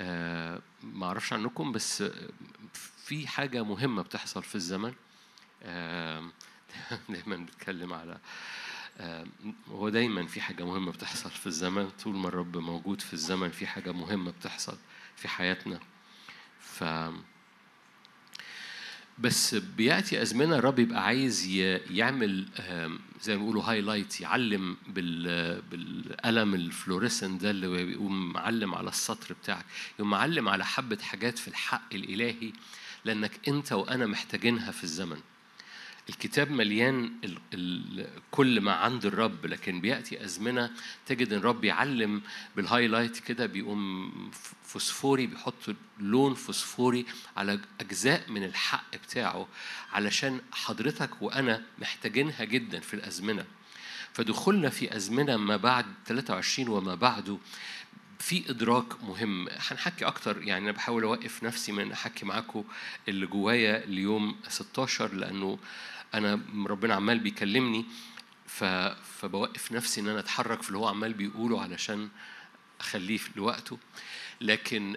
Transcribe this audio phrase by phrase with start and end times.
[0.00, 2.04] آه ما أعرفش عنكم بس
[2.96, 4.94] في حاجة مهمة بتحصل في الزمن.
[5.62, 6.30] آه
[7.08, 8.18] دايما بتكلم على
[8.98, 9.26] آه
[9.70, 11.90] هو دايما في حاجة مهمة بتحصل في الزمن.
[11.90, 14.76] طول ما الرب موجود في الزمن في حاجة مهمة بتحصل
[15.16, 15.80] في حياتنا.
[16.60, 16.84] ف
[19.20, 21.46] بس بيأتي أزمنة الرب يبقى عايز
[21.90, 22.46] يعمل
[23.22, 29.34] زي ما بيقولوا highlight يعلم بال بالقلم ال fluorescent ده اللي بيقوم معلم على السطر
[29.42, 29.64] بتاعك
[29.98, 32.52] يقوم معلم على حبة حاجات في الحق الإلهي
[33.04, 35.20] لأنك أنت وأنا محتاجينها في الزمن.
[36.08, 40.70] الكتاب مليان ال ال كل ما عند الرب لكن بيأتي أزمنة
[41.06, 42.22] تجد إن الرب يعلم
[42.56, 44.12] بال highlight كده بيقوم
[44.64, 45.54] فوسفوري بيحط
[46.00, 49.48] لون فوسفوري على أجزاء من الحق بتاعه
[49.92, 53.44] علشان حضرتك وأنا محتاجينها جدا في الأزمنة.
[54.12, 57.38] فدخولنا في أزمنة ما بعد 23 وما بعده
[58.18, 59.48] في إدراك مهم.
[59.48, 62.64] هنحكي أكتر يعني أنا بحاول أوقف نفسي من أحكي معاكم
[63.08, 65.58] اللي جوايا اليوم 16 لأنه
[66.14, 67.84] أنا ربنا عمال بيكلمني.
[69.18, 72.08] فبوقف نفسي إن أنا أتحرك في اللي هو عمال بيقوله علشان
[72.80, 73.78] أخليه لوقته.
[74.40, 74.96] لكن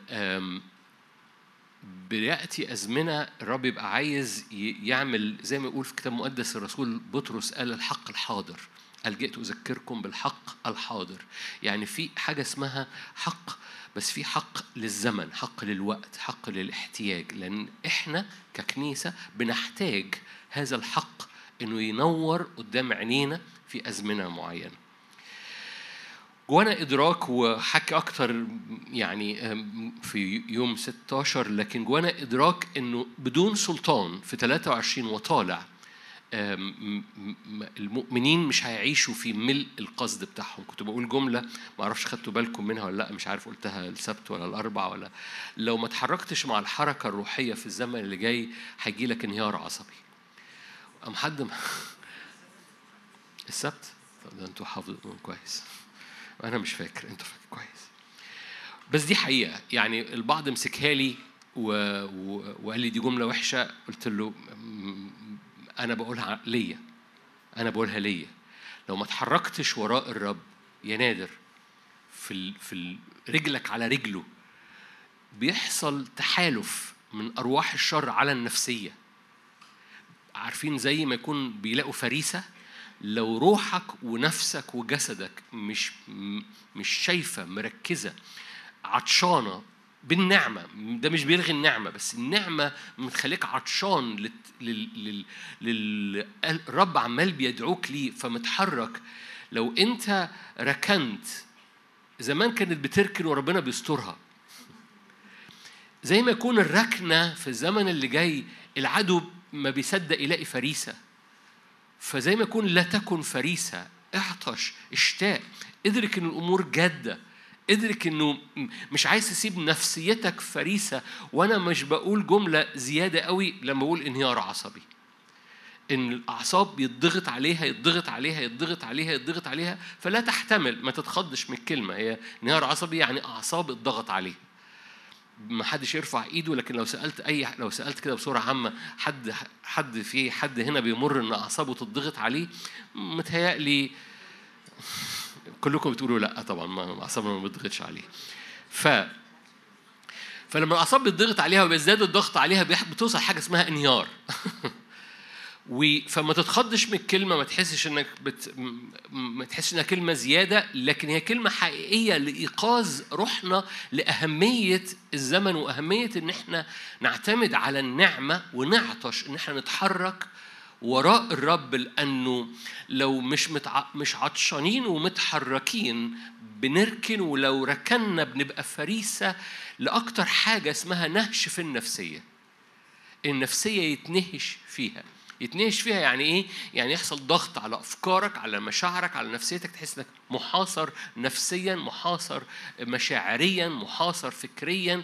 [2.09, 4.45] بياتي ازمنه الرب يبقى عايز
[4.83, 8.59] يعمل زي ما يقول في كتاب مقدس الرسول بطرس قال الحق الحاضر.
[9.03, 11.25] قال جئت أذكركم بالحق الحاضر.
[11.63, 13.57] يعني في حاجة اسمها حق
[13.95, 17.33] بس في حق للزمن حق للوقت حق للاحتياج.
[17.33, 20.15] لأن إحنا ككنيسة بنحتاج
[20.51, 21.21] هذا الحق
[21.61, 24.71] إنه ينور قدام عينينا في أزمنة معينة.
[26.49, 28.45] جوانا إدراك وحكي أكتر
[28.91, 29.55] يعني
[30.03, 35.65] في يوم 16 لكن جوانا إدراك إنه بدون سلطان في 23 وطالع
[37.79, 40.63] المؤمنين مش هيعيشوا في ملء القصد بتاعهم.
[40.67, 41.41] كنت بقول جملة
[41.79, 45.09] ما أعرفش خدتوا بالكم منها ولا لأ مش عارف قلتها السبت ولا الأربع ولا
[45.57, 48.49] لو ما اتحركتش مع الحركة الروحية في الزمن اللي جاي
[48.81, 49.93] هيجي لك انهيار عصبي.
[51.07, 51.47] أم حد
[53.49, 53.85] السبت؟
[54.25, 55.63] طب ده أنتوا حافظين كويس.
[56.43, 57.87] أنا مش فاكر أنتوا فاكر كويس.
[58.91, 59.61] بس دي حقيقة.
[59.71, 61.15] يعني البعض مسكها لي
[61.55, 61.71] و...
[62.05, 62.55] و...
[62.63, 63.71] وقال لي دي جملة وحشة.
[63.87, 64.33] قلت له
[65.79, 66.79] أنا بقولها ليا.
[67.57, 68.27] أنا بقولها ليا.
[68.89, 70.39] لو ما اتحركتش وراء الرب
[70.83, 71.29] يا نادر
[72.13, 72.55] في ال...
[72.59, 72.97] في ال...
[73.29, 74.23] رجلك على رجله
[75.39, 79.00] بيحصل تحالف من أرواح الشر على النفسية.
[80.41, 82.43] عارفين زي ما يكون بيلاقوا فريسة؟
[83.01, 85.91] لو روحك ونفسك وجسدك مش
[86.75, 88.13] مش شايفة مركزة
[88.85, 89.63] عطشانة
[90.03, 94.31] بالنعمة ده مش بيلغي النعمة بس النعمة متخليك عطشان لل...
[94.61, 95.25] لل...
[95.61, 96.27] لل...
[96.95, 99.01] عمال بيدعوك ليه فمتحرك.
[99.51, 100.29] لو أنت
[100.59, 101.25] ركنت
[102.19, 104.17] زمان كانت بتركن وربنا بيسترها.
[106.03, 108.45] زي ما يكون الركنة في الزمن اللي جاي
[108.77, 109.21] العدو
[109.53, 110.95] ما بيصدق يلاقي فريسة.
[111.99, 115.41] فزي ما يكون لا تكن فريسة اعطش اشتاق.
[115.85, 117.19] ادرك إن الأمور جادة.
[117.69, 118.37] ادرك إنه
[118.91, 121.01] مش عايز تسيب نفسيتك فريسة.
[121.33, 124.81] وأنا مش بقول جملة زيادة قوي لما بقول انهيار عصبي.
[125.91, 131.57] إن الأعصاب يضغط عليها يضغط عليها يضغط عليها يضغط عليها فلا تحتمل ما تتخضش من
[131.57, 131.95] الكلمة.
[131.95, 134.50] هي انهيار عصبي يعني أعصاب اتضغط عليها.
[135.49, 139.33] ما حدش يرفع ايده لكن لو سألت أي لو سألت كده بسرعة عامة حد
[139.63, 142.47] حد في حد هنا بيمر إن أعصابه تضغط عليه
[142.95, 143.91] متهيألي
[145.61, 148.03] كلكم بتقولوا لأ طبعا ما اعصابنا ما بتضغطش عليه
[148.69, 148.87] ف
[150.49, 154.07] فلما الأعصاب بتضغط عليها وبيزداد الضغط عليها بتوصل حاجة اسمها انهيار.
[156.07, 158.53] فما تتخضش من الكلمة ما تحسش إنك بت...
[159.11, 164.83] ما تحسش إنها كلمة زيادة لكن هي كلمة حقيقية لإيقاظ روحنا لأهمية
[165.13, 166.65] الزمن وأهمية إن إحنا
[167.01, 170.27] نعتمد على النعمة ونعطش إن إحنا نتحرك
[170.81, 172.47] وراء الرب لأنه
[172.89, 173.83] لو مش متع...
[173.95, 179.35] مش عطشانين ومتحركين بنركن ولو ركنا بنبقى فريسة
[179.79, 182.23] لأكتر حاجة اسمها نهش في النفسية
[183.25, 185.03] النفسية يتنهش فيها.
[185.41, 190.07] يتنهش فيها يعني إيه؟ يعني يحصل ضغط على أفكارك على مشاعرك على نفسيتك تحس إنك
[190.29, 192.43] محاصر نفسيا محاصر
[192.79, 195.03] مشاعريا محاصر فكريا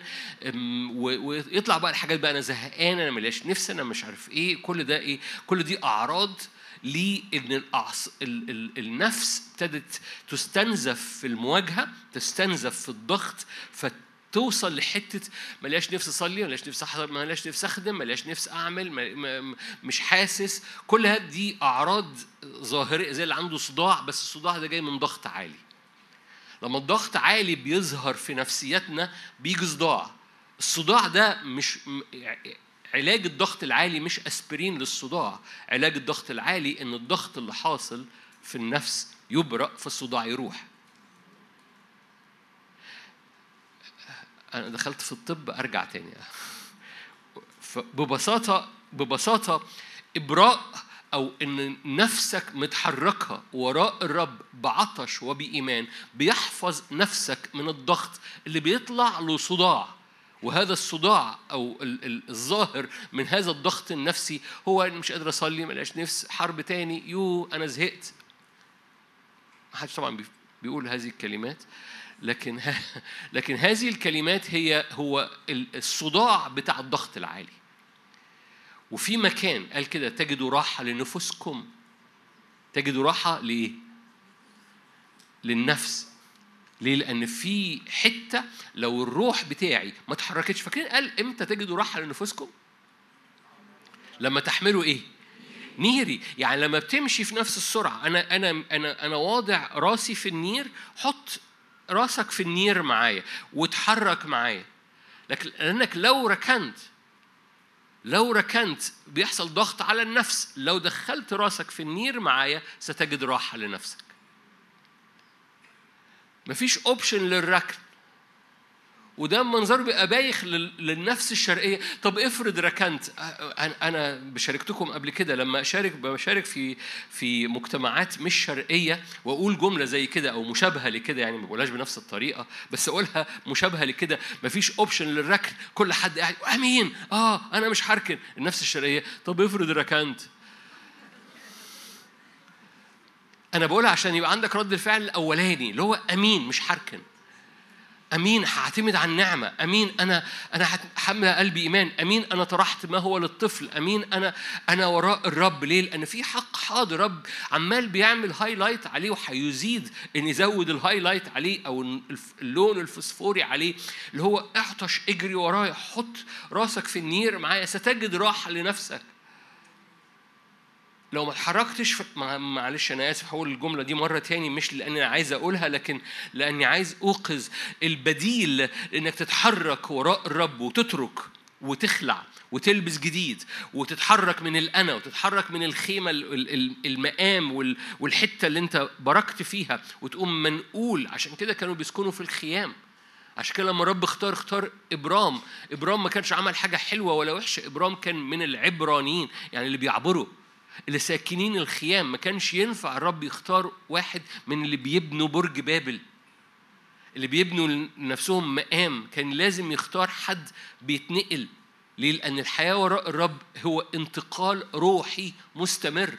[0.96, 4.98] ويطلع بقى الحاجات بقى أنا زهقان أنا ملياش نفس أنا مش عارف إيه كل ده
[5.00, 6.42] إيه؟ كل دي أعراض
[6.84, 8.10] لأن الأعص...
[8.22, 8.50] ال...
[8.50, 8.72] ال...
[8.78, 13.94] النفس ابتدت تستنزف في المواجهة تستنزف في الضغط فت
[14.38, 15.30] توصل لحتة
[15.62, 18.92] ملياش نفس أصلي ملياش نفس احضر ملياش نفس أخدم ملياش نفس أعمل
[19.84, 20.64] مش حاسس.
[20.88, 25.60] كل دي أعراض ظاهريه زي اللي عنده صداع بس الصداع ده جاي من ضغط عالي.
[26.64, 30.12] لما الضغط عالي بيظهر في نفسيتنا بيجي صداع.
[30.60, 31.80] الصداع ده مش
[32.94, 35.40] علاج الضغط العالي مش أسبرين للصداع.
[35.70, 38.06] علاج الضغط العالي إن الضغط اللي حاصل
[38.44, 40.66] في النفس يبرأ فالصداع يروح.
[44.54, 46.14] أنا دخلت في الطب أرجع تاني.
[47.76, 49.64] ببساطة ببساطة
[50.18, 50.60] إبراء
[51.14, 59.38] أو إن نفسك متحركة وراء الرب بعطش وبإيمان بيحفظ نفسك من الضغط اللي بيطلع له
[59.38, 59.88] صداع
[60.44, 61.78] وهذا الصداع أو
[62.30, 67.50] الظاهر من هذا الضغط النفسي هو اني مش قادر أصلي ملاش نفس حرب تاني يو
[67.54, 68.14] أنا زهقت.
[69.74, 70.18] ما حدش طبعا
[70.62, 71.58] بيقول هذه الكلمات.
[72.22, 72.60] لكن
[73.34, 77.58] لكن هذه الكلمات هي هو الصداع بتاع الضغط العالي
[78.92, 81.66] وفي مكان قال كده تجدوا راحة لنفوسكم
[82.74, 83.72] تجدوا راحة لإيه؟
[85.44, 86.08] للنفس
[86.82, 88.44] ليه؟ لأن في حتة
[88.76, 92.48] لو الروح بتاعي ما اتحركتش فاكرين قال إمتى تجدوا راحة لنفوسكم؟
[94.20, 95.00] لما تحملوا إيه؟
[95.80, 100.68] نيري يعني لما بتمشي في نفس السرعة أنا أنا أنا أنا واضع راسي في النير
[100.96, 101.40] حط
[101.90, 103.24] راسك في النير معايا
[103.54, 104.66] وتحرك معايا.
[105.30, 106.78] لكن لأنك لو ركنت
[108.06, 114.04] لو ركنت بيحصل ضغط على النفس لو دخلت راسك في النير معايا ستجد راحة لنفسك.
[116.48, 117.76] مفيش option للركن.
[119.18, 120.44] وده منظر بيبقى بايخ
[120.80, 121.80] للنفس الشرقية.
[122.04, 123.04] طب افرض ركنت
[123.82, 126.78] أنا بشاركتكم قبل كده لما أشارك بشارك في
[127.12, 131.98] في مجتمعات مش شرقية وأقول جملة زي كده أو مشابهة لكده يعني ما بقولهاش بنفس
[131.98, 135.52] الطريقة بس أقولها مشابهة لكده مفيش option للركن.
[135.76, 136.96] كل حد قاعد أمين!
[137.12, 138.18] آه أنا مش هركن.
[138.38, 140.22] النفس الشرقية طب افرض ركنت.
[143.54, 147.00] أنا بقولها عشان يبقى عندك رد الفعل الأولاني اللي هو أمين مش هركن.
[148.14, 149.54] أمين هعتمد على النعمة.
[149.62, 150.24] أمين أنا
[150.54, 151.92] أنا حمل قلبي إيمان.
[152.02, 153.70] أمين أنا طرحت ما هو للطفل.
[153.78, 154.34] أمين أنا
[154.70, 155.64] أنا وراء الرب.
[155.64, 161.24] ليه؟ لأن في حق حاضر رب عمال بيعمل highlight عليه وهيزيد إن يزود ال highlight
[161.36, 162.00] عليه أو
[162.42, 163.74] اللون الفسفوري عليه
[164.12, 166.18] اللي هو اعطش اجري ورايا حط
[166.52, 169.02] راسك في النير معايا ستجد راحة لنفسك.
[171.14, 172.02] لو ما اتحركتش
[172.38, 176.02] معلش أنا آسف هقول الجملة دي مرة تاني مش لأني عايز أقولها لكن
[176.34, 177.48] لأني عايز أوقظ
[177.84, 178.62] البديل
[178.96, 181.20] إنك تتحرك وراء الرب وتترك
[181.62, 183.44] وتخلع وتلبس جديد
[183.74, 186.12] وتتحرك من الأنا وتتحرك من الخيمة
[186.86, 187.52] المقام
[188.00, 191.08] والحتة اللي أنت بركت فيها وتقوم منقول.
[191.08, 192.74] عشان كده كانوا بيسكنوا في الخيام.
[193.38, 195.40] عشان كده لما الرب اختار اختار إبرام
[195.72, 200.26] إبرام ما كانش عمل حاجة حلوة ولا وحشة إبرام كان من العبرانيين يعني اللي بيعبروا.
[200.88, 206.00] اللي ساكنين الخيام ما كانش ينفع الرب يختار واحد من اللي بيبنوا برج بابل.
[207.16, 210.50] اللي بيبنوا لنفسهم مقام كان لازم يختار حد
[210.82, 211.48] بيتنقل.
[211.98, 216.18] ليه؟ لأن الحياة وراء الرب هو انتقال روحي مستمر.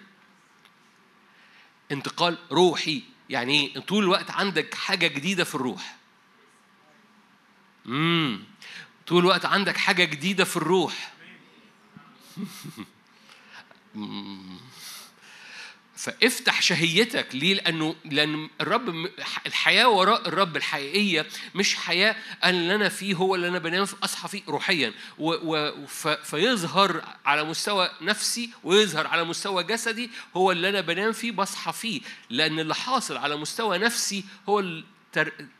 [1.92, 3.02] انتقال روحي.
[3.30, 5.96] يعني إيه؟ طول الوقت عندك حاجة جديدة في الروح.
[7.86, 8.44] امم
[9.06, 11.12] طول الوقت عندك حاجة جديدة في الروح.
[15.96, 17.26] فافتح شهيتك.
[17.34, 19.10] ليه؟ لأنه لأن الرب
[19.46, 24.42] الحياة وراء الرب الحقيقية مش حياة اللي أنا فيه هو اللي أنا بنام أصحى فيه
[24.48, 24.92] روحيا.
[25.18, 25.86] و و
[26.22, 32.00] فيظهر على مستوى نفسي ويظهر على مستوى جسدي هو اللي أنا بنام فيه بصحى فيه.
[32.30, 34.64] لأن اللي حاصل على مستوى نفسي هو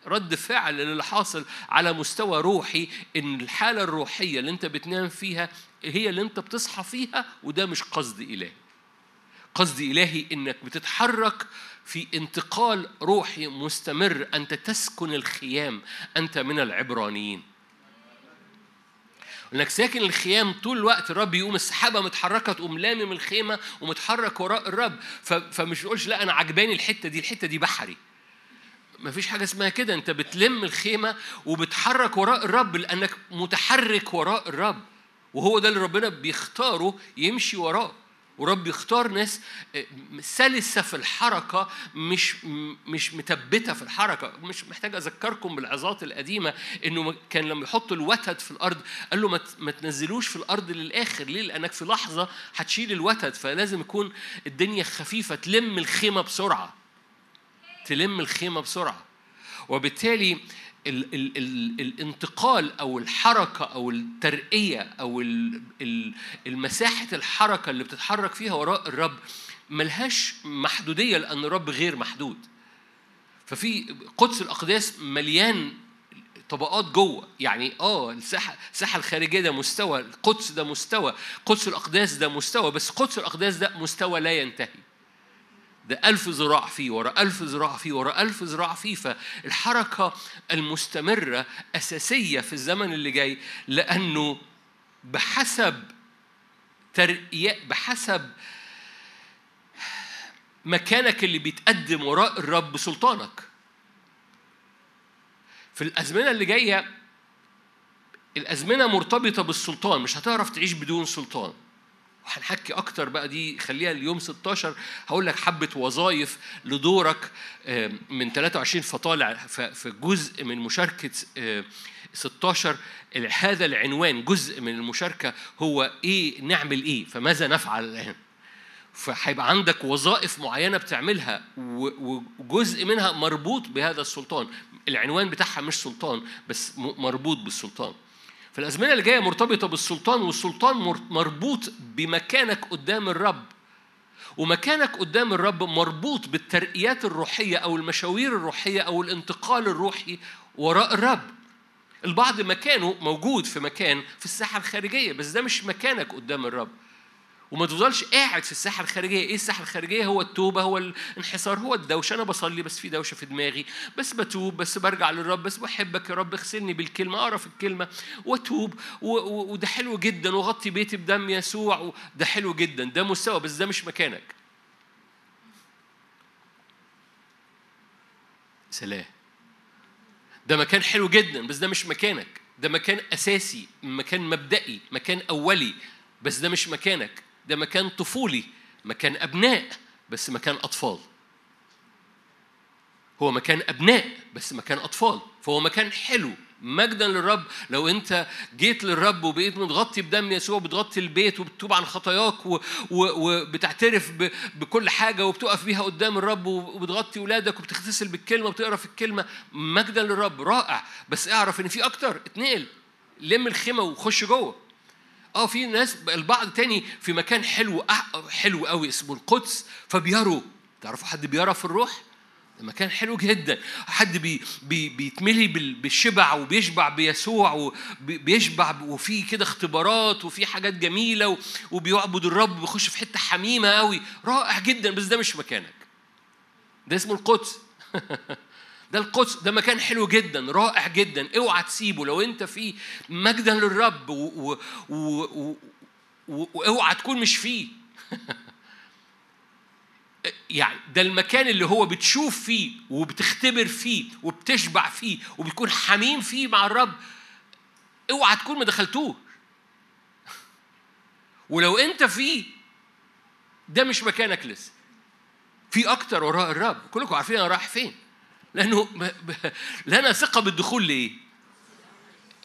[0.06, 5.48] رد فعل اللي حاصل على مستوى روحي إن الحالة الروحية اللي أنت بتنام فيها
[5.84, 8.52] هي اللي انت بتصحى فيها وده مش قصد إلهي.
[9.54, 11.46] قصد إلهي إنك بتتحرك
[11.84, 15.82] في انتقال روحي مستمر أنت تسكن الخيام
[16.16, 17.42] أنت من العبرانيين.
[19.54, 24.96] إنك ساكن الخيام طول الوقت الرب يقوم السحابة متحركة تقوم لامم الخيمة ومتحرك وراء الرب.
[25.52, 27.96] فمش تقولش لا أنا عجباني الحتة دي الحتة دي بحري.
[28.98, 31.16] ما فيش حاجة اسمها كده أنت بتلم الخيمة
[31.46, 34.80] وبتحرك وراء الرب لأنك متحرك وراء الرب.
[35.34, 37.92] وهو ده اللي ربنا بيختاره يمشي وراه.
[38.38, 39.40] ورب يختار ناس
[39.74, 39.84] آه،
[40.20, 42.44] سلسة في الحركة مش
[42.86, 44.32] مش متبتة في الحركة.
[44.42, 46.54] مش محتاج أذكركم بالعظات القديمة
[46.84, 48.76] إنه كان لما يحط الوتد في الأرض
[49.10, 51.24] قال له ما تنزلوش في الأرض للآخر.
[51.24, 54.12] ليه؟ لأنك في لحظة هتشيل الوتد فلازم يكون
[54.46, 56.74] الدنيا خفيفة تلم الخيمة بسرعة.
[57.86, 59.04] تلم الخيمة بسرعة.
[59.68, 60.38] وبالتالي
[60.86, 65.20] ال ال ال الانتقال أو الحركة أو الترقية أو
[66.46, 69.18] المساحة الحركة اللي بتتحرك فيها وراء الرب
[69.70, 72.36] ملهاش محدودية لأن الرب غير محدود.
[73.46, 75.72] ففي قدس الأقداس مليان
[76.48, 77.28] طبقات جوه.
[77.40, 81.14] يعني آه الساحة الساحة الخارجية ده مستوى القدس ده مستوى
[81.46, 84.68] قدس الأقداس ده مستوى بس قدس الأقداس ده مستوى لا ينتهي.
[85.88, 88.94] ده ألف ذراع فيه ورا ألف ذراع فيه ورا ألف ذراع فيه.
[88.94, 90.14] فالحركة
[90.50, 94.40] المستمرة أساسية في الزمن اللي جاي لأنه
[95.04, 95.84] بحسب
[96.94, 98.30] ترقية بحسب
[100.64, 103.40] مكانك اللي بيتقدم وراء الرب سلطانك.
[105.74, 106.94] في الأزمنة اللي جاية
[108.36, 111.52] الأزمنة مرتبطة بالسلطان مش هتعرف تعيش بدون سلطان.
[112.28, 114.74] وهنحكي أكتر بقى دي خليها اليوم 16
[115.06, 117.30] هقول لك حبة وظائف لدورك
[118.10, 119.34] من 23 فطالع
[119.72, 121.10] في جزء من مشاركة
[122.14, 122.76] 16
[123.38, 128.14] هذا العنوان جزء من المشاركة هو إيه نعمل إيه فماذا نفعل الآن؟
[128.92, 131.44] فهيبقى عندك وظائف معينة بتعملها
[132.38, 134.48] وجزء منها مربوط بهذا السلطان.
[134.88, 137.94] العنوان بتاعها مش سلطان بس مربوط بالسلطان.
[138.58, 140.76] فالأزمنة اللي جاية مرتبطة بالسلطان والسلطان
[141.10, 143.44] مربوط بمكانك قدام الرب.
[144.36, 150.18] ومكانك قدام الرب مربوط بالترقيات الروحية أو المشاوير الروحية أو الانتقال الروحي
[150.56, 151.20] وراء الرب.
[152.04, 156.68] البعض مكانه موجود في مكان في الساحة الخارجية بس ده مش مكانك قدام الرب.
[157.50, 159.20] وما تفضلش قاعد في الساحة الخارجية.
[159.20, 162.14] إيه الساحة الخارجية؟ هو التوبة هو الانحسار هو الدوشة.
[162.14, 163.66] أنا بصلي بس في دوشة في دماغي.
[163.98, 166.34] بس بتوب بس برجع للرب بس بحبك يا رب.
[166.34, 167.88] اغسلني بالكلمة اقرا في الكلمة
[168.24, 168.80] وأتوب.
[169.02, 170.36] وده حلو جدا.
[170.36, 171.94] وغطي بيتي بدم يسوع.
[172.16, 172.84] ده حلو جدا.
[172.84, 174.34] ده مستوى بس ده مش مكانك.
[178.70, 179.04] سلام.
[180.46, 182.40] ده مكان حلو جدا بس ده مش مكانك.
[182.58, 185.74] ده مكان أساسي مكان مبدئي مكان أولي
[186.22, 187.27] بس ده مش مكانك.
[187.48, 188.44] ده مكان طفولي
[188.84, 189.68] مكان أبناء
[190.10, 190.98] بس مكان أطفال.
[193.22, 195.20] هو مكان أبناء بس مكان أطفال.
[195.42, 196.30] فهو مكان حلو
[196.62, 197.44] مجدا للرب.
[197.70, 198.26] لو أنت
[198.56, 202.34] جيت للرب وبقيت متغطي بدم يسوع بتغطي البيت وبتتوب عن خطاياك
[202.90, 204.12] وبتعترف
[204.54, 210.42] بكل حاجة وبتقف بيها قدام الرب وبتغطي اولادك وبتغتسل بالكلمة وبتقرأ في الكلمة مجدا للرب.
[210.42, 210.84] رائع.
[211.08, 212.16] بس اعرف إن في أكتر.
[212.16, 212.66] اتنقل.
[213.20, 214.67] لم الخيمة وخش جوه.
[215.38, 217.84] آه في ناس البعض تاني في مكان حلو
[218.30, 220.40] حلو قوي اسمه القدس فبيروا
[220.80, 222.02] تعرفوا حد بيرى في الروح؟
[222.60, 223.58] مكان حلو جدا.
[223.86, 231.38] حد بي بي بيتملي بالشبع وبيشبع بيسوع وبيشبع وفي كده اختبارات وفي حاجات جميلة
[231.70, 234.02] وبيعبد الرب بيخش في حتة حميمة قوي.
[234.24, 235.74] رائع جدا بس ده مش مكانك.
[236.86, 237.58] ده اسمه القدس.
[238.92, 241.36] ده القدس ده مكان حلو جدا رائع جدا.
[241.36, 242.06] اوعى تسيبه.
[242.06, 242.74] لو انت فيه
[243.08, 244.08] مجدا للرب
[246.28, 247.68] وأوعى تكون مش فيه.
[250.50, 256.66] يعني ده المكان اللي هو بتشوف فيه وبتختبر فيه وبتشبع فيه وبتكون حميم فيه مع
[256.66, 256.94] الرب.
[258.10, 259.16] اوعى تكون ما دخلتوه
[261.50, 262.44] ولو انت فيه
[263.68, 264.72] ده مش مكانك لسه.
[265.70, 266.80] في أكتر وراء الرب.
[266.90, 267.94] كلكم عارفين أنا رايح فين.
[268.54, 268.88] لأنه
[269.86, 271.12] لنا ثقة بالدخول لإيه؟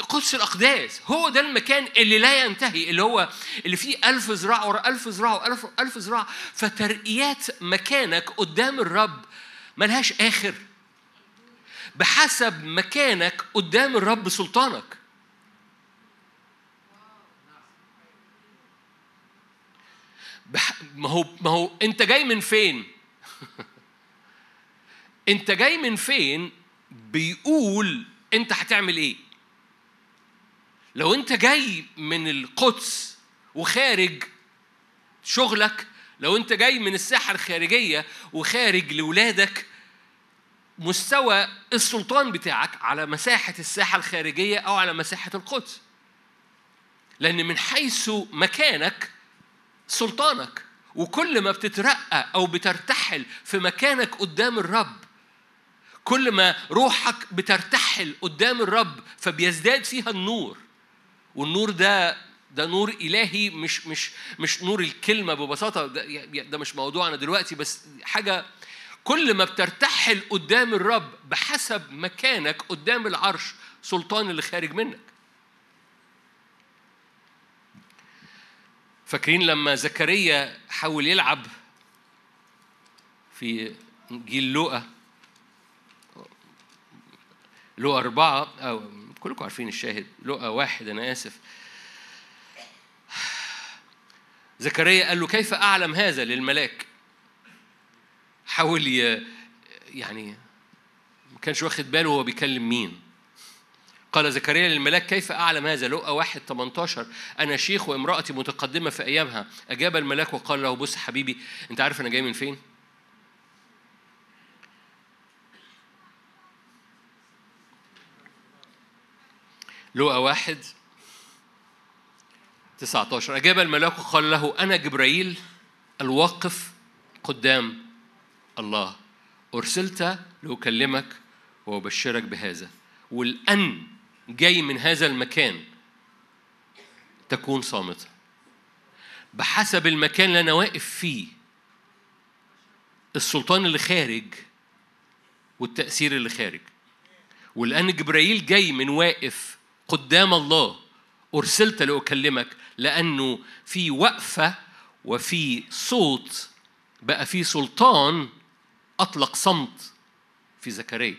[0.09, 1.01] قدس الأقداس.
[1.05, 3.29] هو ده المكان اللي لا ينتهي اللي هو
[3.65, 6.27] اللي فيه ألف ذراع ورا ألف ذراع وألف ألف ذراع.
[6.53, 9.25] فترقيات مكانك قدام الرب
[9.77, 10.53] ملهاش آخر.
[11.95, 14.97] بحسب مكانك قدام الرب سلطانك
[20.95, 22.85] ما هو ما هو أنت جاي من فين؟
[25.29, 26.51] انت جاي من فين
[26.91, 29.15] بيقول انت هتعمل إيه.
[30.95, 33.17] لو انت جاي من القدس
[33.55, 34.23] وخارج
[35.23, 35.87] شغلك
[36.19, 39.65] لو انت جاي من الساحة الخارجية وخارج لاولادك
[40.79, 45.81] مستوى السلطان بتاعك على مساحة الساحة الخارجية أو على مساحة القدس.
[47.19, 49.11] لأن من حيث مكانك
[49.87, 50.63] سلطانك
[50.95, 54.95] وكل ما بتترقى أو بترتحل في مكانك قدام الرب
[56.03, 60.57] كل ما روحك بترتحل قدام الرب فبيزداد فيها النور.
[61.35, 62.17] والنور ده
[62.51, 65.87] ده نور إلهي مش مش مش نور الكلمة ببساطة.
[65.87, 68.45] ده, ده مش موضوعنا دلوقتي بس حاجة
[69.03, 74.99] كل ما بترتحل قدام الرب بحسب مكانك قدام العرش سلطان اللي خارج منك.
[79.05, 81.45] فاكرين لما زكريا حاول يلعب
[83.39, 83.75] في
[84.11, 84.92] جيل لوقا
[87.77, 88.81] لقى أربعة أو
[89.19, 90.07] كلكم عارفين الشاهد.
[90.25, 91.39] لقى واحد أنا آسف.
[94.59, 96.85] زكريا قال له كيف أعلم هذا للملاك؟
[98.45, 98.87] حاول
[99.93, 100.37] يعني
[101.33, 102.99] ما كانش واخد باله هو بيكلم مين.
[104.11, 107.07] قال زكريا للملاك كيف أعلم هذا؟ لقى واحد 18
[107.39, 109.47] أنا شيخ وامرأتي متقدمة في أيامها.
[109.69, 111.37] أجاب الملاك وقال له بص حبيبي
[111.71, 112.57] أنت عارف أنا جاي من فين؟
[119.95, 120.57] لقى واحد
[122.79, 125.37] 19 أجاب الملاك وقال له أنا جبرائيل
[126.01, 126.71] الواقف
[127.23, 127.85] قدام
[128.59, 128.95] الله.
[129.55, 131.05] أرسلت لأكلمك
[131.65, 132.69] وأبشرك بهذا.
[133.11, 133.83] والأن
[134.29, 135.63] جاي من هذا المكان
[137.29, 138.07] تكون صامتة.
[139.33, 141.27] بحسب المكان اللي أنا واقف فيه
[143.15, 144.33] السلطان اللي خارج
[145.59, 146.61] والتأثير اللي خارج.
[147.55, 149.57] ولأن جبرائيل جاي من واقف
[149.87, 150.75] قدام الله
[151.35, 152.47] أرسلت لأكلمك
[152.77, 154.55] لأنه في وقفة
[155.05, 156.49] وفي صوت.
[157.01, 158.29] بقى في سلطان
[158.99, 159.91] أطلق صمت
[160.61, 161.17] في زكريا.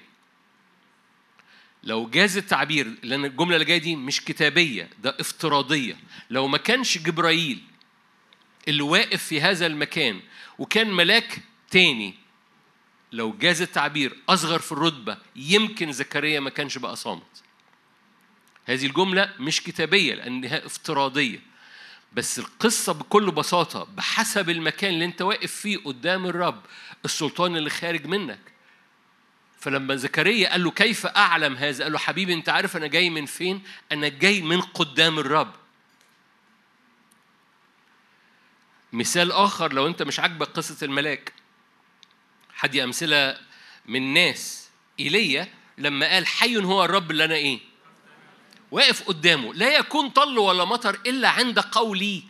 [1.82, 5.96] لو جاز التعبير لأن الجملة اللي جاية دي مش كتابية ده افتراضية.
[6.30, 7.62] لو ما كانش جبرائيل
[8.68, 10.20] اللي واقف في هذا المكان
[10.58, 11.38] وكان ملاك
[11.70, 12.14] تاني
[13.12, 17.42] لو جاز التعبير أصغر في الرتبة يمكن زكريا ما كانش بقى صامت.
[18.66, 21.40] هذه الجملة مش كتابية لأنها افتراضية
[22.12, 26.62] بس القصة بكل بساطة بحسب المكان اللي أنت واقف فيه قدام الرب
[27.04, 28.54] السلطان اللي خارج منك
[29.64, 33.26] فلما زكريا قال له كيف أعلم هذا؟ قال له حبيبي أنت عارف أنا جاي من
[33.26, 35.54] فين؟ أنا جاي من قدام الرب.
[38.92, 41.32] مثال آخر لو أنت مش عاجبك قصة الملاك.
[42.54, 43.38] حدي أمثلة
[43.86, 44.68] من ناس
[45.00, 47.60] إيليا لما قال حي هو الرب اللي أنا إيه؟
[48.74, 52.22] واقف قدامه لا يكون طل ولا مطر إلا عند قولي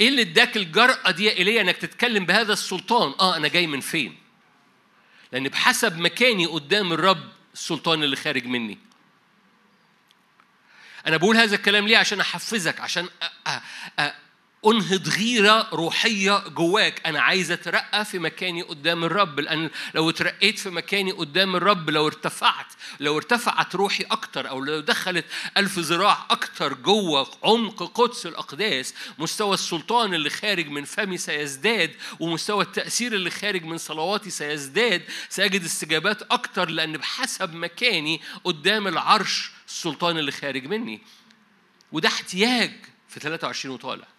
[0.00, 4.18] إيه اللي اداك الجرأة دي يا إنك تتكلم بهذا السلطان؟ آه أنا جاي من فين؟
[5.32, 8.78] لأن بحسب مكاني قدام الرب السلطان اللي خارج مني.
[11.06, 13.60] أنا بقول هذا الكلام ليه؟ عشان أحفزك عشان أ أ
[13.98, 14.14] أ
[14.66, 17.06] انهض غيرة روحية جواك.
[17.06, 22.06] أنا عايز أترقى في مكاني قدام الرب لأن لو اترقيت في مكاني قدام الرب لو
[22.06, 22.66] ارتفعت
[23.00, 25.24] لو ارتفعت روحي أكتر أو لو دخلت
[25.56, 32.64] ألف ذراع أكتر جوه عمق قدس الأقداس مستوى السلطان اللي خارج من فمي سيزداد ومستوى
[32.64, 40.18] التأثير اللي خارج من صلواتي سيزداد سأجد استجابات أكتر لأن بحسب مكاني قدام العرش السلطان
[40.18, 41.00] اللي خارج مني.
[41.92, 42.72] وده احتياج
[43.08, 44.17] في 23 وطالع.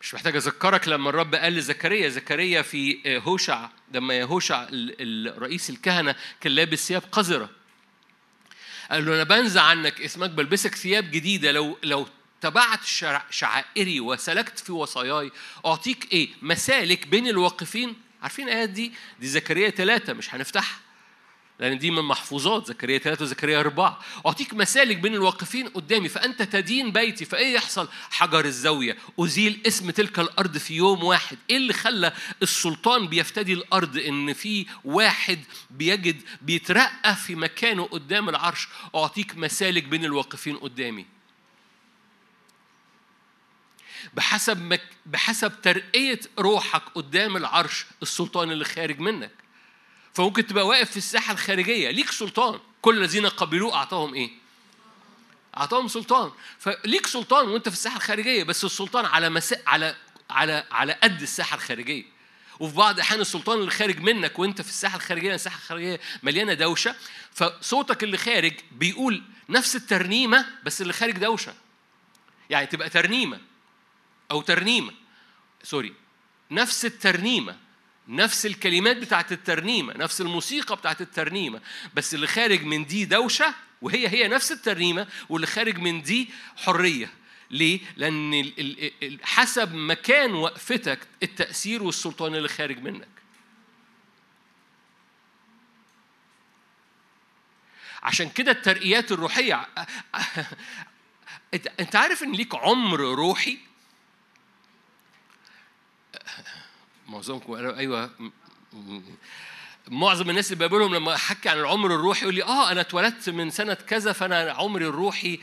[0.00, 4.66] مش محتاج أذكرك لما الرب قال لزكريا زكريا في هوشع لما يهوشع
[5.38, 7.50] رئيس الكهنة كان لابس ثياب قذرة.
[8.90, 11.52] قال له أنا بنزع عنك اسمك بلبسك ثياب جديدة.
[11.52, 12.06] لو لو
[12.40, 12.80] تبعت
[13.30, 15.30] شعائري وسلكت في وصاياي
[15.66, 17.96] أعطيك إيه؟ مسالك بين الواقفين.
[18.22, 20.78] عارفين الآيات دي؟ دي زكريا ثلاثة مش هنفتحها.
[21.60, 24.00] لأن دي من محفوظات زكريا ثلاثة وزكريا أربعة.
[24.26, 30.18] أعطيك مسالك بين الواقفين قدامي فأنت تدين بيتي فإيه يحصل؟ حجر الزاوية أزيل اسم تلك
[30.18, 31.38] الأرض في يوم واحد.
[31.50, 35.38] إيه اللي خلى السلطان بيفتدي الأرض؟ إن في واحد
[35.70, 38.68] بيجد بيترقى في مكانه قدام العرش.
[38.94, 41.06] أعطيك مسالك بين الواقفين قدامي.
[44.14, 44.82] بحسب مك...
[45.06, 49.39] بحسب ترقية روحك قدام العرش السلطان اللي خارج منك.
[50.14, 51.90] فممكن تبقى واقف في الساحة الخارجية.
[51.90, 52.60] ليك سلطان.
[52.82, 54.30] كل الذين قبلوه أعطاهم إيه؟
[55.56, 56.32] أعطاهم سلطان.
[56.58, 58.44] فليك سلطان وأنت في الساحة الخارجية.
[58.44, 59.56] بس السلطان على مسا...
[59.66, 59.96] على
[60.30, 62.04] على على قد الساحة الخارجية.
[62.60, 66.94] وفي بعض الأحيان السلطان اللي خارج منك وأنت في الساحة الخارجية الساحة الخارجية مليانة دوشة.
[67.32, 71.54] فصوتك اللي خارج بيقول نفس الترنيمة بس اللي خارج دوشة.
[72.50, 73.40] يعني تبقى ترنيمة
[74.30, 74.92] أو ترنيمة.
[75.62, 75.94] سوري.
[76.50, 77.56] نفس الترنيمة.
[78.10, 81.60] نفس الكلمات بتاعت الترنيمة نفس الموسيقى بتاعت الترنيمة
[81.94, 87.10] بس اللي خارج من دي دوشة وهي هي نفس الترنيمة واللي خارج من دي حرية.
[87.50, 88.52] ليه؟ لأن
[89.22, 93.08] حسب مكان وقفتك التأثير والسلطان اللي خارج منك.
[98.02, 99.68] عشان كده الترقيات الروحية
[101.80, 103.58] أنت عارف إن ليك عمر روحي؟
[107.10, 108.10] معظمكم قالوا أيوه.
[109.88, 113.50] معظم الناس اللي بقابلهم لما احكي عن العمر الروحي يقول لي آه أنا اتولدت من
[113.50, 115.40] سنة كذا فأنا عمري الروحي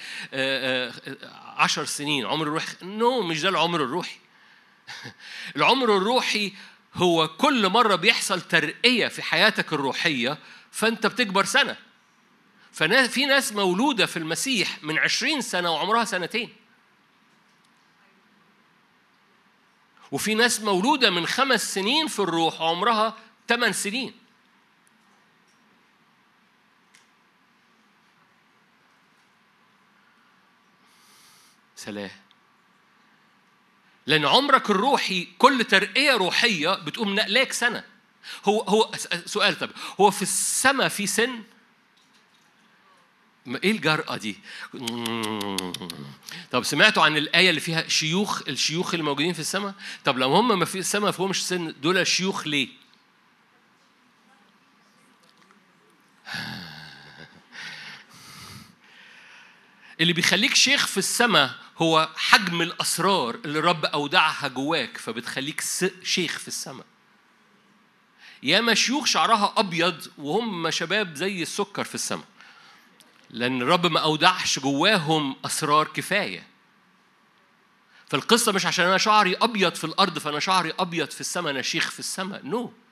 [1.57, 2.25] عشر سنين.
[2.25, 4.17] عمر الروحي نو no, مش ده العمر الروحي.
[5.55, 6.53] العمر الروحي
[6.93, 10.37] هو كل مرة بيحصل ترقية في حياتك الروحية
[10.71, 11.77] فأنت بتكبر سنة.
[12.71, 16.66] ففي ناس مولودة في المسيح من عشرين سنة وعمرها سنتين.
[20.11, 23.17] وفي ناس مولودة من خمس سنين في الروح عمرها
[23.47, 24.13] ثمان سنين.
[31.75, 32.11] سلام.
[34.05, 37.83] لأن عمرك الروحي كل ترقية روحية بتقوم نقلاك سنة.
[38.45, 38.91] هو هو
[39.25, 39.69] سؤال طب
[40.01, 41.43] هو في السماء في سن؟
[43.55, 44.37] إيه الجرأة دي؟
[46.51, 49.73] طب سمعتوا عن الآية اللي فيها شيوخ الشيوخ اللي موجودين في السماء؟
[50.05, 52.67] طب لو هم ما في السماء ما فيهمش سن دول شيوخ ليه؟
[60.01, 65.63] اللي بيخليك شيخ في السماء هو حجم الأسرار اللي الرب أودعها جواك فبتخليك
[66.03, 66.85] شيخ في السماء
[68.43, 72.25] ياما شيوخ شعرها أبيض وهم شباب زي السكر في السماء
[73.29, 76.47] لأن الرب ما أودعش جواهم أسرار كفاية.
[78.09, 81.91] فالقصة مش عشان أنا شعري أبيض في الأرض فأنا شعري أبيض في السماء أنا شيخ
[81.91, 82.45] في السماء.
[82.45, 82.87] نو no.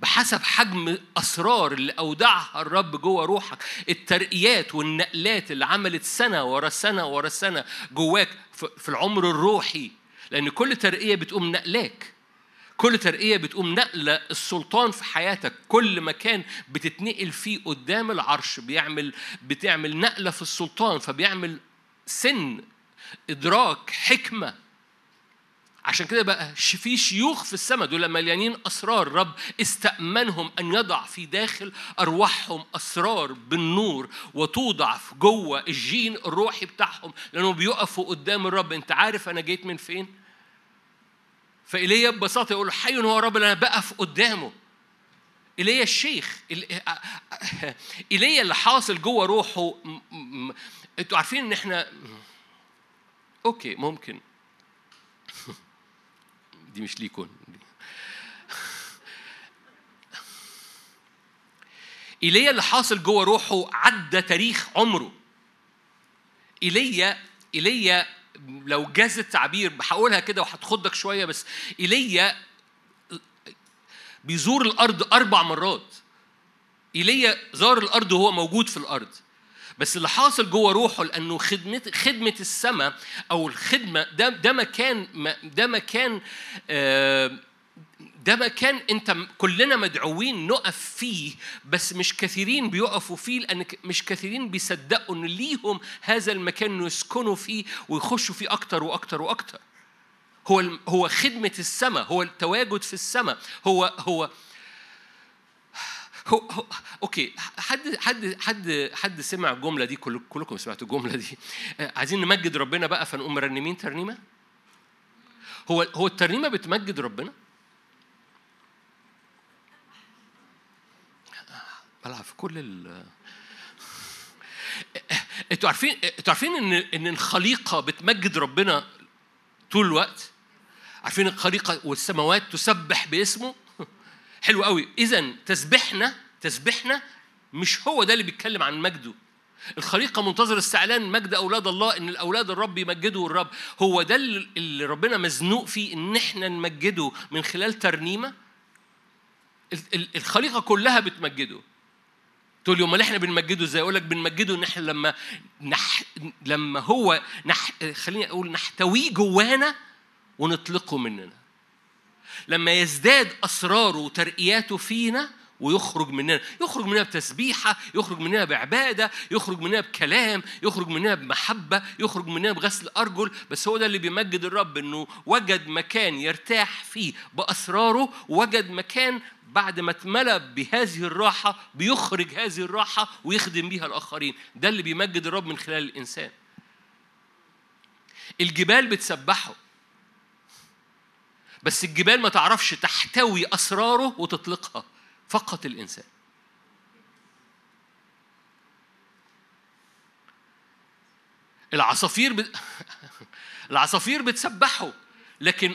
[0.00, 7.06] بحسب حجم أسرار اللي أودعها الرب جوه روحك الترقيات والنقلات اللي عملت سنة ورا سنة
[7.06, 8.28] ورا سنة جواك
[8.76, 9.90] في العمر الروحي.
[10.30, 12.12] لأن كل ترقية بتقوم نقلاك.
[12.78, 15.52] كل ترقية بتقوم نقلة السلطان في حياتك.
[15.68, 21.58] كل مكان بتتنقل فيه قدام العرش بيعمل بتعمل نقلة في السلطان فبيعمل
[22.06, 22.60] سن
[23.30, 24.54] إدراك حكمة.
[25.84, 29.06] عشان كده بقى في شيوخ في السماء دول مليانين أسرار.
[29.06, 37.12] الرب استأمنهم أن يضع في داخل أرواحهم أسرار بالنور وتوضع في جوه الجين الروحي بتاعهم
[37.32, 38.72] لأنهم بيقفوا قدام الرب.
[38.72, 40.06] أنت عارف أنا جيت من فين؟
[41.68, 44.52] فإيليا ببساطة يقول حي هو رب أنا بقف قدامه.
[45.58, 46.38] إيليا الشيخ
[48.12, 49.74] إيليا اللي حاصل جوه روحه
[50.98, 51.92] أنتوا عارفين إن إحنا
[53.46, 54.20] okay ممكن.
[56.74, 57.28] دي مش ليكم
[62.22, 65.12] إيليا اللي حاصل جوه روحه عدى تاريخ عمره.
[66.62, 71.44] إيليا إيليا لو جاز التعبير هقولها كده وهتخضك شوية بس
[71.80, 72.36] ايليا
[74.24, 75.94] بيزور الأرض أربع مرات.
[76.96, 79.08] ايليا زار الأرض وهو موجود في الأرض.
[79.78, 82.94] بس اللي حاصل جوه روحه لأنه خدمة خدمة السماء
[83.30, 85.06] أو الخدمة ده ده مكان
[85.44, 86.20] ده مكان
[88.24, 91.32] ده مكان انت كلنا مدعوين نقف فيه
[91.64, 97.34] بس مش كثيرين بيقفوا فيه لأن مش كثيرين بيصدقوا إن ليهم هذا المكان إنه يسكنوا
[97.34, 99.60] فيه ويخشوا فيه أكتر وأكتر وأكتر.
[100.46, 103.38] هو هو خدمة السماء هو التواجد في السماء.
[103.66, 104.30] هو هو
[106.26, 106.66] هو, هو
[107.02, 111.38] أوكي حد حد حد حد سمع الجملة دي؟ كل كلكم سمعتوا الجملة دي.
[111.96, 114.18] عايزين نمجد ربنا بقى فنقوم مرنمين ترنيمة؟
[115.70, 117.32] هو هو الترنيمة بتمجد ربنا؟
[122.08, 123.04] بلعب في كل ال
[125.52, 128.84] أنتوا عارفين أنتوا عارفين إن إن الخليقة بتمجد ربنا
[129.70, 130.30] طول الوقت؟
[131.02, 133.54] عارفين الخليقة والسماوات تسبح باسمه؟
[134.42, 134.88] حلو قوي.
[134.98, 137.02] اذا تسبيحنا تسبيحنا
[137.52, 139.14] مش هو ده اللي بيتكلم عن مجده.
[139.78, 143.48] الخليقة منتظر استعلان مجد أولاد الله إن الأولاد الرب يمجدوا الرب.
[143.78, 148.34] هو ده اللي ربنا مزنوق فيه إن إحنا نمجده من خلال ترنيمة؟
[150.16, 151.60] الخليقة كلها بتمجده.
[152.68, 155.14] تقول لي أمال إحنا بنمجده إزاي؟ أقول لك بنمجده إن إحنا لما
[155.60, 156.02] نح...
[156.46, 157.72] لما هو نح...
[157.92, 159.74] خليني أقول نحتويه جوانا
[160.38, 161.32] ونطلقه مننا.
[162.48, 169.80] لما يزداد أسراره وترقياته فينا ويخرج مننا يخرج مننا بتسبيحة يخرج مننا بعبادة يخرج مننا
[169.80, 175.06] بكلام يخرج مننا بمحبة يخرج مننا بغسل أرجل بس هو ده اللي بيمجد الرب إنه
[175.26, 183.08] وجد مكان يرتاح فيه بأسراره وجد مكان بعد ما اتملى بهذه الراحة بيخرج هذه الراحة
[183.24, 184.34] ويخدم بيها الآخرين.
[184.54, 186.30] ده اللي بيمجد الرب من خلال الإنسان.
[188.40, 189.54] الجبال بتسبحه.
[191.62, 194.84] بس الجبال ما تعرفش تحتوي أسراره وتطلقها.
[195.28, 196.04] فقط الإنسان.
[201.74, 202.56] العصافير بت...
[203.70, 204.92] العصافير بتسبحه.
[205.40, 205.74] لكن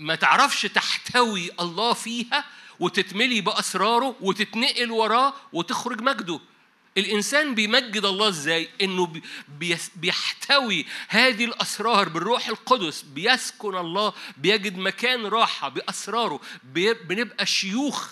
[0.00, 2.44] ما تعرفش تحتوي الله فيها
[2.80, 6.40] وتتملي بأسراره وتتنقل وراه وتخرج مجده.
[6.98, 9.12] الإنسان بيمجد الله إزاي؟ إنه
[9.96, 13.02] بيحتوي هذه الأسرار بالروح القدس.
[13.02, 16.40] بيسكن الله بيجد مكان راحة بأسراره.
[17.08, 18.10] بنبقى شيوخ.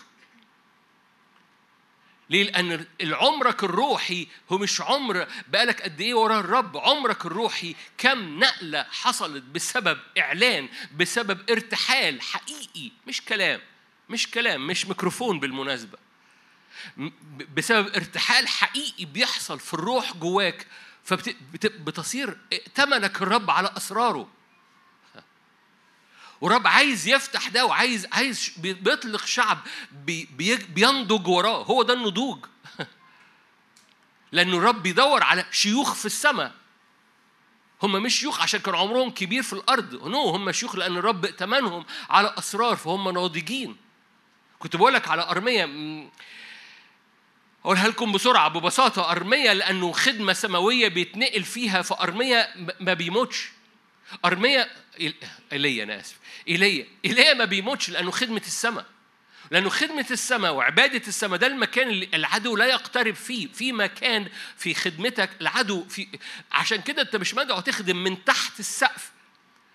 [2.31, 8.39] ليه؟ لأن العمرك الروحي هو مش عمر بقالك قد إيه ورا الرب، عمرك الروحي كم
[8.39, 13.61] نقلة حصلت بسبب إعلان، بسبب ارتحال حقيقي مش كلام،
[14.09, 15.99] مش كلام، مش ميكروفون بالمناسبة.
[17.57, 20.67] بسبب ارتحال حقيقي بيحصل في الروح جواك
[21.05, 24.29] فبتصير ائتمنك الرب على أسراره.
[26.41, 29.59] ورب عايز يفتح ده وعايز عايز بيطلق شعب
[29.93, 30.29] بي
[30.69, 31.65] بينضج وراه.
[31.65, 32.47] هو ده النضوج.
[34.33, 36.55] لأنه الرب بيدور على شيوخ في السماء.
[37.83, 39.95] هم مش شيوخ عشان كان عمرهم كبير في الأرض.
[39.95, 43.84] نو هم شيوخ لأن الرب ائتمنهم على أسرار فهم ناضجين.
[44.65, 45.65] كنت بقول لك على أرمية
[47.65, 52.49] أقولها لكم بسرعة ببساطة أرمية لأنه خدمة سماوية بيتنقل فيها فأرمية
[52.81, 53.49] ما بيموتش.
[54.25, 54.71] أرمية
[55.53, 56.17] إيليا أنا آسف.
[56.49, 58.87] إيليا إيليا ما بيموتش لأنه خدمة السماء.
[59.51, 63.49] لأنه خدمة السماء وعبادة السماء ده المكان اللي العدو لا يقترب فيه.
[63.53, 66.09] في مكان في خدمتك العدو في
[66.53, 69.14] عشان كده أنت مش مدعو تخدم من تحت السقف.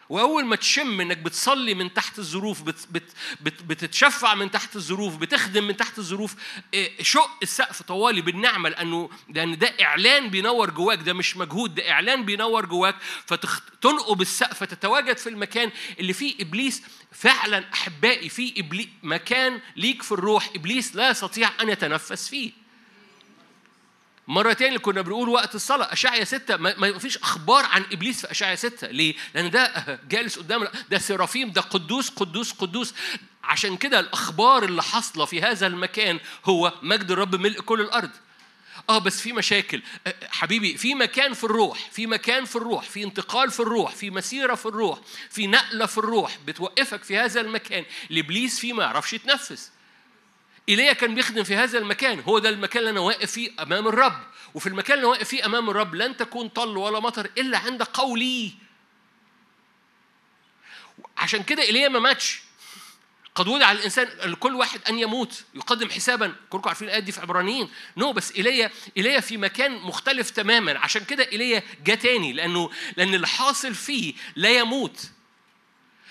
[0.09, 5.15] وأول ما تشم إنك بتصلي من تحت الظروف بت بت بت بتتشفع من تحت الظروف
[5.17, 6.35] بتخدم من تحت الظروف
[6.73, 11.91] إيه، شق السقف طوالي بالنعمة لأنه لأن ده إعلان بينور جواك ده مش مجهود ده
[11.91, 12.95] إعلان بينور جواك
[13.25, 16.83] فتنقب السقف تتواجد في المكان اللي فيه إبليس.
[17.11, 22.51] فعلا أحبائي في ابليس مكان ليك في الروح إبليس لا يستطيع أن يتنفس فيه.
[24.29, 28.55] مرة تاني كنا بنقول وقت الصلاة أشعيا ستة ما فيش أخبار عن إبليس في أشعيا
[28.55, 28.87] ستة.
[28.87, 29.73] ليه؟ لأن ده
[30.11, 32.93] جالس قدام ده سرافيم ده قدوس قدوس قدوس.
[33.43, 38.09] عشان كده الأخبار اللي حاصلة في هذا المكان هو مجد الرب ملء كل الأرض.
[38.89, 39.81] آه بس في مشاكل.
[40.29, 44.55] حبيبي في مكان في الروح في مكان في الروح في انتقال في الروح في مسيرة
[44.55, 47.85] في الروح في نقلة في الروح بتوقفك في هذا المكان.
[48.11, 49.71] الابليس فيه ما يعرفش يتنفس.
[50.69, 52.19] ايليا كان بيخدم في هذا المكان.
[52.19, 54.19] هو ده المكان اللي أنا واقف فيه أمام الرب.
[54.53, 58.53] وفي المكان اللي واقف فيه أمام الرب لن تكون طل ولا مطر إلا عند قولي.
[61.17, 62.41] عشان كده ايليا ما ماتش.
[63.35, 65.43] قد وضع الإنسان لكل واحد أن يموت.
[65.53, 66.35] يقدم حسابا.
[66.49, 67.69] كلكم عارفين الآية دي في عبرانيين.
[67.97, 70.79] نو بس ايليا ايليا في مكان مختلف تماما.
[70.79, 72.33] عشان كده ايليا جه تاني.
[72.33, 75.09] لأنه لأن اللي حاصل فيه لا يموت.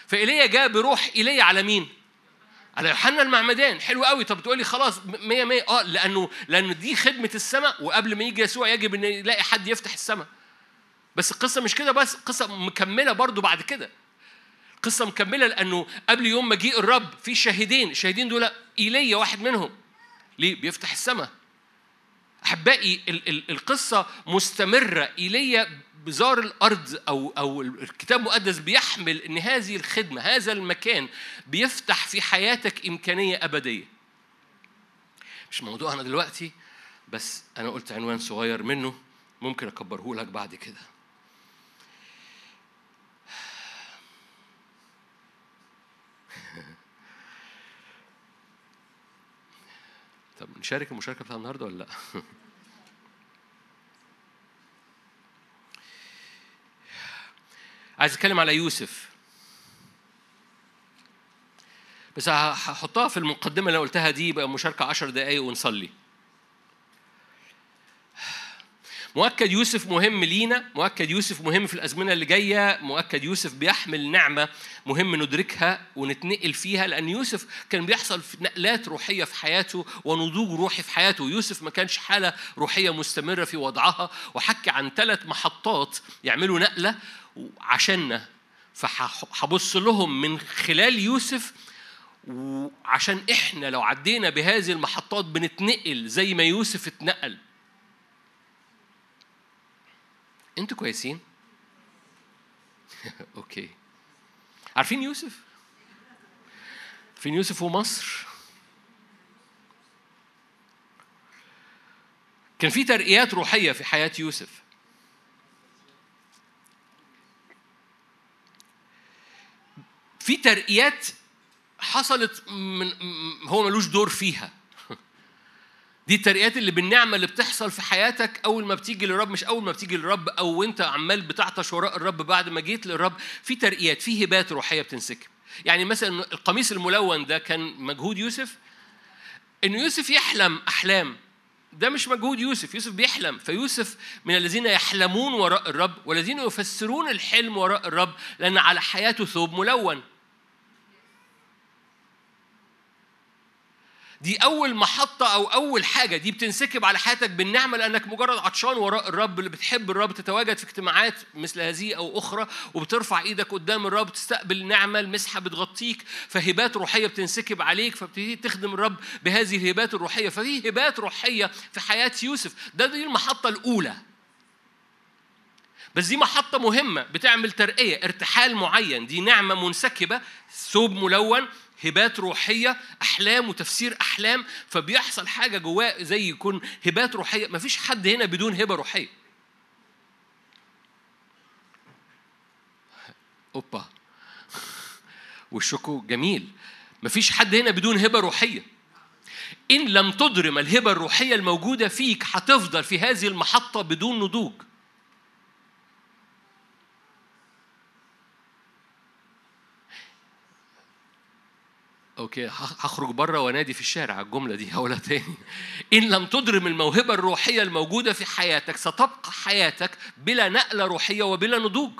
[0.06, 1.97] فايليا جاء بروح ايليا على مين؟
[2.78, 3.80] على يوحنا المعمدان.
[3.80, 4.24] حلو قوي.
[4.24, 8.42] طب تقول لي خلاص 100 100 آه لأنه لأنه دي خدمة السماء وقبل ما يجي
[8.42, 10.26] يسوع يجب إن يلاقي حد يفتح السماء.
[11.16, 13.90] بس القصة مش كده بس قصة مكملة برضو بعد كده.
[14.82, 17.90] قصة مكملة لأنه قبل يوم مجيء الرب في شاهدين.
[17.90, 19.70] الشاهدين دول إيليا واحد منهم.
[20.38, 21.30] ليه؟ بيفتح السماء.
[22.44, 23.00] أحبائي
[23.50, 25.10] القصة مستمرة.
[25.18, 25.68] إيليا
[26.08, 31.08] بزار الأرض أو أو الكتاب المقدس بيحمل إن هذه الخدمة هذا المكان
[31.46, 33.84] بيفتح في حياتك إمكانية أبدية.
[35.50, 36.52] مش موضوعنا دلوقتي
[37.08, 38.94] بس أنا قلت عنوان صغير منه
[39.42, 40.80] ممكن أكبره لك بعد كده.
[50.40, 51.88] طب نشارك المشاركة بتاع النهارده ولا لأ؟
[57.98, 59.08] عايز أتكلم على يوسف.
[62.16, 65.90] بس هحطها في المقدمة اللي قلتها دي بقى مشاركة عشر دقايق ونصلي.
[69.16, 74.48] مؤكد يوسف مهم لينا مؤكد يوسف مهم في الأزمنة اللي جاية مؤكد يوسف بيحمل نعمة
[74.86, 80.82] مهم ندركها ونتنقل فيها لأن يوسف كان بيحصل في نقلات روحية في حياته ونضوج روحي
[80.82, 81.24] في حياته.
[81.30, 86.94] يوسف ما كانش حالة روحية مستمرة في وضعها وحكي عن ثلاث محطات يعملوا نقلة
[87.60, 88.28] عشاننا.
[88.74, 91.52] فهبص لهم من خلال يوسف
[92.26, 97.38] وعشان إحنا لو عدينا بهذه المحطات بنتنقل زي ما يوسف اتنقل.
[100.58, 101.20] أنتوا كويسين؟
[103.36, 103.70] أوكي.
[104.76, 105.38] عارفين يوسف؟
[107.14, 108.26] عارفين يوسف ومصر
[112.58, 114.62] كان في ترقيات روحية في حياة يوسف.
[120.28, 121.06] في ترقيات
[121.78, 122.92] حصلت من
[123.42, 124.50] هو ملوش دور فيها.
[126.08, 129.72] دي الترقيات اللي بالنعمة اللي بتحصل في حياتك أول ما بتيجي للرب مش أول ما
[129.72, 133.12] بتيجي للرب أو وانت عمال بتعطش وراء الرب بعد ما جيت للرب.
[133.42, 135.26] في ترقيات في هبات روحية بتنسكب.
[135.64, 138.56] يعني مثلا القميص الملون ده كان مجهود يوسف؟
[139.64, 141.16] ان يوسف يحلم أحلام.
[141.72, 143.38] ده مش مجهود يوسف يوسف بيحلم.
[143.38, 149.52] فيوسف من الذين يحلمون وراء الرب والذين يفسرون الحلم وراء الرب لأن على حياته ثوب
[149.60, 150.02] ملون.
[154.20, 159.08] دي أول محطة أو أول حاجة دي بتنسكب على حياتك بالنعمة لأنك مجرد عطشان وراء
[159.08, 164.12] الرب اللي بتحب الرب تتواجد في اجتماعات مثل هذه أو أخرى وبترفع إيدك قدام الرب
[164.12, 170.28] تستقبل نعمة المسحة بتغطيك فهبات روحية بتنسكب عليك فبتبتدي تخدم الرب بهذه الهبات الروحية.
[170.28, 173.94] ففي هبات روحية في حياة يوسف ده دي المحطة الأولى.
[175.94, 180.20] بس دي محطة مهمة بتعمل ترقية ارتحال معين دي نعمة منسكبة
[180.70, 181.46] ثوب ملون
[181.84, 187.46] هبات روحية أحلام وتفسير أحلام فبيحصل حاجة جواه زي يكون هبات روحية.
[187.46, 189.08] مفيش حد هنا بدون هبة روحية.
[193.54, 193.88] أوبا.
[195.52, 196.48] وشكو جميل.
[197.02, 198.62] مفيش حد هنا بدون هبة روحية.
[199.70, 204.52] إن لم تدرم الهبة الروحية الموجودة فيك هتفضل في هذه المحطة بدون نضوج.
[212.18, 214.20] أوكي هخرج بره وأنادي في الشارع.
[214.20, 215.34] الجملة دي هقولها تاني.
[215.92, 221.92] إن لم تدرم الموهبة الروحية الموجودة في حياتك ستبقى حياتك بلا نقلة روحية وبلا نضوج.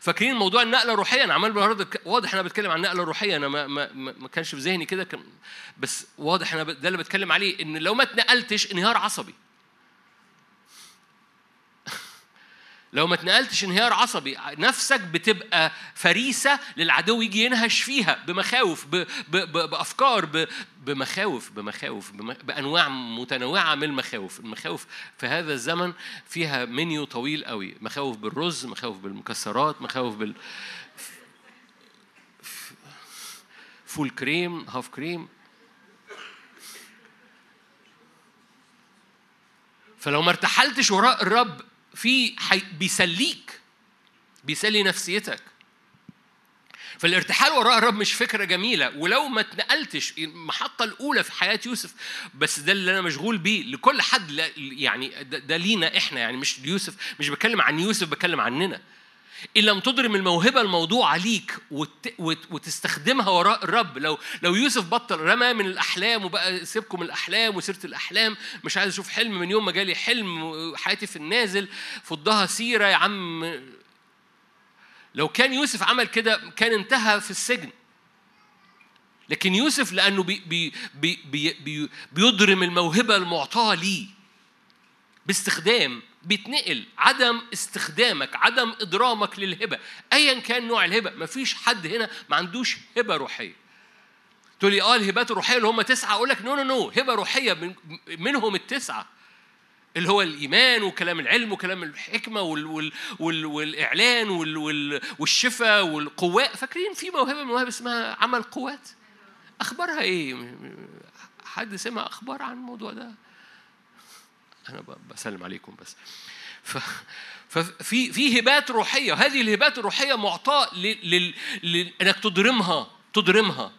[0.00, 3.66] فاكرين موضوع النقلة الروحية؟ أنا عمال النهارده واضح أنا بتكلم عن النقله الروحيه أنا ما
[3.66, 5.06] ما ما كانش في ذهني كده
[5.78, 7.62] بس واضح أنا ده اللي بتكلم عليه.
[7.62, 9.34] إن لو ما اتنقلتش انهيار عصبي.
[12.92, 18.96] لو ما اتنقلتش انهيار عصبي نفسك بتبقى فريسة للعدو يجي ينهش فيها بمخاوف ب
[19.28, 22.12] ب ب بأفكار ب بمخاوف بمخاوف
[22.44, 24.40] بأنواع متنوعة من المخاوف.
[24.40, 24.86] المخاوف
[25.18, 25.92] في هذا الزمن
[26.26, 27.76] فيها منيو طويل قوي.
[27.80, 30.34] مخاوف بالرز مخاوف بالمكسرات مخاوف بال
[33.86, 35.28] full cream half cream.
[39.98, 42.62] فلو ما ارتحلتش وراء الرب في حي...
[42.78, 43.60] بيسليك
[44.44, 45.40] بيسلي نفسيتك.
[46.98, 48.96] فالارتحال وراء الرب مش فكرة جميلة.
[48.96, 51.94] ولو ما اتنقلتش المحطة الأولى في حياة يوسف
[52.34, 57.14] بس ده اللي أنا مشغول بيه لكل حد يعني ده لينا إحنا يعني مش يوسف
[57.20, 58.80] مش بتكلم عن يوسف بتكلم عننا.
[59.56, 62.14] إن لم تضرم الموهبة الموضوعة ليك وت...
[62.18, 62.38] وت...
[62.50, 63.98] وتستخدمها وراء الرب.
[63.98, 69.08] لو لو يوسف بطل رمى من الأحلام وبقى سيبكم الأحلام وسيرة الأحلام مش عايز أشوف
[69.08, 71.68] حلم من يوم ما جالي حلم حياتي في النازل
[72.02, 73.60] فضها سيرة يا عم.
[75.14, 77.70] لو كان يوسف عمل كده كان انتهى في السجن.
[79.28, 81.18] لكن يوسف لأنه بي بي بي
[81.64, 84.06] بي بيضرم الموهبة المعطاة ليه
[85.26, 89.78] باستخدام بيتنقل عدم استخدامك عدم إدرامك للهبة.
[90.12, 93.52] أيا كان نوع الهبة مفيش حد هنا ما عندوش هبة روحية.
[94.60, 97.52] تقول لي آه الهبات الروحية اللي هم تسعة؟ أقول لك no no no هبة روحية
[97.52, 97.74] من
[98.18, 99.06] منهم التسعة
[99.96, 106.56] اللي هو الإيمان وكلام العلم وكلام الحكمة وال وال وال والإعلان وال وال والشفاء والقوات.
[106.56, 108.88] فاكرين في موهبة من المواهب اسمها عمل قوات؟
[109.60, 110.56] أخبارها إيه؟
[111.44, 113.14] حد سمع أخبار عن الموضوع ده؟
[114.68, 115.96] أنا بسلم عليكم بس.
[116.62, 116.78] ف
[117.48, 120.74] ففي في هبات روحية هذه الهبات الروحية معطاء
[121.62, 123.72] لانك تضرمها تضرمها.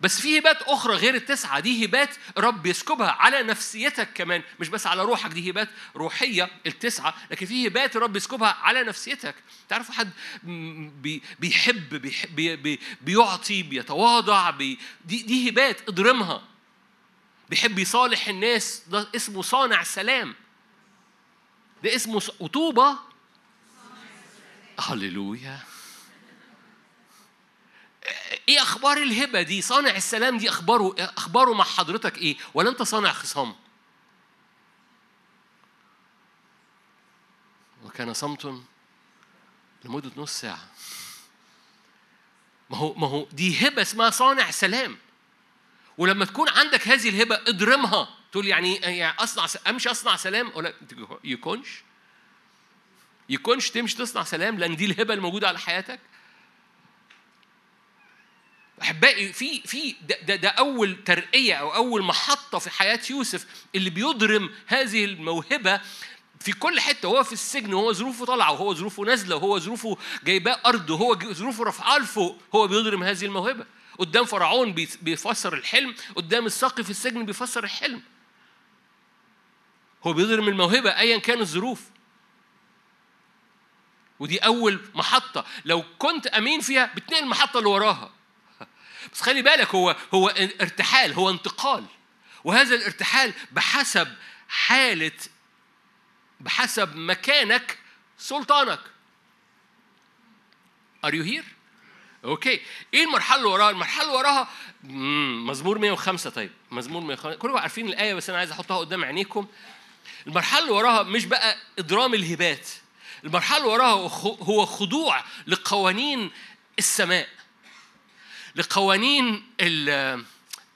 [0.00, 4.86] بس في هبات أخرى غير التسعة دي هبات رب يسكبها على نفسيتك كمان مش بس
[4.86, 9.34] على روحك دي هبات روحية التسعة لكن في هبات رب يسكبها على نفسيتك.
[9.68, 10.10] تعرفوا حد
[11.40, 16.42] بيحب, بيحب بيعطي بيتواضع بي دي دي هبات اضرمها.
[17.48, 20.34] بيحب يصالح الناس ده اسمه صانع سلام.
[21.84, 22.98] ده اسمه وطوبة.
[24.80, 25.60] هللويا.
[28.48, 33.12] إيه أخبار الهبة دي؟ صانع السلام دي أخباره أخباره مع حضرتك إيه؟ ولا أنت صانع
[33.12, 33.54] خصام؟
[37.84, 38.62] وكان صمت
[39.84, 40.68] لمدة نص ساعة.
[42.70, 44.98] ما هو ما هو دي هبة اسمها صانع سلام.
[45.98, 48.08] ولما تكون عندك هذه الهبة اضرمها.
[48.32, 50.52] تقول يعني يعني أصنع أمشي أصنع سلام.
[50.54, 50.74] ولا
[51.24, 51.68] يكونش
[53.28, 56.00] يكونش تمشي تصنع سلام لأن دي الهبة الموجودة على حياتك.
[58.82, 63.90] أحبائي في في ده, ده, ده أول ترقية أو أول محطة في حياة يوسف اللي
[63.90, 65.80] بيضرم هذه الموهبة
[66.40, 67.06] في كل حتة.
[67.06, 71.64] هو في السجن وهو ظروفه طالعة وهو ظروفه نازلة وهو ظروفه جايباه ارض وهو ظروفه
[71.64, 73.66] رافعاه لفوق هو بيضرم هذه الموهبة.
[73.98, 74.72] قدام فرعون
[75.02, 78.02] بيفسر الحلم قدام الساقي في السجن بيفسر الحلم.
[80.04, 81.82] هو بيضرب الموهبة أيا كان الظروف.
[84.18, 85.44] ودي أول محطة.
[85.64, 88.10] لو كنت أمين فيها بتنقل المحطة اللي وراها.
[89.12, 91.84] بس خلي بالك هو هو ارتحال هو انتقال.
[92.44, 94.14] وهذا الارتحال بحسب
[94.48, 95.12] حالة
[96.40, 97.78] بحسب مكانك
[98.18, 98.80] سلطانك.
[101.06, 101.57] Are you here؟
[102.24, 102.60] أوكي.
[102.94, 104.48] إيه المرحلة اللي وراها؟ المرحلة اللي وراها
[105.46, 106.50] مزمور 105 طيب.
[106.70, 109.46] مزمور 105 كلكم عارفين الآية بس أنا عايز أحطها قدام عينيكم.
[110.26, 112.68] المرحلة اللي وراها مش بقى إدرام الهبات.
[113.24, 114.10] المرحلة اللي وراها
[114.42, 116.30] هو خضوع لقوانين
[116.78, 117.28] السماء.
[118.54, 120.24] لقوانين ال-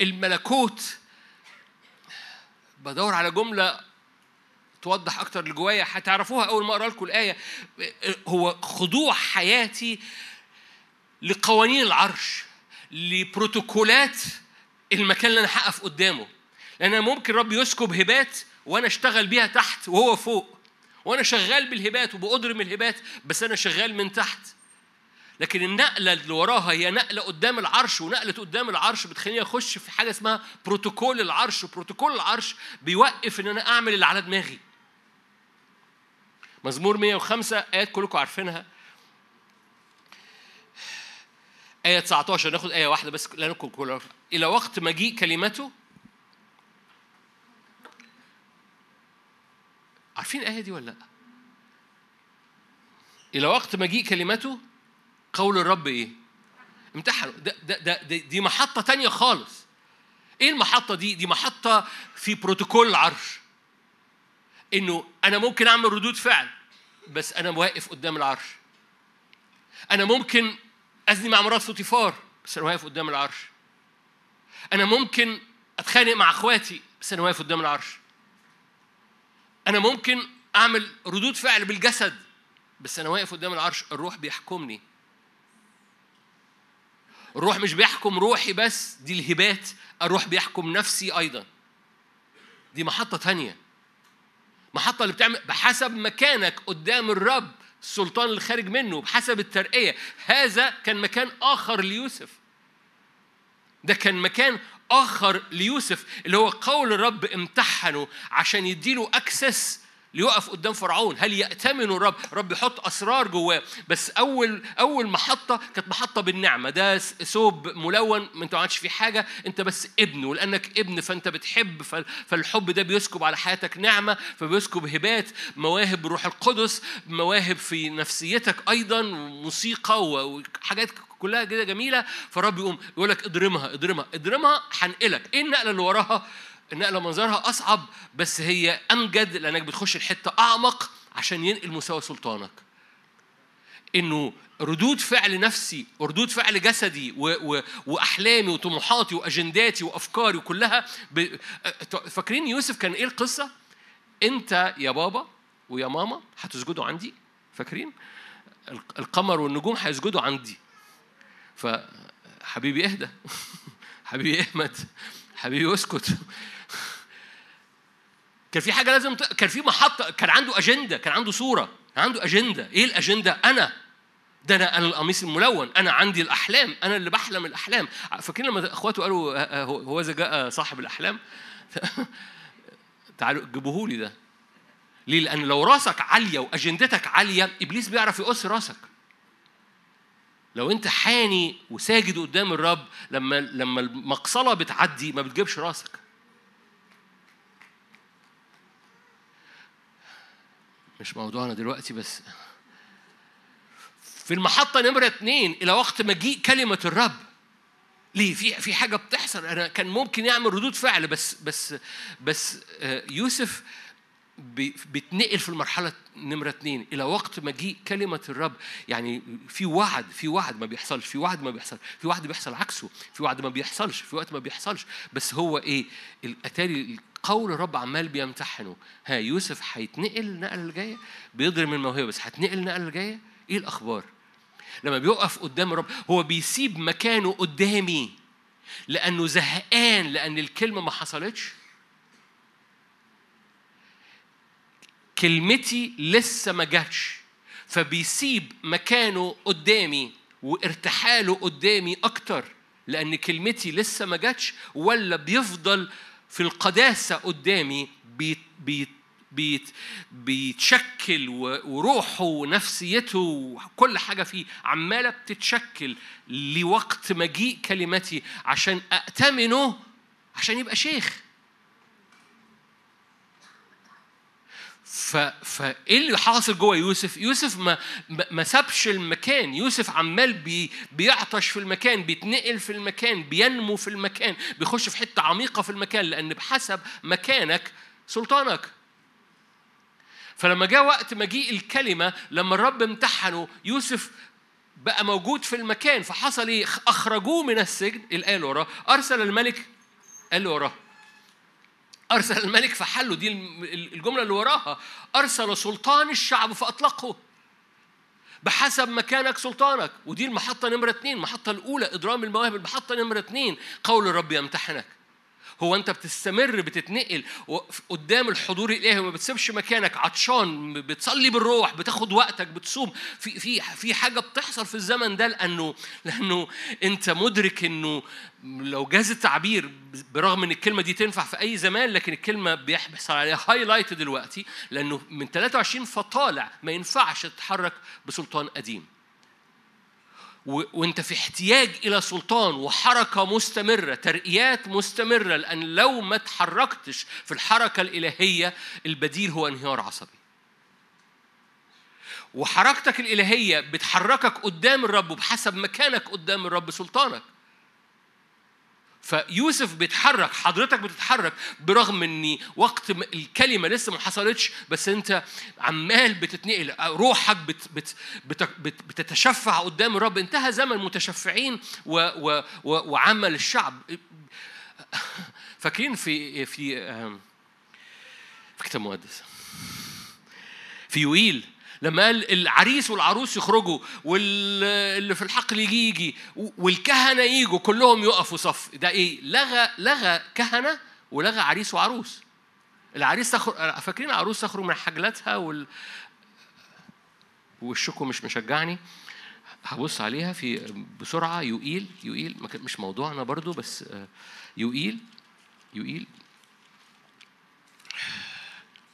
[0.00, 0.96] الملكوت.
[2.78, 3.80] بدور على جملة
[4.82, 7.36] توضح أكتر اللي جوايا هتعرفوها أول ما أقرأ لكم الآية.
[8.28, 9.98] هو خضوع حياتي
[11.22, 12.44] لقوانين العرش
[12.90, 14.16] لبروتوكولات
[14.92, 16.26] المكان اللي أنا هقف قدامه.
[16.80, 20.58] لأن ممكن رب يسكب هبات وأنا أشتغل بيها تحت وهو فوق
[21.04, 24.38] وأنا شغال بالهبات وبأضرم الهبات بس أنا شغال من تحت.
[25.40, 30.10] لكن النقلة اللي وراها هي نقلة قدام العرش ونقلة قدام العرش بتخليني أخش في حاجة
[30.10, 31.64] اسمها بروتوكول العرش.
[31.64, 34.58] وبروتوكول العرش بيوقف إن أنا أعمل اللي على دماغي.
[36.64, 38.66] مزمور 105 آيات كلكم عارفينها.
[41.86, 44.00] آية 19 ناخد آية واحدة بس لأنكم كلها
[44.32, 45.70] إلى وقت مجيء كلمته
[50.16, 50.96] عارفين الآية دي ولا لأ؟
[53.34, 54.58] إلى وقت مجيء كلمته
[55.32, 56.08] قول الرب إيه؟
[56.96, 59.66] امتحنوا ده ده ده دي محطة تانية خالص.
[60.40, 63.40] إيه المحطة دي؟ دي محطة في بروتوكول العرش.
[64.74, 66.48] إنه أنا ممكن أعمل ردود فعل
[67.08, 68.44] بس أنا واقف قدام العرش.
[69.90, 70.54] أنا ممكن
[71.08, 73.36] أزني مع مرات فوتيفار بس أنا واقف قدام العرش.
[74.72, 75.40] أنا ممكن
[75.78, 77.98] أتخانق مع إخواتي بس أنا واقف قدام العرش.
[79.68, 80.22] أنا ممكن
[80.56, 82.14] أعمل ردود فعل بالجسد
[82.80, 84.80] بس أنا واقف قدام العرش الروح بيحكمني.
[87.36, 89.68] الروح مش بيحكم روحي بس دي الهبات
[90.02, 91.44] الروح بيحكم نفسي أيضا
[92.74, 93.56] دي محطة تانية
[94.74, 97.52] محطة اللي بتعمل بحسب مكانك قدام الرب
[97.82, 99.96] السلطان اللي خارج منه بحسب الترقية.
[100.26, 102.28] هذا كان مكان آخر ليوسف.
[103.84, 104.58] ده كان مكان
[104.90, 109.80] آخر ليوسف اللي هو قول الرب امتحنه عشان يديله أكسس
[110.14, 111.16] ليقف قدام فرعون.
[111.18, 113.62] هل يأتمن الرب؟ رب يحط أسرار جواه.
[113.88, 116.70] بس أول أول محطة كانت محطة بالنعمة.
[116.70, 119.26] ده ثوب ملون ما أنت ما عادش فيه حاجة.
[119.46, 124.86] أنت بس ابن ولأنك ابن فأنت بتحب فال- فالحب ده بيسكب على حياتك نعمة فبيسكب
[124.94, 125.28] هبات.
[125.56, 129.02] مواهب روح القدس مواهب في نفسيتك أيضا
[129.42, 130.88] موسيقى و- وحاجات
[131.18, 132.04] كلها كده جميلة.
[132.30, 135.22] فالرب يقوم يقول لك اضرمها اضرمها اضرمها هنقلك.
[135.34, 136.26] إيه النقلة اللي وراها؟
[136.72, 142.50] النقلة منظرها أصعب بس هي أمجد لأنك بتخش الحته أعمق عشان ينقل مستوى سلطانك.
[143.94, 151.36] إنه ردود فعل نفسي وردود فعل جسدي و و وأحلامي وطموحاتي وأجنداتي وأفكاري وكلها ب...
[152.10, 153.50] فاكرين يوسف كان إيه القصة؟
[154.22, 155.26] أنت يا بابا
[155.68, 157.14] ويا ماما هتسجدوا عندي؟
[157.54, 157.92] فاكرين؟
[158.98, 160.58] القمر والنجوم هيسجدوا عندي.
[161.56, 163.08] فحبيبي اهدى.
[164.04, 164.76] حبيبي احمد.
[165.36, 166.08] حبيبي اسكت.
[168.52, 169.22] كان في حاجة لازم ت...
[169.22, 172.68] كان في محطة كان عنده أجندة كان عنده صورة كان عنده أجندة.
[172.72, 173.72] إيه الأجندة؟ أنا.
[174.44, 175.70] ده أنا أنا القميص الملون.
[175.76, 176.74] أنا عندي الأحلام.
[176.82, 177.88] أنا اللي بحلم الأحلام.
[178.22, 181.18] فاكرين لما أخواته قالوا آه، آه، هو إذا جاء صاحب الأحلام؟
[183.18, 184.12] تعالوا جيبوه لي ده.
[185.06, 188.76] ليه؟ لأن لو راسك عالية وأجندتك عالية إبليس بيعرف يقص راسك.
[190.54, 196.01] لو أنت حاني وساجد قدام الرب لما لما المقصلة بتعدي ما بتجيبش راسك.
[201.02, 202.20] مش موضوعنا دلوقتي بس
[204.24, 207.12] في المحطة نمرة اتنين إلى وقت مجيء كلمة الرب.
[208.14, 209.46] ليه؟ في في حاجة بتحصل.
[209.46, 211.74] أنا كان ممكن يعمل ردود فعل بس بس
[212.20, 213.62] بس آه، يوسف
[214.38, 216.86] بي- بيتنقل في المرحلة نمرة اتنين.
[216.92, 218.52] إلى وقت مجيء كلمة الرب
[218.88, 222.88] يعني في وعد في وعد ما بيحصلش في وعد ما بيحصل في وعد بيحصل عكسه
[223.14, 224.86] في وعد ما بيحصلش في وقت ما بيحصلش.
[225.12, 225.84] بس هو إيه؟
[226.24, 228.76] الأتاري قول الرب عمال بيمتحنه.
[229.06, 230.96] ها يوسف هيتنقل النقلة اللي جاية؟
[231.34, 233.18] بيضرب الموهبة بس هتنقل النقلة اللي جاية؟
[233.50, 234.04] إيه الأخبار؟
[234.84, 238.10] لما بيقف قدام الرب هو بيسيب مكانه قدامي.
[238.88, 241.52] لأنه زهقان لأن الكلمة ما حصلتش.
[245.18, 247.16] كلمتي لسه ما جاتش.
[247.66, 250.12] فبيسيب مكانه قدامي
[250.42, 252.44] وارتحاله قدامي أكتر.
[252.86, 255.90] لأن كلمتي لسه ما جاتش ولا بيفضل
[256.32, 258.88] في القداسة قدامي بيت بيت
[259.32, 259.70] بيت
[260.12, 261.28] بيتشكل
[261.64, 265.96] وروحه ونفسيته وكل حاجة فيه عمالة بتتشكل
[266.28, 269.78] لوقت مجيء كلمتي عشان أأتمنه
[270.36, 271.20] عشان يبقى شيخ.
[274.92, 277.78] فايه اللي حاصل جوه يوسف؟ يوسف ما
[278.30, 280.70] ما سابش المكان، يوسف عمال بي...
[280.92, 286.04] بيعطش في المكان، بيتنقل في المكان، بينمو في المكان، بيخش في حتة عميقة في المكان
[286.04, 287.72] لأن بحسب مكانك
[288.06, 288.70] سلطانك.
[290.36, 294.10] فلما جاء وقت مجيء الكلمة لما الرب امتحنه يوسف
[294.76, 299.66] بقى موجود في المكان فحصل إيه؟ أخرجوه من السجن الآية اللي وراه، أرسل الملك
[300.32, 300.72] قال وراه
[302.12, 303.28] أرسل الملك فحله دي
[303.72, 304.78] الجملة اللي وراها.
[305.16, 307.16] أرسل سلطان الشعب فأطلقه.
[308.42, 309.90] بحسب مكانك سلطانك.
[310.06, 314.86] ودي المحطة نمرة اثنين المحطة الأولى إضرام المواهب المحطة نمرة اثنين قول الرب يمتحنك.
[315.62, 317.24] هو انت بتستمر بتتنقل
[317.88, 322.92] قدام الحضور الإلهي وما بتسيبش مكانك عطشان بتصلي بالروح بتاخد وقتك بتصوم.
[323.18, 326.48] في في في حاجة بتحصل في الزمن ده لأنه لأنه
[326.82, 328.02] أنت مدرك إنه
[328.44, 329.70] لو جاز التعبير
[330.14, 335.00] برغم إن الكلمة دي تنفع في أي زمان لكن الكلمة بيحصل عليها highlight دلوقتي لأنه
[335.10, 337.72] من 23 فطالع ما ينفعش تتحرك
[338.06, 338.86] بسلطان قديم.
[340.46, 347.80] وانت في احتياج إلى سلطان وحركة مستمرة ترقيات مستمرة لأن لو ما تحركتش في الحركة
[347.80, 348.54] الإلهية
[348.86, 350.18] البديل هو انهيار عصبي.
[352.34, 357.22] وحركتك الإلهية بتحركك قدام الرب وبحسب مكانك قدام الرب سلطانك.
[359.02, 365.22] فيوسف بيتحرك حضرتك بتتحرك برغم إن وقت الكلمة لسه ما حصلتش بس أنت
[365.58, 367.94] عمال بتتنقل روحك بت بت
[368.24, 370.18] بت بت بتتشفع قدام الرب.
[370.18, 373.82] انتهى زمن متشفعين و و و وعمل الشعب.
[375.58, 376.86] فاكرين في في
[378.58, 379.22] في كتاب مقدس
[380.88, 381.44] في يويل
[381.82, 388.74] لما قال العريس والعروس يخرجوا واللي في الحقل يجي يجي والكهنة يجوا كلهم يقفوا صف.
[388.74, 390.78] ده إيه؟ لغى لغى كهنة
[391.12, 392.22] ولغى عريس وعروس.
[392.96, 395.66] العريس تخرج فاكرين العروس تخرج من حجلتها وال
[397.62, 398.78] وشكم مش مشجعني؟
[399.64, 403.84] هبص عليها في بسرعة يوئيل يوئيل مش موضوعنا برضو بس
[404.56, 404.98] يوئيل
[405.74, 406.06] يوئيل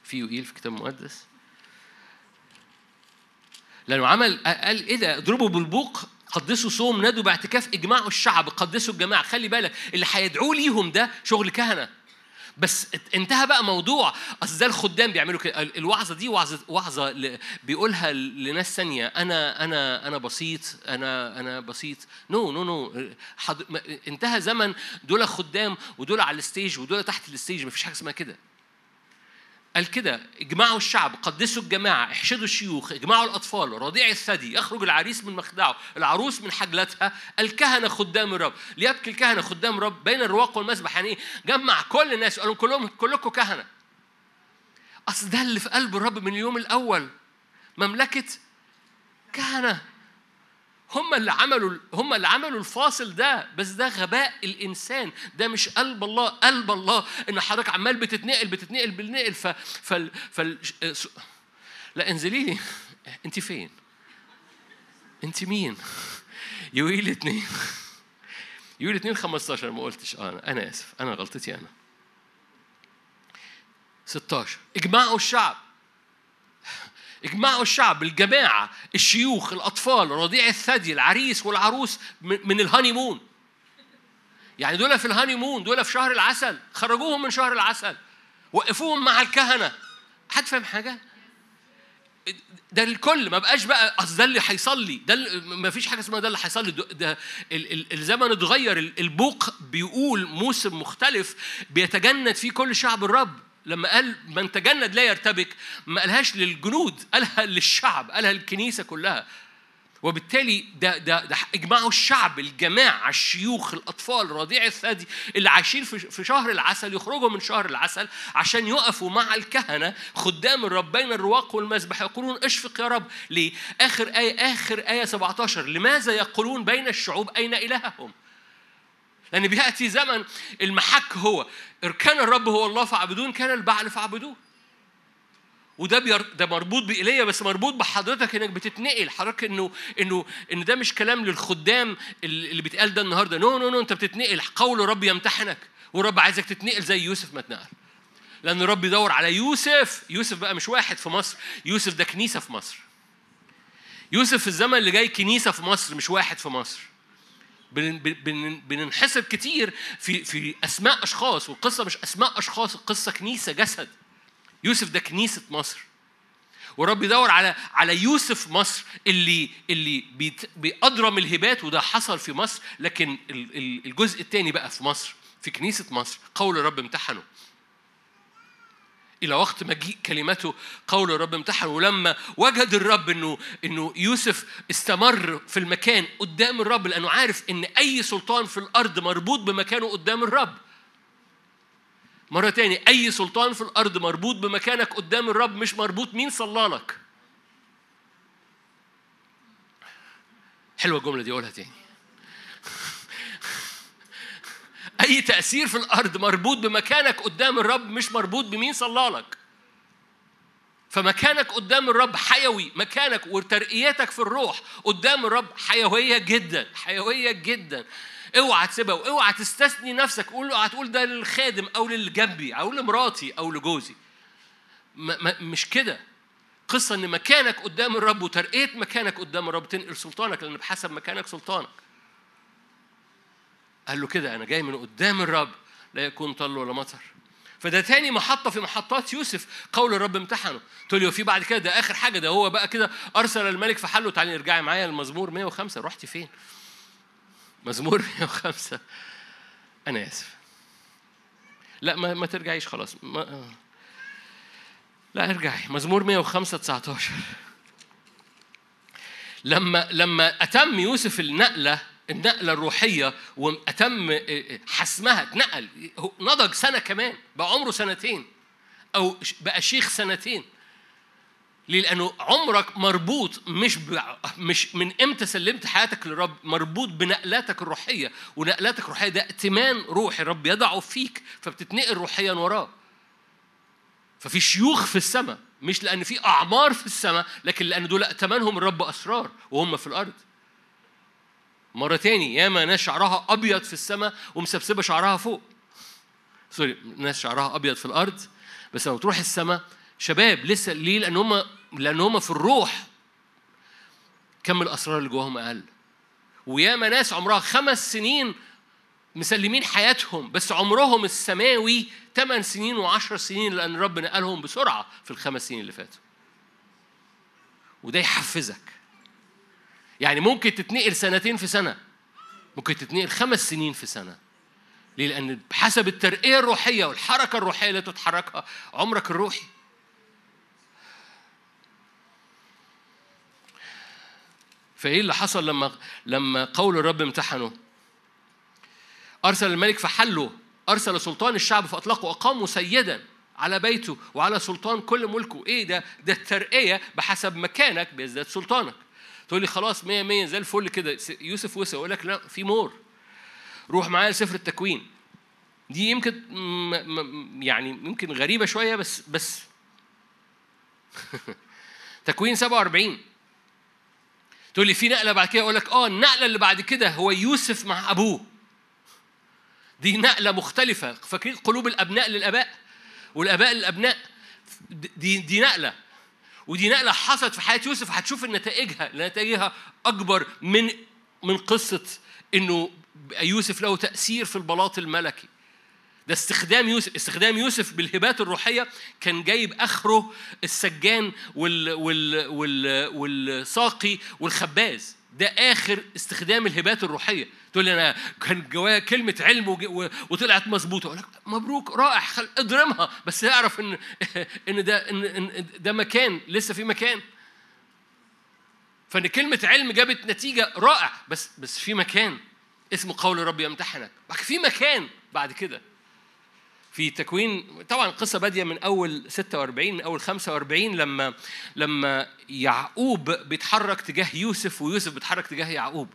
[0.05, 1.28] في يوئيل في كتاب مقدس.
[3.89, 9.23] لأنه عمل قال إيه ده؟ اضربوا بالبوق قدسوا صوم نادوا باعتكاف اجمعوا الشعب قدسوا الجماعة.
[9.23, 11.89] خلي بالك اللي هيدعوه ليهم ده شغل كهنة.
[12.59, 14.15] بس انتهى بقى موضوع.
[14.43, 15.63] أصل ده الخدام بيعملوا كده.
[15.63, 19.07] الوعظة دي وعظه وعظة بيقولها لناس ثانية.
[19.07, 21.99] أنا أنا أنا بسيط أنا أنا بسيط.
[22.31, 22.93] no no no
[24.09, 24.75] انتهى زمن
[25.05, 27.67] دول خدام ودول على ال stage ودول تحت ال stage.
[27.67, 28.37] مفيش حاجة اسمها كده.
[29.79, 35.37] قال كده اجمعوا الشعب قدسوا الجماعة احشدوا الشيوخ اجمعوا الأطفال رضيع الثدي يخرج العريس من
[35.37, 38.53] مخدعه العروس من حجلتها الكهنة خدام الرب.
[38.77, 43.31] ليبكي الكهنة خدام الرب بين الرواق والمذبح يعني إيه جمع كل الناس قالوا كلهم كلكم
[43.31, 43.65] كهنة.
[45.09, 47.09] أصل ده اللي في قلب الرب من اليوم الأول.
[47.77, 48.25] مملكة
[49.33, 49.83] كهنة.
[50.91, 55.13] هم اللي عملوا هم اللي عملوا الفاصل ده بس ده غباء الإنسان.
[55.35, 57.07] ده مش قلب الله قلب الله.
[57.29, 59.47] إن حضرتك عمال بتتنقل بتتنقل بالنقل ف
[59.83, 60.59] فال فال
[61.95, 62.59] لا انزلي لي.
[63.27, 63.71] انت فين؟
[65.25, 65.77] انت مين؟
[66.75, 67.47] يويل اتنين.
[68.81, 70.17] يويل اتنين 15 ما قلتش.
[70.17, 70.95] أنا أنا آسف.
[71.01, 71.69] أنا غلطتي أنا.
[74.07, 75.68] 16 اجمعوا الشعب.
[77.25, 83.21] اجمعوا الشعب الجماعة الشيوخ الأطفال رضيع الثدي العريس والعروس من ال honeymoon
[84.59, 86.59] يعني دول في ال honeymoon دول في شهر العسل.
[86.75, 87.97] خرجوهم من شهر العسل.
[88.53, 89.73] وقفوهم مع الكهنة.
[90.31, 90.99] حد فاهم حاجة؟
[92.73, 93.31] ده الكل.
[93.31, 94.97] ما بقاش بقى أصل ده اللي هيصلي.
[94.97, 96.71] ده ما فيش حاجة اسمها ده اللي هيصلي.
[96.73, 97.19] ده
[97.93, 98.79] الزمن اتغير.
[98.79, 101.37] البوق بيقول موسم مختلف
[101.71, 103.39] بيتجند فيه كل شعب الرب.
[103.69, 105.49] لما قال من تجند لا يرتبك
[105.87, 109.27] ما قالهاش للجنود قالها للشعب قالها للكنيسة كلها
[110.03, 115.07] وبالتالي ده ده ده اجمعوا الشعب الجماعة الشيوخ الأطفال رضيع الثدي
[115.37, 120.93] اللي عايشين في شهر العسل يخرجوا من شهر العسل عشان يقفوا مع الكهنة خدام الرب
[120.93, 126.65] بين الرواق والمذبح يقولون اشفق يا رب ليه؟ آخر آية آخر آية 17 لماذا يقولون
[126.65, 128.13] بين الشعوب أين إلههم؟
[129.33, 130.25] لأن بيأتي زمن
[130.63, 131.47] المحك هو.
[131.99, 134.37] كان الرب هو الله فاعبدوه كان البعل فاعبدوه.
[135.79, 136.21] وده بير...
[136.21, 139.11] ده مربوط بإيليا بس مربوط بحضرتك إنك بتتنقل.
[139.11, 139.71] حضرتك انه
[140.01, 143.39] انه إن ده مش كلام للخدام اللي بيتقال ده النهارده.
[143.39, 144.41] no no no أنت بتتنقل.
[144.41, 145.59] قول الرب يمتحنك.
[145.93, 147.67] والرب عايزك تتنقل زي يوسف ما اتنقل.
[148.43, 150.03] لأن الرب يدور على يوسف.
[150.11, 151.37] يوسف بقى مش واحد في مصر.
[151.65, 152.79] يوسف ده كنيسة في مصر.
[154.13, 156.81] يوسف في الزمن اللي جاي كنيسة في مصر مش واحد في مصر.
[157.73, 163.89] بننحسب كتير في في أسماء أشخاص والقصة مش أسماء أشخاص القصة كنيسة جسد.
[164.65, 165.79] يوسف ده كنيسة مصر.
[166.77, 170.05] ورب يدور على على يوسف مصر اللي اللي
[170.57, 175.51] بيأضرم الهبات وده حصل في مصر لكن ال- ال- الجزء الثاني بقى في مصر في
[175.51, 177.23] كنيسة مصر قول الرب امتحنه.
[179.23, 180.55] إلى وقت مجيء كلمته
[180.89, 187.11] قول الرب امتحن ولما وجد الرب إنه إنه يوسف استمر في المكان قدام الرب لأنه
[187.11, 190.55] عارف إن أي سلطان في الأرض مربوط بمكانه قدام الرب.
[192.31, 196.99] مرة تاني أي سلطان في الأرض مربوط بمكانك قدام الرب مش مربوط مين صلى لك.
[200.79, 201.71] حلوة الجملة دي أقولها تاني.
[205.09, 209.39] أي تأثير في الأرض مربوط بمكانك قدام الرب مش مربوط بمين صلى لك.
[210.91, 217.85] فمكانك قدام الرب حيوي، مكانك وترقيتك في الروح قدام الرب حيوية جدا، حيوية جدا.
[218.39, 223.33] اوعى تسيبها واوعى تستثني نفسك، قول اوعى تقول ده للخادم أو للي جنبي أو لمراتي
[223.39, 223.95] أو لجوزي.
[224.95, 226.01] ما ما مش كده.
[226.69, 231.69] قصة إن مكانك قدام الرب وترقية مكانك قدام الرب تنقل سلطانك لأن بحسب مكانك سلطانك.
[233.89, 235.51] قال له كده أنا جاي من قدام الرب
[235.95, 236.99] لا يكون طل ولا مطر.
[237.61, 240.61] فده تاني محطة في محطات يوسف قول الرب امتحنه.
[240.89, 244.11] تقول لي وفي بعد كده ده آخر حاجة ده هو بقى كده أرسل الملك فحله
[244.11, 246.29] تعالي ارجعي معايا المزمور 105 رحتي فين؟
[247.65, 248.81] مزمور 105
[249.89, 250.35] أنا آسف.
[251.81, 252.97] لا ما, ما ترجعيش خلاص.
[253.03, 253.51] ما
[255.15, 255.61] لا ارجعي.
[255.69, 257.11] مزمور 105 19
[259.45, 261.79] لما لما أتم يوسف النقلة
[262.11, 264.19] النقلة الروحية وأتم
[264.67, 265.69] حسمها اتنقل.
[266.21, 268.27] نضج سنة كمان بقى عمره سنتين
[268.95, 270.45] أو بقى شيخ سنتين.
[271.69, 274.01] ليه؟ لأنه عمرك مربوط مش ب...
[274.39, 278.13] مش من إمتى سلمت حياتك للرب مربوط بنقلاتك الروحية.
[278.37, 282.69] ونقلاتك الروحية ده ائتمان روحي الرب يضعه فيك فبتتنقل روحيا وراه.
[284.21, 288.83] ففي شيوخ في السماء مش لأن في أعمار في السماء لكن لأن دول ائتمنهم الرب
[288.83, 290.13] أسرار وهم في الأرض.
[291.75, 295.43] مرة تاني ياما ناس شعرها أبيض في السماء ومسبسبة شعرها فوق.
[296.51, 298.21] سوري ناس شعرها أبيض في الأرض
[298.75, 299.65] بس لما تروح السماء
[299.99, 301.43] شباب لسه ليه؟ لأن هم
[301.73, 302.87] لأن هم في الروح.
[304.45, 305.63] كم الأسرار اللي جواهم أقل.
[306.47, 308.35] وياما ناس عمرها خمس سنين
[309.15, 315.49] مسلمين حياتهم بس عمرهم السماوي ثمان سنين وعشر سنين لأن الرب نقلهم بسرعة في الخمس
[315.49, 316.01] سنين اللي فاتوا.
[317.83, 318.78] وده يحفزك.
[320.01, 321.77] يعني ممكن تتنقل سنتين في سنة.
[322.57, 324.19] ممكن تتنقل خمس سنين في سنة.
[324.99, 328.45] ليه؟ لأن بحسب الترقية الروحية والحركة الروحية اللي تتحركها
[328.75, 329.43] عمرك الروحي.
[334.77, 335.73] فإيه اللي حصل لما
[336.07, 337.53] لما قول الرب امتحنه؟
[339.25, 340.33] أرسل الملك فحله.
[340.69, 342.11] أرسل سلطان الشعب فأطلقه.
[342.11, 343.05] أقامه سيدا
[343.37, 345.45] على بيته وعلى سلطان كل ملكه.
[345.47, 348.75] إيه ده؟ ده الترقية بحسب مكانك بيزداد سلطانك.
[349.29, 350.99] تقول لي خلاص مية مية زي الفل كده.
[351.21, 352.73] يوسف وسع يقول لك لا في مور.
[353.71, 354.87] روح معايا لسفر التكوين.
[355.71, 356.23] دي يمكن
[357.43, 359.43] يعني يمكن غريبة شوية بس بس.
[362.05, 362.99] تكوين 47
[364.55, 367.67] تقول لي في نقلة بعد كده؟ أقول لك آه النقلة اللي بعد كده هو يوسف
[367.67, 368.25] مع أبوه.
[369.81, 370.93] دي نقلة مختلفة.
[370.93, 372.55] فاكرين قلوب الأبناء للآباء؟
[373.15, 373.97] والآباء للأبناء
[374.97, 375.75] دي دي نقلة.
[376.49, 378.91] ودي نقلة حصلت في حياة يوسف هتشوف نتائجها.
[378.95, 379.53] نتائجها
[379.87, 380.71] أكبر من
[381.23, 381.83] من قصة
[382.35, 382.71] إنه
[383.21, 385.29] يوسف له تأثير في البلاط الملكي.
[386.07, 388.69] ده استخدام يوسف استخدام يوسف بالهبات الروحية
[389.01, 390.13] كان جايب آخره
[390.45, 394.98] السجان وال وال والساقي والخباز.
[395.19, 397.29] ده آخر استخدام الهبات الروحية.
[397.53, 399.49] تقول لي أنا كان جوايا كلمة علم
[400.11, 400.87] وطلعت مظبوطة.
[400.87, 402.29] أقول لك مبروك رائع خل...
[402.39, 402.91] اضرمها.
[403.07, 403.79] بس أعرف إن
[404.49, 407.01] إن ده إن إن ده مكان لسه في مكان.
[408.89, 410.93] فإن كلمة علم جابت نتيجة رائع.
[411.09, 412.19] بس بس في مكان.
[412.73, 413.91] اسمه قول الرب يمتحنك.
[414.13, 415.61] في مكان بعد كده.
[416.79, 421.15] في تكوين طبعا القصة بادية من أول 46 من أول 45 لما
[421.57, 425.89] لما يعقوب بيتحرك تجاه يوسف ويوسف بيتحرك تجاه يعقوب.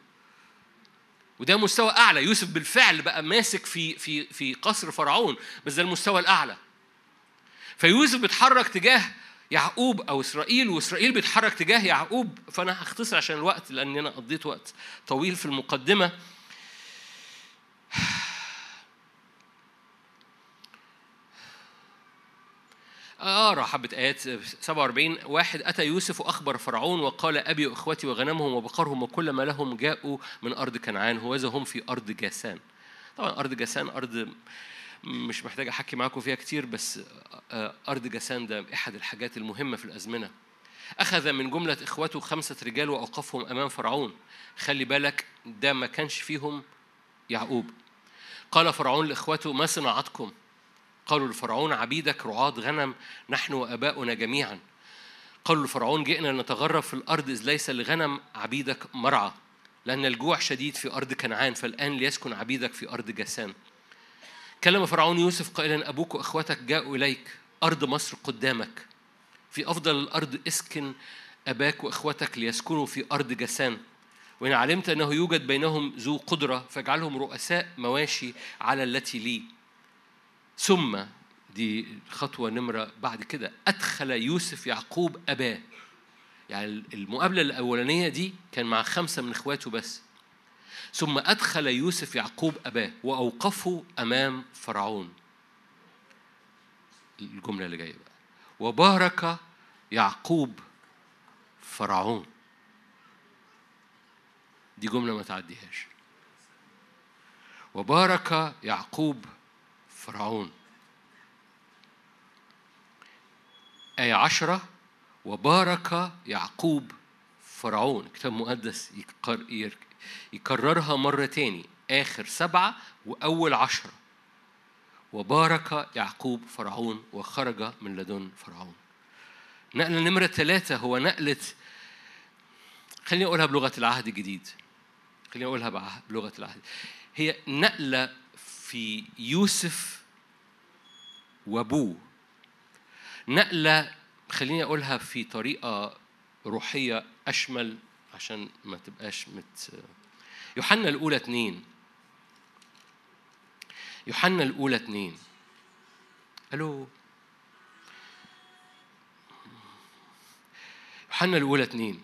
[1.40, 2.24] وده مستوى أعلى.
[2.24, 6.58] يوسف بالفعل بقى ماسك في في في قصر فرعون بس ده المستوى الأعلى.
[7.78, 9.02] فيوسف بيتحرك تجاه
[9.52, 12.40] يعقوب أو إسرائيل وإسرائيل بيتحرك تجاه يعقوب.
[12.52, 14.74] فأنا هختصر عشان الوقت لأن أنا قضيت وقت
[15.08, 16.12] طويل في المقدمة.
[23.24, 24.21] أقرأ حبة آيات
[24.61, 30.17] 47 واحد أتى يوسف وأخبر فرعون وقال أبي وإخوتي وغنمهم وبقرهم وكل ما لهم جاءوا
[30.41, 31.17] من أرض كنعان.
[31.17, 32.59] هوذا هم في أرض جاسان.
[33.17, 34.30] طبعا أرض جاسان أرض
[35.03, 36.99] مش محتاج أحكي معاكم فيها كتير بس
[37.89, 40.30] أرض جاسان ده أحد الحاجات المهمة في الأزمنة.
[40.99, 44.15] أخذ من جملة إخوته خمسة رجال وأوقفهم أمام فرعون.
[44.57, 46.63] خلي بالك ده ما كانش فيهم
[47.30, 47.69] يعقوب.
[48.51, 50.32] قال فرعون لإخوته ما صناعتكم؟
[51.08, 52.95] قالوا لفرعون عبيدك رعاة غنم
[53.30, 54.60] نحن وآباؤنا جميعا.
[55.45, 59.32] قالوا لفرعون جئنا نتغرب في الأرض إذ ليس لغنم عبيدك مرعى
[59.86, 63.54] لأن الجوع شديد في أرض كنعان فالآن ليسكن عبيدك في أرض جسان
[64.64, 67.30] كلم فرعون يوسف قائلا أبوك وأخوتك جاءوا إليك
[67.64, 68.86] أرض مصر قدامك.
[69.51, 70.93] في أفضل الأرض اسكن
[71.47, 73.78] أباك وإخوتك ليسكنوا في أرض جسان
[74.39, 79.43] وإن علمت أنه يوجد بينهم ذو قدرة فاجعلهم رؤساء مواشي على التي لي.
[80.58, 81.04] ثم
[81.56, 85.60] دي خطوة نمرة بعد كده أدخل يوسف يعقوب أباه.
[86.49, 90.01] يعني المقابلة الأولانية دي كان مع خمسة من إخواته بس.
[90.93, 95.14] ثم أدخل يوسف يعقوب أباه وأوقفه أمام فرعون.
[97.22, 98.12] الجملة اللي جاية بقى.
[98.60, 99.38] وبارك
[99.91, 100.60] يعقوب
[101.62, 102.26] فرعون.
[104.78, 105.88] دي جملة ما تعديهاش.
[107.74, 109.26] وبارك يعقوب
[110.06, 110.51] فرعون.
[113.99, 114.62] آية عشرة
[115.26, 116.91] وبارك يعقوب
[117.41, 118.08] فرعون.
[118.14, 118.91] كتاب مقدس
[120.34, 122.76] يكررها مرة تاني آخر سبعة
[123.06, 123.91] وأول عشرة.
[125.14, 128.76] وبارك يعقوب فرعون وخرج من لدن فرعون.
[129.76, 131.38] نقلة نمرة ثلاثة هو نقلة
[133.06, 134.47] خليني أقولها بلغة العهد الجديد.
[135.34, 136.62] خليني أقولها بلغة العهد.
[137.16, 138.22] هي نقلة
[138.74, 140.03] في يوسف
[141.47, 141.95] وأبوه.
[143.28, 143.95] نقلة
[144.32, 145.97] خليني أقولها في طريقة
[146.45, 147.78] روحية أشمل
[148.13, 149.69] عشان ما تبقاش مت.
[150.57, 151.63] يوحنا الأولى اتنين.
[154.07, 155.17] يوحنا الأولى اتنين.
[156.53, 156.88] ألو.
[161.09, 162.03] يوحنا الأولى اتنين.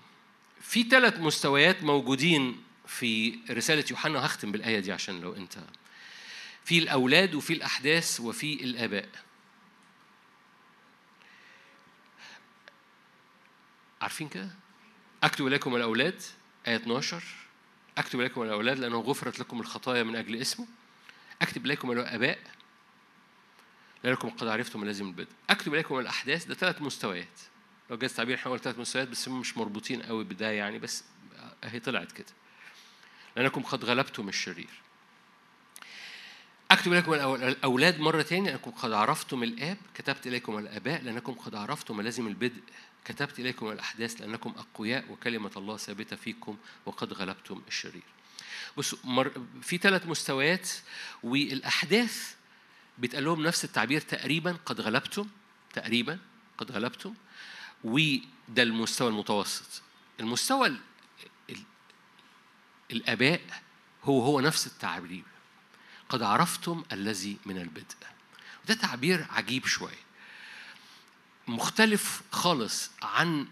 [0.61, 5.57] في ثلاث مستويات موجودين في رسالة يوحنا هختم بالآية دي عشان لو أنت
[6.69, 9.09] في الأولاد وفي الأحداث وفي الآباء.
[14.01, 14.49] عارفين كده؟
[15.23, 16.21] أكتب إليكم الأولاد
[16.67, 17.23] آية 12
[17.97, 20.67] أكتب إليكم الأولاد لأنه غفرت لكم الخطايا من أجل اسمه.
[21.41, 22.39] أكتب إليكم الآباء
[24.03, 25.31] لأنكم قد عرفتم لازم البدء.
[25.49, 27.39] أكتب إليكم الأحداث ده ثلاث مستويات.
[27.89, 31.03] لو جاز تعبير إحنا قلنا ثلاث مستويات بس هم مش مربوطين قوي بداية يعني بس
[31.63, 32.33] هي طلعت كده.
[33.35, 34.88] لأنكم قد غلبتم الشرير.
[36.71, 42.01] أكتب إليكم الأولاد مرة تانية لأنكم قد عرفتم الآب كتبت إليكم الآباء لأنكم قد عرفتم
[42.01, 42.61] لازم البدء.
[43.05, 48.03] كتبت إليكم الأحداث لأنكم أقوياء وكلمة الله ثابتة فيكم وقد غلبتم الشرير.
[48.77, 49.31] بصوا مر...
[49.61, 50.69] في ثلاث مستويات
[51.23, 52.35] والأحداث
[52.97, 55.27] بيتقال لهم نفس التعبير تقريبا قد غلبتم
[55.73, 56.19] تقريبا
[56.57, 57.13] قد غلبتم.
[57.83, 59.81] وده المستوى المتوسط.
[60.19, 60.79] المستوى ال...
[61.49, 61.57] ال...
[62.91, 63.41] الآباء
[64.03, 65.23] هو هو نفس التعبير.
[66.09, 67.95] قد عرفتم الذي من البدء.
[68.65, 70.09] وده تعبير عجيب شوية.
[71.47, 73.47] مختلف خالص عن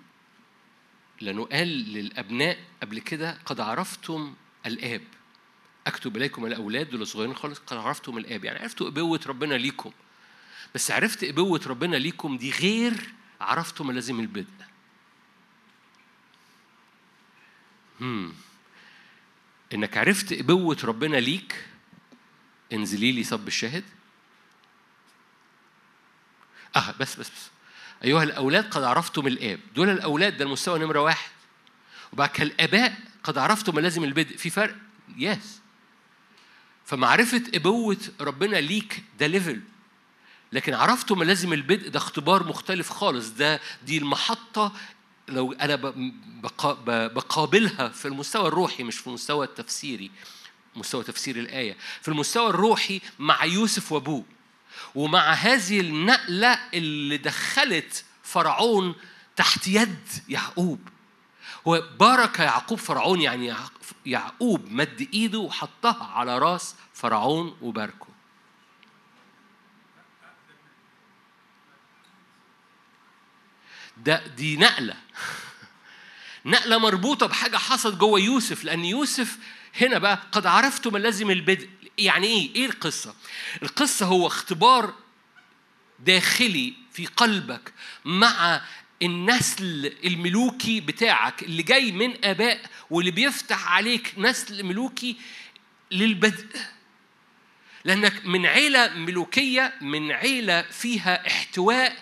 [1.22, 4.36] لأنه قال للأبناء قبل كده قد عرفتم
[4.66, 5.01] الآب.
[5.88, 8.45] أكتب إليكم الأولاد دول صغيرين خالص قد عرفتم الآب.
[8.45, 9.91] يعني عرفتوا إبوة ربنا ليكم.
[10.76, 14.66] بس عرفت إبوة ربنا ليكم دي غير عرفتم لازم البدء.
[18.01, 18.34] هم.
[19.74, 21.66] إنك عرفت إبوة ربنا ليك
[22.74, 23.84] انزلي لي صب الشاهد.
[26.76, 27.49] أه بس بس بس.
[28.03, 29.59] أيها الأولاد قد عرفتم الآب.
[29.76, 31.32] دول الأولاد ده المستوى نمرة واحد.
[32.13, 34.38] وبعد كده الآباء قد عرفتم ملازم البدء.
[34.38, 34.76] في فرق؟
[35.18, 35.60] yes
[36.86, 39.62] فمعرفة أبوة ربنا ليك ده level
[40.51, 43.30] لكن عرفتم ملازم البدء ده اختبار مختلف خالص.
[43.30, 44.74] ده دي المحطة
[45.28, 45.76] لو أنا
[47.07, 50.11] بقابلها في المستوى الروحي مش في المستوى التفسيري.
[50.78, 51.78] مستوى تفسير الآية.
[52.02, 54.24] في المستوى الروحي مع يوسف وأبوه
[54.96, 58.96] ومع هذه النقلة اللي دخلت فرعون
[59.36, 60.80] تحت يد يعقوب.
[61.68, 63.54] هو بارك يعقوب فرعون يعني
[64.06, 68.08] يعقوب مد إيده وحطها على راس فرعون وباركه.
[73.98, 74.96] ده دي نقلة.
[76.46, 79.38] نقلة مربوطة بحاجة حصلت جوه يوسف لأن يوسف
[79.82, 83.16] هنا بقى قد عرفتم لازم البدء يعني إيه؟ إيه القصة؟
[83.64, 84.94] القصة هو اختبار
[86.00, 87.74] داخلي في قلبك
[88.06, 88.62] مع
[89.02, 95.16] النسل الملوكي بتاعك اللي جاي من آباء واللي بيفتح عليك نسل ملوكي
[95.92, 96.46] للبدء
[97.86, 101.98] لأنك من عيلة ملوكية من عيلة فيها احتواء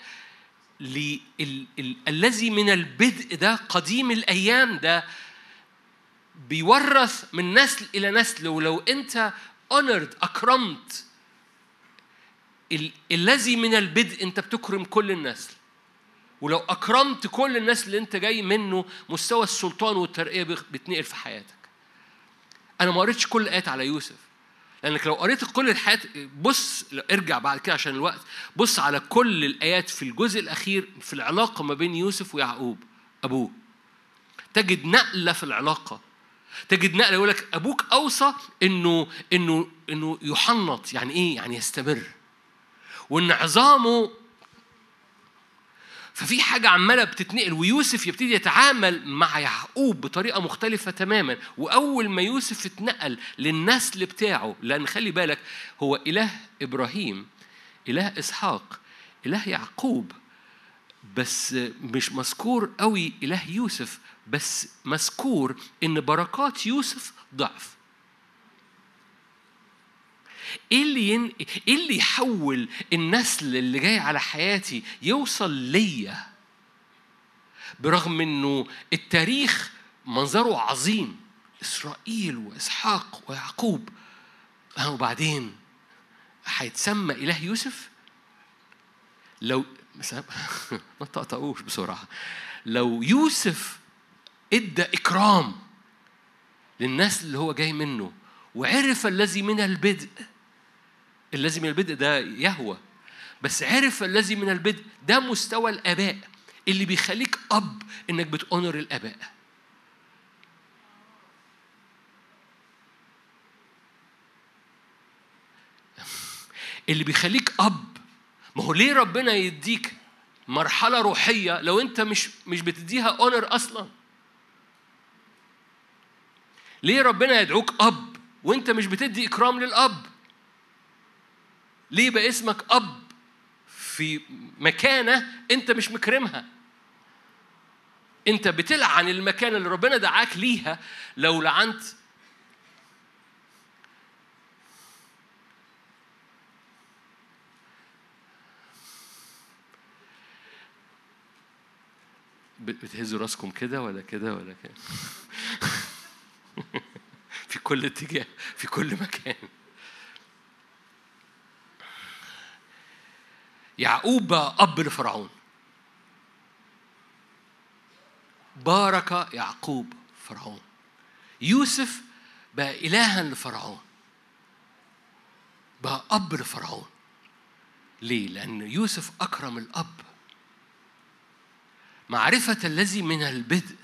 [0.80, 5.04] ل- ال- ال- الذي من البدء ده قديم الأيام ده
[6.50, 8.84] بيورث من نسل إلى نسل ولو
[9.74, 11.06] honored أكرمت.
[12.72, 15.54] ال- الذي من البدء أنت بتكرم كل النسل.
[16.42, 21.56] ولو أكرمت كل الناس اللي أنت جاي منه مستوى السلطان والترقية بيخ- بيتنقل في حياتك.
[22.82, 24.16] أنا ما قريتش كل الآيات على يوسف.
[24.84, 26.00] لأنك لو قريت كل الحياة
[26.42, 28.22] بص ارجع بعد كده عشان الوقت.
[28.56, 32.84] بص على كل الآيات في الجزء الأخير في العلاقة ما بين يوسف ويعقوب
[33.24, 33.52] أبوه.
[34.54, 36.02] تجد نقلة في العلاقة.
[36.70, 38.34] تجد نقلة يقول لك أبوك أوصى
[38.64, 42.01] إنه إنه إنه يحنط يعني إيه؟ يعني يستمر.
[43.10, 44.12] وإن عظامه
[46.14, 51.38] ففي حاجة عمالة بتتنقل ويوسف يبتدي يتعامل مع يعقوب بطريقة مختلفة تماما.
[51.58, 55.39] وأول ما يوسف اتنقل للنسل بتاعه لأن خلي بالك
[55.84, 56.30] هو إله
[56.62, 57.28] إبراهيم
[57.89, 58.80] إله إسحاق
[59.26, 60.12] إله يعقوب
[61.18, 63.99] بس مش مذكور قوي إله يوسف.
[64.28, 67.76] بس مذكور إن بركات يوسف ضعف.
[70.72, 71.34] إيه اللي ين...
[71.68, 76.28] إيه اللي يحول النسل اللي جاي على حياتي يوصل ليا؟
[77.80, 79.72] برغم إنه التاريخ
[80.06, 81.20] منظره عظيم
[81.62, 83.90] إسرائيل وإسحاق ويعقوب.
[84.88, 85.56] وبعدين
[86.46, 87.90] هيتسمى إله يوسف؟
[89.42, 89.66] لو
[91.00, 92.08] ما تقطعوش بسرعة.
[92.66, 93.80] لو يوسف
[94.54, 95.56] إدى إكرام
[96.80, 98.12] للناس اللي هو جاي منه
[98.56, 100.08] وعرف الذي من البدء
[101.34, 102.78] الذي من البدء ده يهوى
[103.41, 106.18] بس عرف الذي من البدء ده مستوى الآباء
[106.68, 109.18] اللي بيخليك أب إنك بتونر الآباء.
[116.89, 117.84] اللي بيخليك أب
[118.56, 119.93] ما هو ليه ربنا يديك
[120.48, 123.89] مرحلة روحية لو أنت مش مش بتديها أونر أصلا؟
[126.86, 130.06] ليه ربنا يدعوك أب وأنت مش بتدي إكرام للأب؟
[131.92, 133.04] ليه بقى اسمك أب
[133.68, 134.22] في
[134.60, 136.46] مكانة أنت مش مكرمها؟
[138.28, 140.80] أنت بتلعن المكان اللي ربنا دعاك ليها
[141.18, 141.84] لو لعنت
[152.60, 154.74] بتهزوا راسكم كده ولا كده ولا كده؟
[157.49, 158.26] في كل اتجاه
[158.56, 159.36] في كل مكان.
[163.78, 165.30] يعقوب بقى أب لفرعون.
[168.56, 169.93] بارك يعقوب
[170.24, 170.62] فرعون.
[171.41, 172.01] يوسف
[172.53, 173.80] بقى إلها لفرعون.
[175.84, 176.86] بقى أب لفرعون.
[178.01, 180.01] ليه؟ لأن يوسف أكرم الأب.
[182.10, 183.76] معرفة الذي من البدء.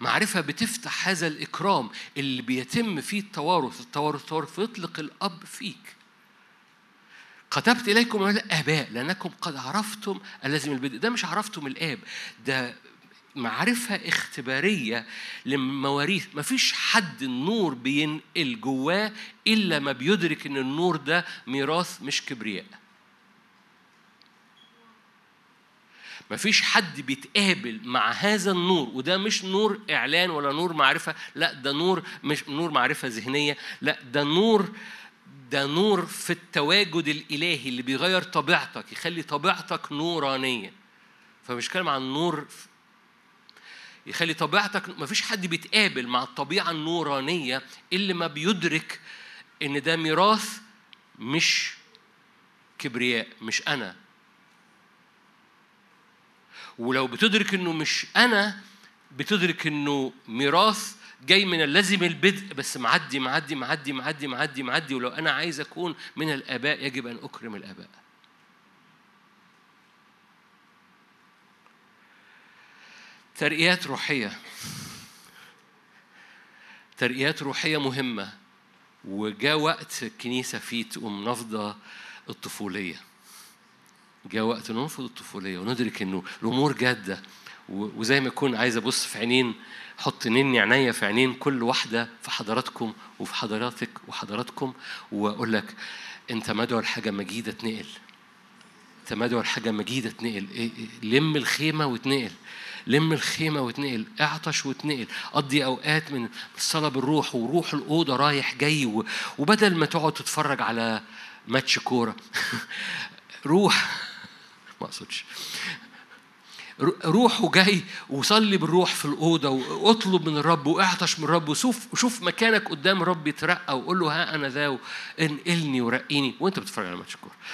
[0.00, 5.96] معرفة بتفتح هذا الإكرام اللي بيتم فيه التوارث التوارث التوارث فيطلق الأب فيك.
[7.50, 10.98] كتبت إليكم الآباء لأنكم قد عرفتم الذي من البدء.
[10.98, 11.98] ده مش عرفتم الآب
[12.46, 12.74] ده
[13.36, 15.06] معرفة اختبارية
[15.46, 16.26] لمواريث.
[16.34, 19.12] مفيش حد النور بينقل جواه
[19.46, 22.64] إلا ما بيدرك إن النور ده ميراث مش كبرياء.
[26.30, 31.72] مفيش حد بيتقابل مع هذا النور وده مش نور إعلان ولا نور معرفة لا ده
[31.72, 34.68] نور مش نور معرفة ذهنية لا ده نور
[35.50, 40.72] ده نور في التواجد الإلهي اللي بيغير طبيعتك يخلي طبيعتك نورانية.
[41.44, 42.46] فمش كلام عن نور
[44.06, 47.62] يخلي طبيعتك مفيش حد بيتقابل مع الطبيعة النورانية
[47.92, 49.00] اللي ما بيدرك
[49.62, 50.60] إن ده ميراث
[51.18, 51.72] مش
[52.78, 53.96] كبرياء مش أنا.
[56.78, 58.60] ولو بتدرك إنه مش أنا
[59.16, 64.94] بتدرك إنه ميراث جاي من الذي من البدء بس معدي معدي معدي معدي معدي معدي
[64.94, 67.88] ولو أنا عايز أكون من الآباء يجب أن أكرم الآباء.
[73.36, 74.38] ترقيات روحية.
[76.96, 78.32] ترقيات روحية مهمة
[79.04, 81.76] وجاء وقت الكنيسه فيه تقوم نافضه
[82.28, 83.00] الطفولية.
[84.24, 87.22] جاء وقت ننفض الطفولية وندرك إنه الأمور جادة
[87.68, 89.54] وزي ما يكون عايز أبص في عينين
[89.98, 94.72] حط نني عينيا في عينين كل واحدة في حضراتكم وفي حضراتك وحضراتكم
[95.12, 95.74] وأقول لك
[96.30, 97.86] أنت مدعو لحاجة مجيدة تنقل.
[99.00, 100.46] أنت مدعو لحاجة مجيدة تنقل.
[100.50, 102.30] إيه إيه لم الخيمة وتنقل.
[102.86, 104.04] لم الخيمة وتنقل.
[104.20, 105.06] اعطش وتنقل.
[105.32, 109.04] قضي أوقات من الصلاة بالروح وروح الأوضة رايح جاي
[109.38, 111.02] وبدل ما تقعد تتفرج على
[111.48, 112.16] ماتش كورة.
[113.46, 114.07] روح
[114.80, 115.24] ما أقصدش.
[117.04, 122.68] روح وجاي وصلي بالروح في الأوضة واطلب من الرب واعطش من الرب وشوف شوف مكانك
[122.68, 124.78] قدام الرب يترقى وقول له ها أنا ذا
[125.20, 126.34] انقلني ورقيني.
[126.40, 127.34] وأنت بتتفرج على ماتش الكورة.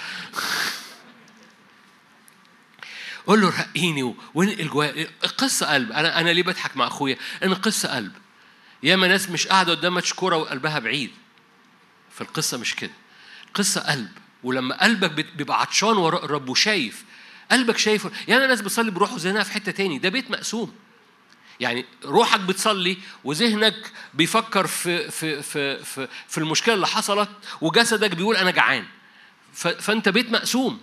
[3.27, 5.07] قول له رقيني وانقل جوايا.
[5.23, 5.91] القصة قلب.
[5.91, 8.11] أنا أنا ليه بضحك مع أخويا؟ القصة قلب.
[8.83, 11.11] ياما ناس مش قاعدة قدام ماتش كورة وقلبها بعيد.
[12.11, 12.93] فالقصة مش كده.
[13.47, 14.11] القصة قلب.
[14.43, 17.03] ولما قلبك بيبقى عطشان وراء الرب وشايف
[17.51, 19.97] قلبك شايف يعني ناس بتصلي بروح وذهنها في حتة تاني.
[19.97, 20.73] ده بيت مقسوم.
[21.59, 27.29] يعني روحك بتصلي وذهنك بيفكر في في في في, في المشكلة اللي حصلت
[27.61, 28.85] وجسدك بيقول أنا جعان.
[29.53, 30.79] فأنت بيت مقسوم.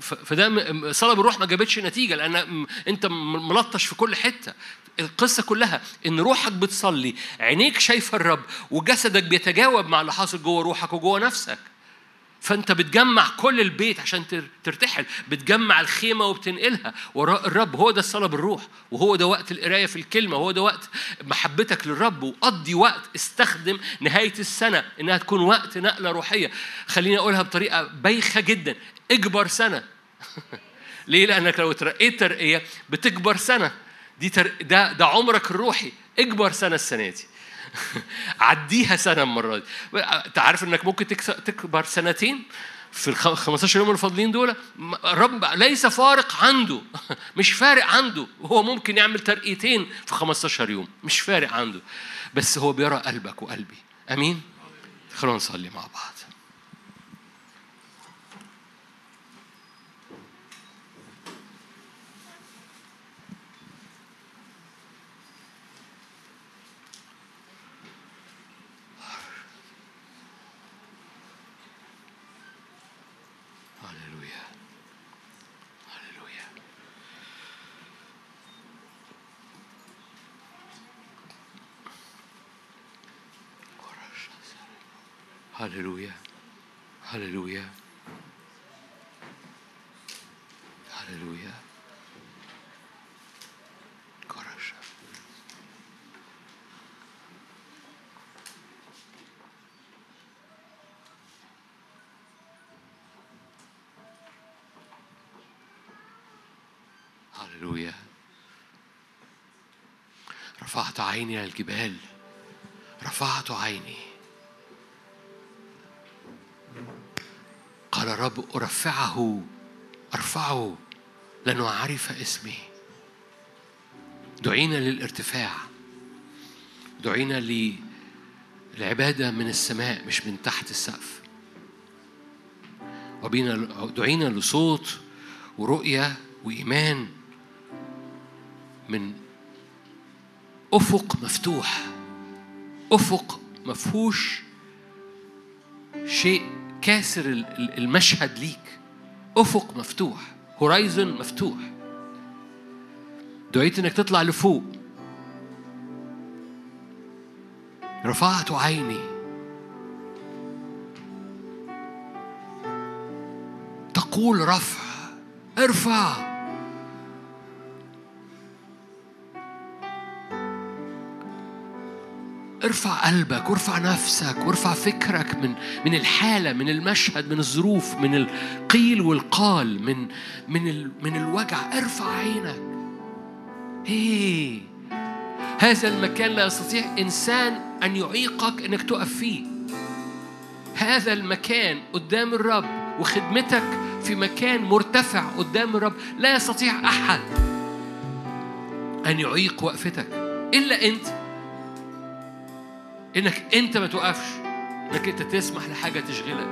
[0.00, 4.52] فده صلاة بالروح ما جابتش نتيجة لأن أنت ملطش في كل حتة.
[5.00, 10.92] القصة كلها إن روحك بتصلي عينيك شايفة الرب وجسدك بيتجاوب مع اللي حاصل جوه روحك
[10.92, 11.58] وجوه نفسك.
[12.40, 14.24] فانت بتجمع كل البيت عشان
[14.64, 16.94] ترتحل بتجمع الخيمة وبتنقلها.
[17.14, 20.88] وراء الرب هو ده الصلاة بالروح وهو ده وقت القراية في الكلمة وهو ده وقت
[21.22, 22.22] محبتك للرب.
[22.22, 26.50] وقضي وقت استخدم نهاية السنة إنها تكون وقت نقلة روحية.
[26.86, 28.74] خليني أقولها بطريقة بايخة جدا.
[29.10, 29.84] اجبر سنة.
[31.08, 33.72] ليه؟ لأنك لو اترقيت ترقية بتكبر سنة.
[34.20, 34.52] دي تر...
[34.60, 35.92] ده ده عمرك الروحي.
[36.18, 37.24] اكبر سنة السنة دي.
[38.40, 39.64] عديها سنة المرة دي.
[39.94, 42.44] أنت عارف إنك ممكن تكبر سنتين؟
[42.92, 44.56] في ال 15 يوم الفاضلين دول
[45.04, 46.80] الرب ليس فارق عنده.
[47.36, 48.26] مش فارق عنده.
[48.42, 50.88] هو ممكن يعمل ترقيتين في 15 يوم.
[51.04, 51.80] مش فارق عنده.
[52.34, 53.76] بس هو بيرى قلبك وقلبي.
[54.10, 54.42] آمين؟
[55.16, 56.15] خلونا نصلي مع بعض.
[85.66, 86.12] هللويا
[87.02, 87.70] هللويا
[90.90, 91.54] هللويا
[107.38, 107.94] هللويا
[110.62, 111.96] رفعت عيني على الجبال.
[113.02, 114.05] رفعت عيني.
[118.06, 119.42] قال الرب أرفعه
[120.14, 120.76] أرفعه
[121.46, 122.58] لأنه عرف اسمي
[124.42, 125.50] دعينا للارتفاع.
[127.04, 127.40] دعينا
[128.74, 131.22] للعبادة من السماء مش من تحت السقف.
[133.22, 133.56] وبينا
[133.96, 134.98] دعينا لصوت
[135.58, 137.08] ورؤية وإيمان
[138.88, 139.12] من
[140.72, 141.86] أفق مفتوح.
[142.92, 144.42] أفق مفهوش
[146.06, 148.78] شيء كاسر المشهد ليك.
[149.36, 150.20] أفق مفتوح
[150.58, 151.56] هورايزون مفتوح.
[153.54, 154.62] دعيت إنك تطلع لفوق.
[158.04, 159.00] رفعت عيني.
[163.94, 164.82] تقول رفع
[165.58, 166.25] ارفع.
[172.66, 175.54] ارفع قلبك وارفع نفسك وارفع فكرك من
[175.86, 180.08] من الحالة من المشهد من الظروف من القيل والقال من
[180.48, 181.78] من من الوجع.
[181.78, 182.60] ارفع عينك.
[183.88, 184.60] إيه.
[185.58, 189.44] هذا المكان لا يستطيع إنسان أن يعيقك إنك تقف فيه.
[190.74, 192.64] هذا المكان قدام الرب
[193.00, 197.20] وخدمتك في مكان مرتفع قدام الرب لا يستطيع أحد
[199.06, 200.06] أن يعيق وقفتك.
[200.54, 201.25] إلا أنت.
[203.16, 204.32] إنك أنت ما توقفش
[204.92, 206.48] انك أنت تسمح لحاجة تشغلك.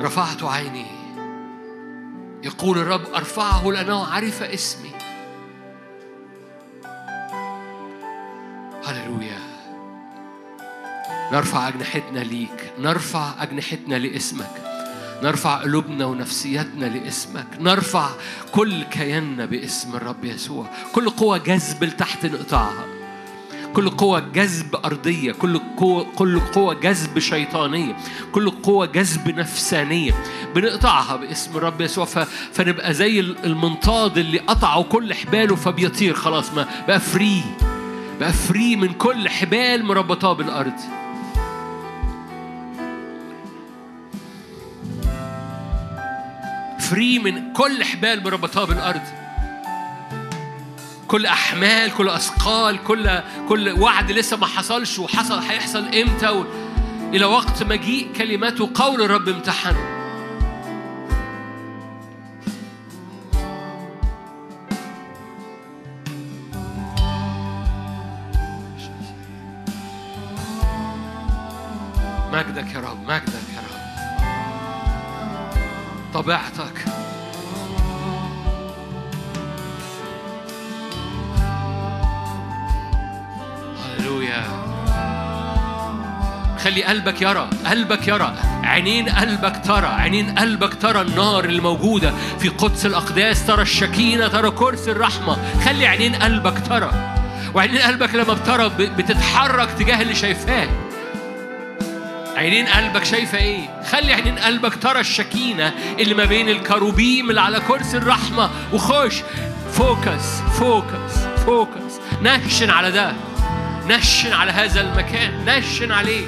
[0.00, 0.86] رفعت عيني.
[2.42, 4.90] يقول الرب أرفعه لأنه عرف اسمي.
[8.86, 9.38] هللويا.
[11.32, 12.72] نرفع أجنحتنا ليك.
[12.78, 14.62] نرفع أجنحتنا لاسمك.
[15.22, 17.46] نرفع قلوبنا ونفسيتنا لاسمك.
[17.60, 18.10] نرفع
[18.52, 20.66] كل كياننا باسم الرب يسوع.
[20.92, 22.95] كل قوة جذب لتحت نقطعها.
[23.76, 27.96] كل قوة جذب أرضية كل قوة كل قوة جذب شيطانية
[28.32, 30.12] كل قوة جذب نفسانية.
[30.54, 32.04] بنقطعها باسم الرب يسوع
[32.52, 36.14] فنبقى زي المنطاد اللي قطعوا كل حباله فبيطير.
[36.14, 37.42] خلاص ما بقى فري
[38.20, 40.80] بقى free من كل حبال مربطاه بالأرض.
[46.80, 49.25] free من كل حبال مربطاه بالأرض.
[51.08, 56.44] كل أحمال كل أثقال كل كل وعد لسه ما حصلش وحصل هيحصل إمتى؟ و...
[57.14, 59.96] إلى وقت مجيء كلمته قول الرب امتحنه.
[72.32, 73.76] مجدك يا رب مجدك يا رب.
[76.14, 76.95] طبيعتك.
[84.06, 84.66] هللويا.
[86.64, 88.34] خلي قلبك يرى قلبك يرى.
[88.64, 94.50] عينين قلبك ترى عينين قلبك ترى النار اللي موجودة في قدس الأقداس ترى الشكينة ترى
[94.50, 95.36] كرسي الرحمة.
[95.64, 96.90] خلي عينين قلبك ترى.
[97.54, 100.68] وعينين قلبك لما بترى بتتحرك تجاه اللي شايفاه.
[102.36, 107.60] عينين قلبك شايفة إيه؟ خلي عينين قلبك ترى الشكينة اللي ما بين الكروبيم اللي على
[107.60, 108.50] كرسي الرحمة.
[108.72, 109.22] وخش
[109.72, 111.14] focus focus
[111.46, 111.92] focus.
[112.22, 113.12] نشن على ده.
[113.88, 116.26] نشن على هذا المكان نشن عليه.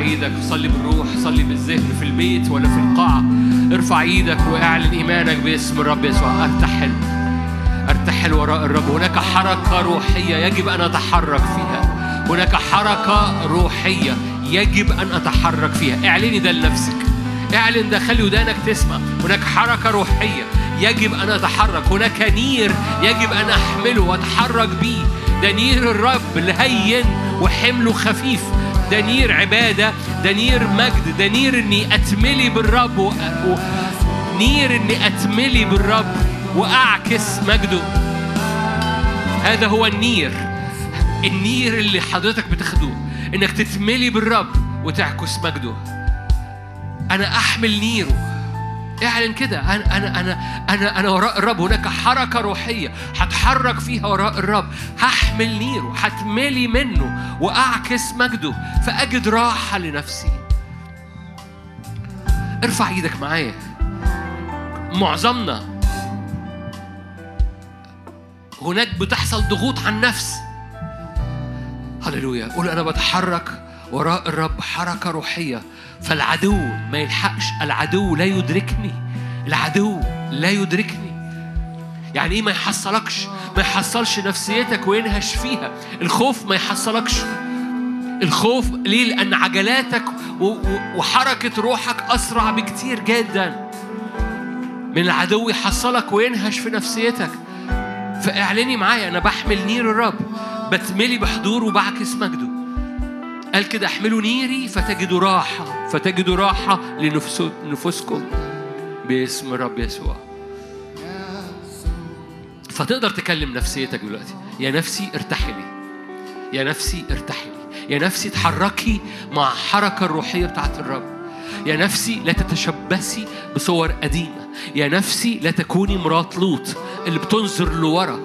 [0.00, 3.24] إيدك وصلي بالروح صلي بالذهن في البيت ولا في القاعة.
[3.72, 6.44] ارفع إيدك واعلن إيمانك باسم الرب يسوع.
[6.44, 6.92] أرتحل
[7.88, 8.90] أرتحل وراء الرب.
[8.90, 12.24] هناك حركة روحية يجب أن أتحرك فيها.
[12.30, 16.08] هناك حركة روحية يجب أن أتحرك فيها.
[16.08, 16.96] اعلني ده لنفسك.
[17.54, 18.98] اعلن ده خلي ودانك تسمع.
[19.24, 20.42] هناك حركة روحية
[20.80, 21.82] يجب أن أتحرك.
[21.90, 22.72] هناك نير
[23.02, 25.02] يجب أن أحمله وأتحرك بيه.
[25.42, 27.04] ده نير الرب الهين
[27.40, 28.40] وحمله خفيف.
[28.90, 29.92] ده نير عبادة
[30.24, 33.08] ده نير مجد ده نير إني أتملي بالرب و...
[33.46, 33.56] و...
[34.38, 36.14] نير إني أتملي بالرب
[36.56, 37.82] وأعكس مجده.
[39.44, 40.32] هذا هو النير.
[41.24, 42.88] النير اللي حضرتك بتاخده
[43.34, 44.46] إنك تتملي بالرب
[44.84, 45.74] وتعكس مجده.
[47.10, 48.29] أنا أحمل نيره.
[49.02, 49.60] اعلن كده.
[49.60, 50.32] أنا أنا أنا
[50.68, 54.66] أنا أنا وراء الرب هناك حركة روحية هتحرك فيها وراء الرب.
[54.98, 58.52] هحمل نيره هتملي منه وأعكس مجده
[58.86, 60.30] فأجد راحة لنفسي.
[62.64, 63.54] ارفع إيدك معايا.
[64.92, 65.62] معظمنا
[68.62, 70.34] هناك بتحصل ضغوط على النفس.
[72.06, 72.48] هللويا.
[72.54, 73.62] قول أنا بتحرك
[73.92, 75.62] وراء الرب حركة روحية.
[76.02, 76.56] فالعدو
[76.92, 78.92] ما يلحقش العدو لا يدركني
[79.46, 80.00] العدو
[80.30, 81.10] لا يدركني.
[82.14, 85.70] يعني إيه ما يحصلكش؟ ما يحصلش نفسيتك وينهش فيها.
[86.02, 87.14] الخوف ما يحصلكش.
[88.22, 90.04] الخوف ليه؟ لأن عجلاتك
[90.96, 93.70] وحركة روحك أسرع بكتير جدا.
[94.96, 97.30] من العدو يحصلك وينهش في نفسيتك.
[98.22, 100.14] فاعلني معايا أنا بحمل نير الرب.
[100.72, 102.59] بتملي بحضور وبعكس مجده.
[103.54, 106.80] قال كده احملوا نيري فتجدوا راحة فتجدوا راحة
[107.64, 108.24] لنفوسكم
[109.08, 110.16] باسم الرب يسوع.
[112.70, 115.64] فتقدر تكلم نفسيتك دلوقتي يا نفسي ارتحلي
[116.52, 117.52] يا نفسي ارتحلي
[117.88, 119.00] يا نفسي اتحركي
[119.32, 121.02] مع الحركة الروحية بتاعت الرب
[121.66, 128.20] يا نفسي لا تتشبثي بصور قديمة يا نفسي لا تكوني مرات لوط اللي بتنظر لورا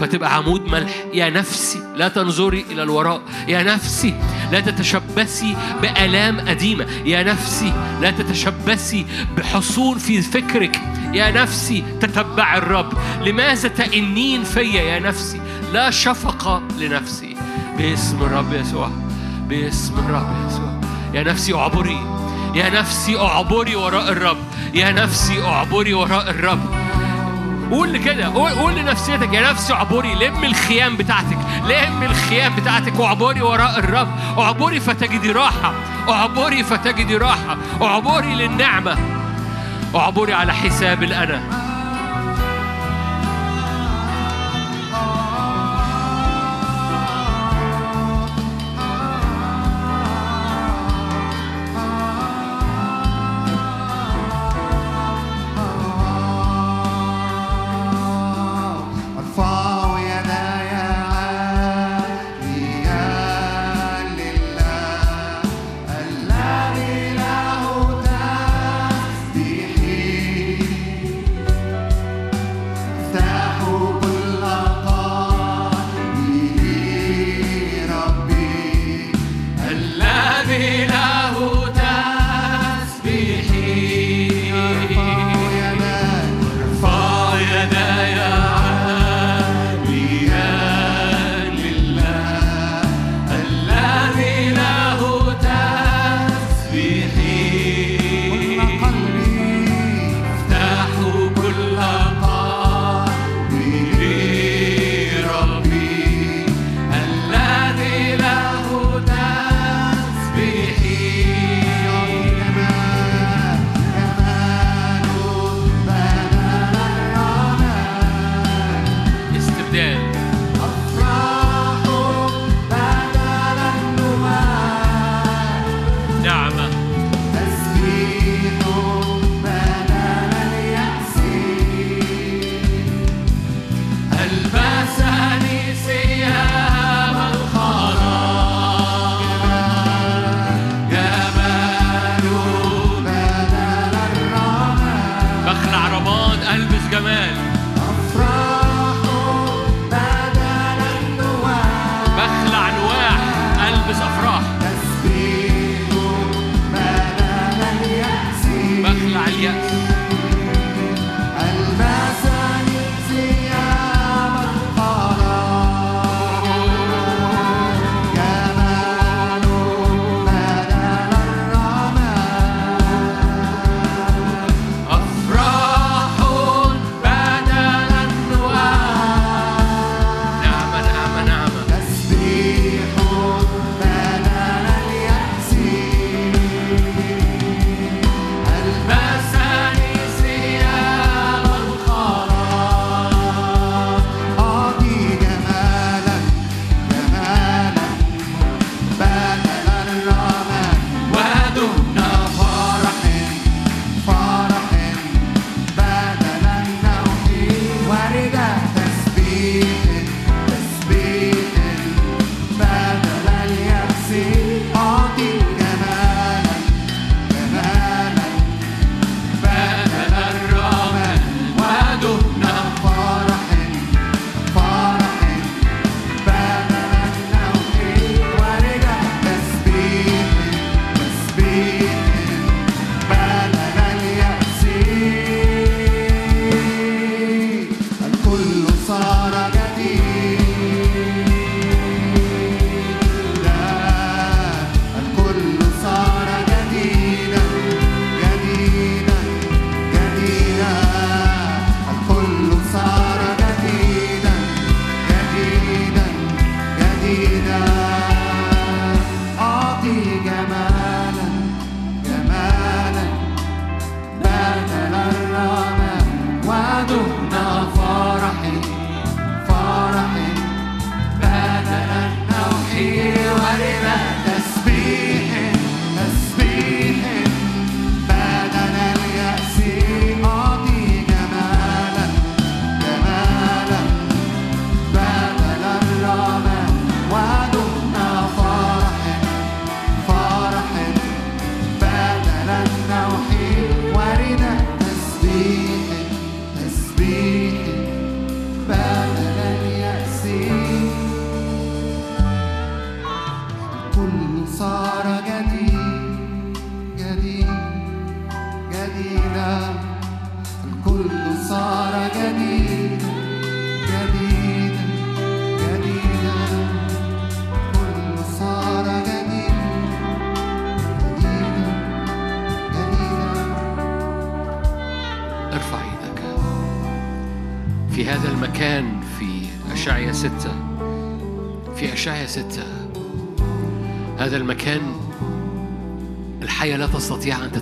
[0.00, 1.04] فتبقى عمود ملح.
[1.14, 3.22] يا نفسي لا تنظري إلى الوراء.
[3.48, 4.14] يا نفسي
[4.52, 9.06] لا تتشبثي بآلام قديمة يا نفسي لا تتشبثي
[9.36, 10.80] بحصول في فكرك.
[11.12, 12.92] يا نفسي تتبع الرب.
[13.26, 15.40] لماذا تئنين فيا يا نفسي؟
[15.72, 17.36] لا شفقة لنفسي.
[17.78, 18.90] باسم الرب يسوع.
[19.48, 20.80] باسم الرب يسوع.
[21.14, 22.00] يا نفسي أعبري.
[22.54, 24.38] يا نفسي أعبري وراء الرب.
[24.74, 26.89] يا نفسي أعبري وراء الرب.
[27.70, 33.42] قول كده قول, قول لنفسيتك يا نفسي اعبري لم الخيام بتاعتك لم الخيام بتاعتك واعبري
[33.42, 35.72] وراء الرب اعبري فتجدي راحة
[36.08, 38.98] اعبري فتجدي راحة اعبري للنعمة
[39.94, 41.69] اعبري على حساب الأنا.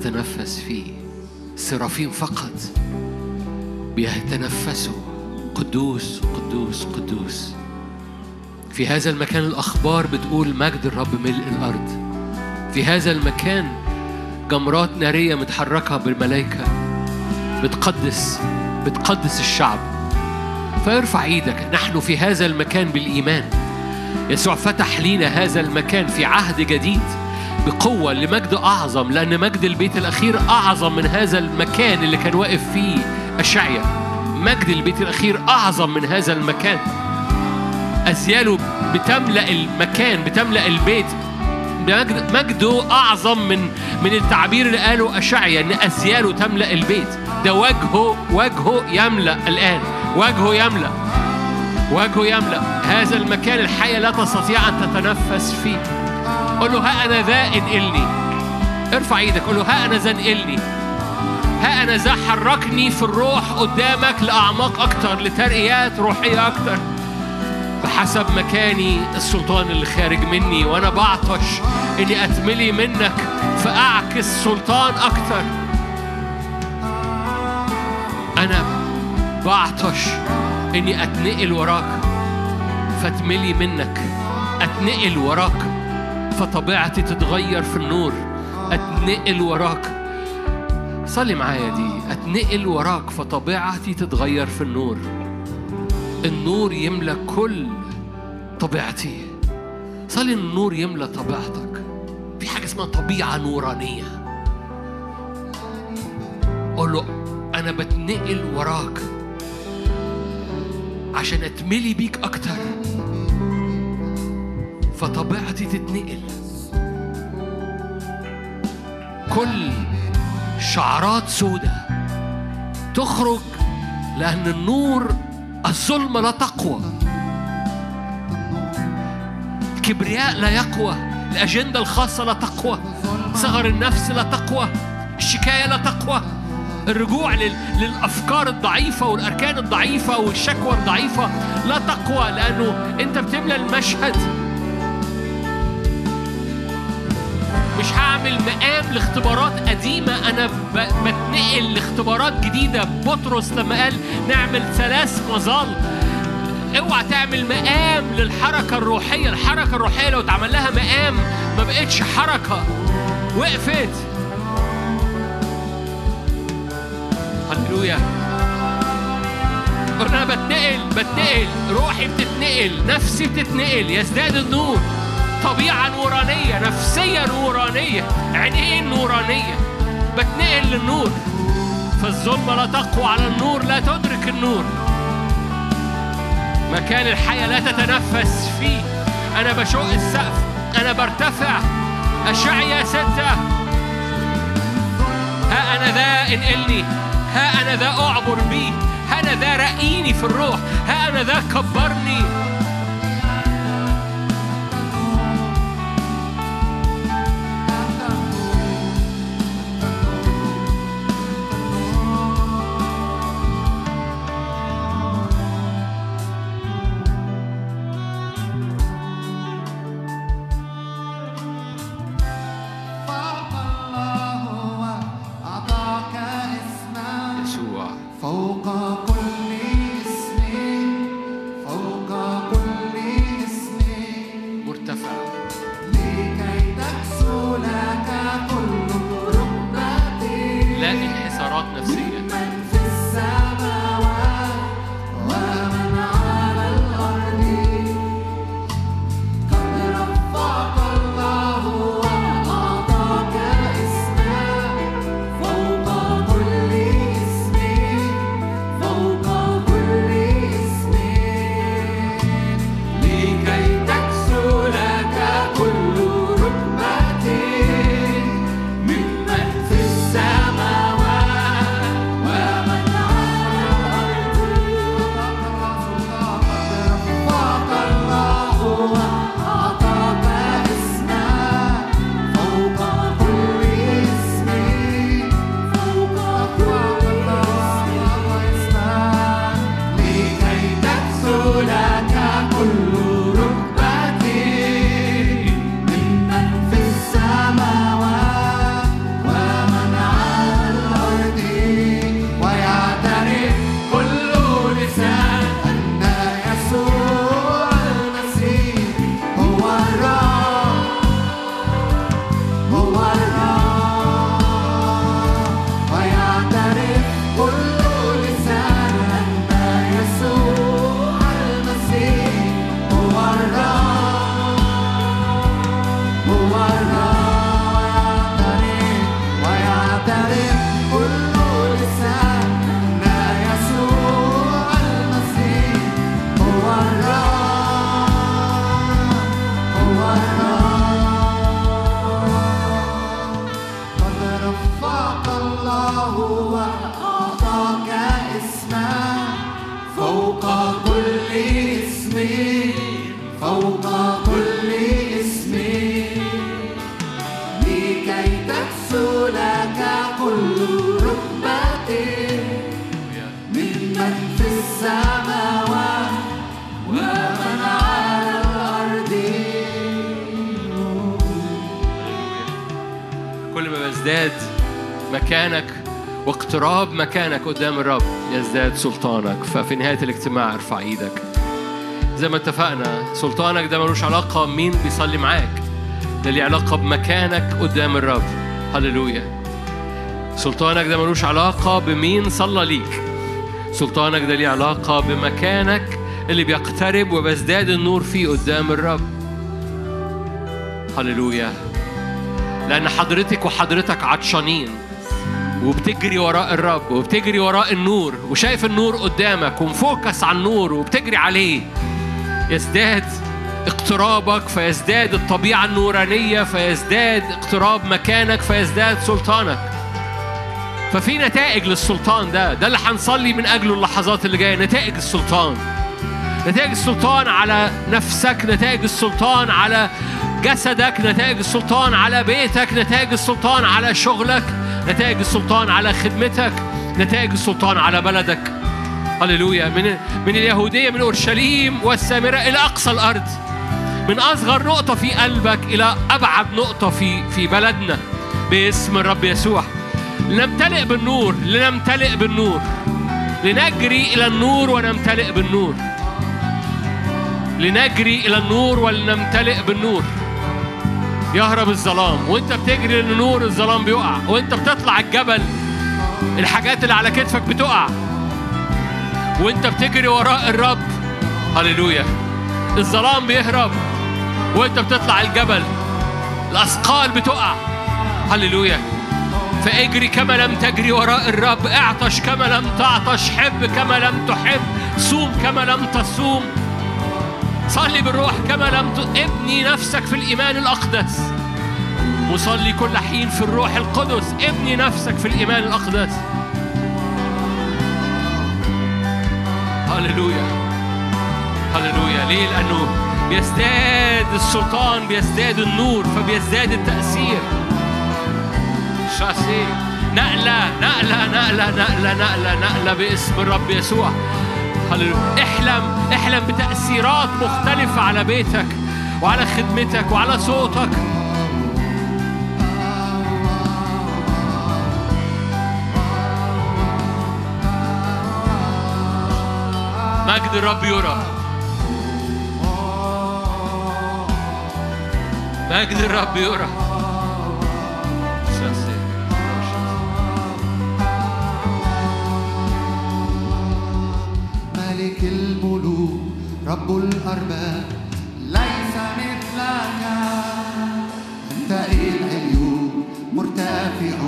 [0.08, 0.84] تتنفس فيه.
[1.54, 2.52] السرافين فقط.
[3.96, 4.94] بيتنفسوا
[5.54, 7.52] قدوس قدوس قدوس.
[8.72, 11.88] في هذا المكان الأخبار بتقول مجد الرب ملء الأرض.
[12.74, 13.72] في هذا المكان
[14.50, 16.64] جمرات نارية متحركة بالملائكة.
[17.62, 18.40] بتقدس
[18.86, 19.78] بتقدس الشعب.
[20.86, 21.68] فارفع إيدك.
[21.72, 23.44] نحن في هذا المكان بالإيمان.
[24.30, 27.17] يسوع فتح لينا هذا المكان في عهد جديد.
[27.68, 32.96] بقوة لمجد أعظم لأن مجد البيت الأخير أعظم من هذا المكان اللي كان واقف فيه
[33.40, 33.82] أشعيا
[34.34, 36.78] مجد البيت الأخير أعظم من هذا المكان.
[38.06, 38.58] أزياله
[38.94, 41.06] بتملأ المكان بتملأ البيت.
[41.88, 43.68] مجد مجده أعظم من
[44.02, 47.18] من التعبير اللي قاله أشعيا إن أزياله تملأ البيت.
[47.44, 49.80] ده وجهه وجهه يملأ الآن.
[50.16, 50.90] وجهه يملأ.
[51.92, 52.60] وجهه يملأ.
[52.84, 55.97] هذا المكان الحياة لا تستطيع أن تتنفس فيه.
[56.60, 58.06] قل له ها أنا ذا انقلني
[58.96, 60.56] ارفع إيدك قل له ها أنا ذا انقلني
[61.62, 66.78] ها أنا ذا حركني في الروح قدامك لأعماق أكتر لترقيات روحية أكتر.
[67.84, 71.60] بحسب مكاني السلطان اللي خارج مني وأنا بعطش
[71.98, 73.14] إني أتملي منك
[73.64, 75.42] فأعكس سلطان أكتر.
[78.38, 78.64] أنا
[79.44, 80.06] بعطش
[80.74, 82.00] إني أتنقل وراك
[83.02, 84.00] فاتملي منك
[84.60, 85.67] أتنقل وراك
[86.38, 88.12] فطبيعتي تتغير في النور؟
[88.72, 89.82] أتنقل وراك.
[91.06, 94.96] صلي معايا دي أتنقل وراك فطبيعتي تتغير في النور.
[96.24, 97.66] النور يملى كل
[98.60, 99.26] طبيعتي.
[100.08, 101.84] صلي النور يملى طبيعتك.
[102.40, 104.04] في حاجة اسمها طبيعة نورانية.
[106.76, 107.04] قول له
[107.54, 109.02] أنا بتنقل وراك
[111.14, 112.56] عشان أتملي بيك أكتر.
[115.00, 116.20] فطبيعتي تتنقل.
[119.34, 119.70] كل
[120.74, 121.72] شعرات سودة
[122.94, 123.40] تخرج
[124.18, 125.14] لأن النور
[125.66, 126.80] الظلمة لا تقوى.
[129.76, 130.94] الكبرياء لا يقوى
[131.32, 132.78] الأجندة الخاصة لا تقوى
[133.34, 134.68] صغر النفس لا تقوى
[135.18, 136.22] الشكاية لا تقوى.
[136.88, 137.52] الرجوع لل...
[137.80, 141.28] للأفكار الضعيفة والأركان الضعيفة والشكوى الضعيفة
[141.66, 144.16] لا تقوى لأنه أنت بتملى المشهد
[148.18, 150.30] مش هعمل مقام لاختبارات قديمة.
[150.30, 150.46] أنا.
[150.74, 152.84] بتنقل لاختبارات جديدة.
[152.84, 153.94] بطرس لما قال
[154.28, 155.66] نعمل ثلاث مظال
[156.78, 159.28] اوعى تعمل مقام للحركة الروحية.
[159.28, 161.14] الحركة الروحية لو اتعمل لها مقام
[161.56, 162.64] ما بقتش حركة.
[163.36, 163.88] وقفت.
[167.50, 167.98] هللويا.
[170.00, 171.46] أنا بتنقل بتنقل.
[171.70, 172.86] روحي بتتنقل.
[172.86, 173.90] نفسي بتتنقل.
[173.90, 174.78] يزداد النور.
[175.44, 178.04] طبيعة نورانية نفسية نورانية
[178.34, 179.54] عينين نورانية.
[180.16, 181.10] بتنقل للنور.
[182.02, 184.64] فالظلمة لا تقوى على النور لا تدرك النور.
[186.72, 188.80] مكان الحياة لا تتنفس فيه.
[189.40, 190.42] أنا بشق السقف
[190.80, 191.60] أنا برتفع.
[192.26, 193.30] أشعيا ستة.
[195.50, 196.84] ها أنا ذا انقلني.
[197.34, 198.72] ها أنا ذا أعبر بي
[199.10, 200.58] ها أنا ذا رقيني في الروح.
[200.88, 202.37] ها أنا ذا كبرني.
[376.58, 378.02] واقتراب مكانك قدام الرب
[378.32, 379.44] يزداد سلطانك.
[379.44, 381.22] ففي نهاية الاجتماع ارفع إيدك.
[382.16, 385.62] زي ما اتفقنا سلطانك ده ملوش علاقة مين بيصلي معاك
[386.24, 388.22] ده ليه علاقة بمكانك قدام الرب.
[388.74, 389.42] هللويا.
[390.36, 393.02] سلطانك ده ملوش علاقة بمين صلى ليك.
[393.72, 395.98] سلطانك ده ليه علاقة بمكانك
[396.30, 399.00] اللي بيقترب وبيزداد النور فيه قدام الرب.
[400.98, 401.52] هللويا.
[402.68, 404.77] لأن حضرتك وحضرتك عطشانين.
[405.64, 411.60] وبتجري وراء الرب وبتجري وراء النور وشايف النور قدامك ومفوكس على النور وبتجري عليه.
[412.50, 413.04] يزداد
[413.66, 419.58] اقترابك فيزداد الطبيعة النورانية فيزداد اقتراب مكانك فيزداد سلطانك.
[420.92, 425.56] ففي نتائج للسلطان ده ده اللي هنصلي من أجله اللحظات اللي جاية نتائج السلطان.
[426.46, 429.90] نتائج السلطان على نفسك نتائج السلطان على
[430.42, 434.44] جسدك نتائج السلطان على بيتك نتائج السلطان على شغلك.
[434.88, 436.52] نتائج السلطان على خدمتك
[436.98, 438.52] نتائج السلطان على بلدك.
[439.20, 439.68] هللويا.
[439.68, 439.84] من
[440.26, 443.28] من اليهودية من أورشليم والسامرة إلى أقصى الأرض.
[444.08, 447.98] من أصغر نقطة في قلبك إلى أبعد نقطة في في بلدنا.
[448.50, 449.64] باسم الرب يسوع.
[450.28, 452.60] لنمتلئ بالنور لنمتلئ بالنور.
[453.44, 455.74] لنجري إلى النور ونمتلئ بالنور.
[457.58, 460.04] لنجري إلى النور ولنمتلئ بالنور.
[461.34, 465.42] يهرب الظلام وانت بتجري للنور الظلام بيقع وانت بتطلع الجبل
[466.38, 467.86] الحاجات اللي على كتفك بتقع.
[469.40, 470.78] وانت بتجري وراء الرب
[471.56, 472.04] هللويا.
[472.76, 473.70] الظلام بيهرب
[474.56, 475.62] وانت بتطلع الجبل
[476.50, 477.54] الأثقال بتقع.
[478.30, 478.80] هللويا.
[479.64, 484.60] فاجري كما لم تجري وراء الرب اعطش كما لم تعطش حب كما لم تحب
[484.98, 486.42] صوم كما لم تصوم.
[487.68, 488.92] صلي بالروح كما لم.
[489.16, 491.20] ابني نفسك في الإيمان الأقدس.
[492.32, 494.34] وصلي كل حين في الروح القدس.
[494.40, 496.12] ابني نفسك في الإيمان الأقدس.
[499.88, 500.44] هللويا.
[501.74, 502.24] هللويا.
[502.28, 502.88] ليه؟ لأنه
[503.28, 507.38] بيزداد السلطان بيزداد النور فبيزداد التأثير.
[509.18, 509.64] شاسي
[510.14, 514.10] نقلة نقلة نقلة نقلة نقلة نقلة باسم الرب يسوع.
[514.92, 515.82] هللويا احلم
[516.12, 518.66] احلم بتأثيرات مختلفة على بيتك
[519.22, 520.88] وعلى خدمتك وعلى صوتك.
[530.28, 531.16] مجد الرب يرى.
[535.70, 536.87] مجد الرب يرى.
[546.68, 547.84] رب الأرباب
[548.46, 550.00] ليس مثلك
[551.56, 553.04] أنت العليون
[553.34, 554.18] مرتفع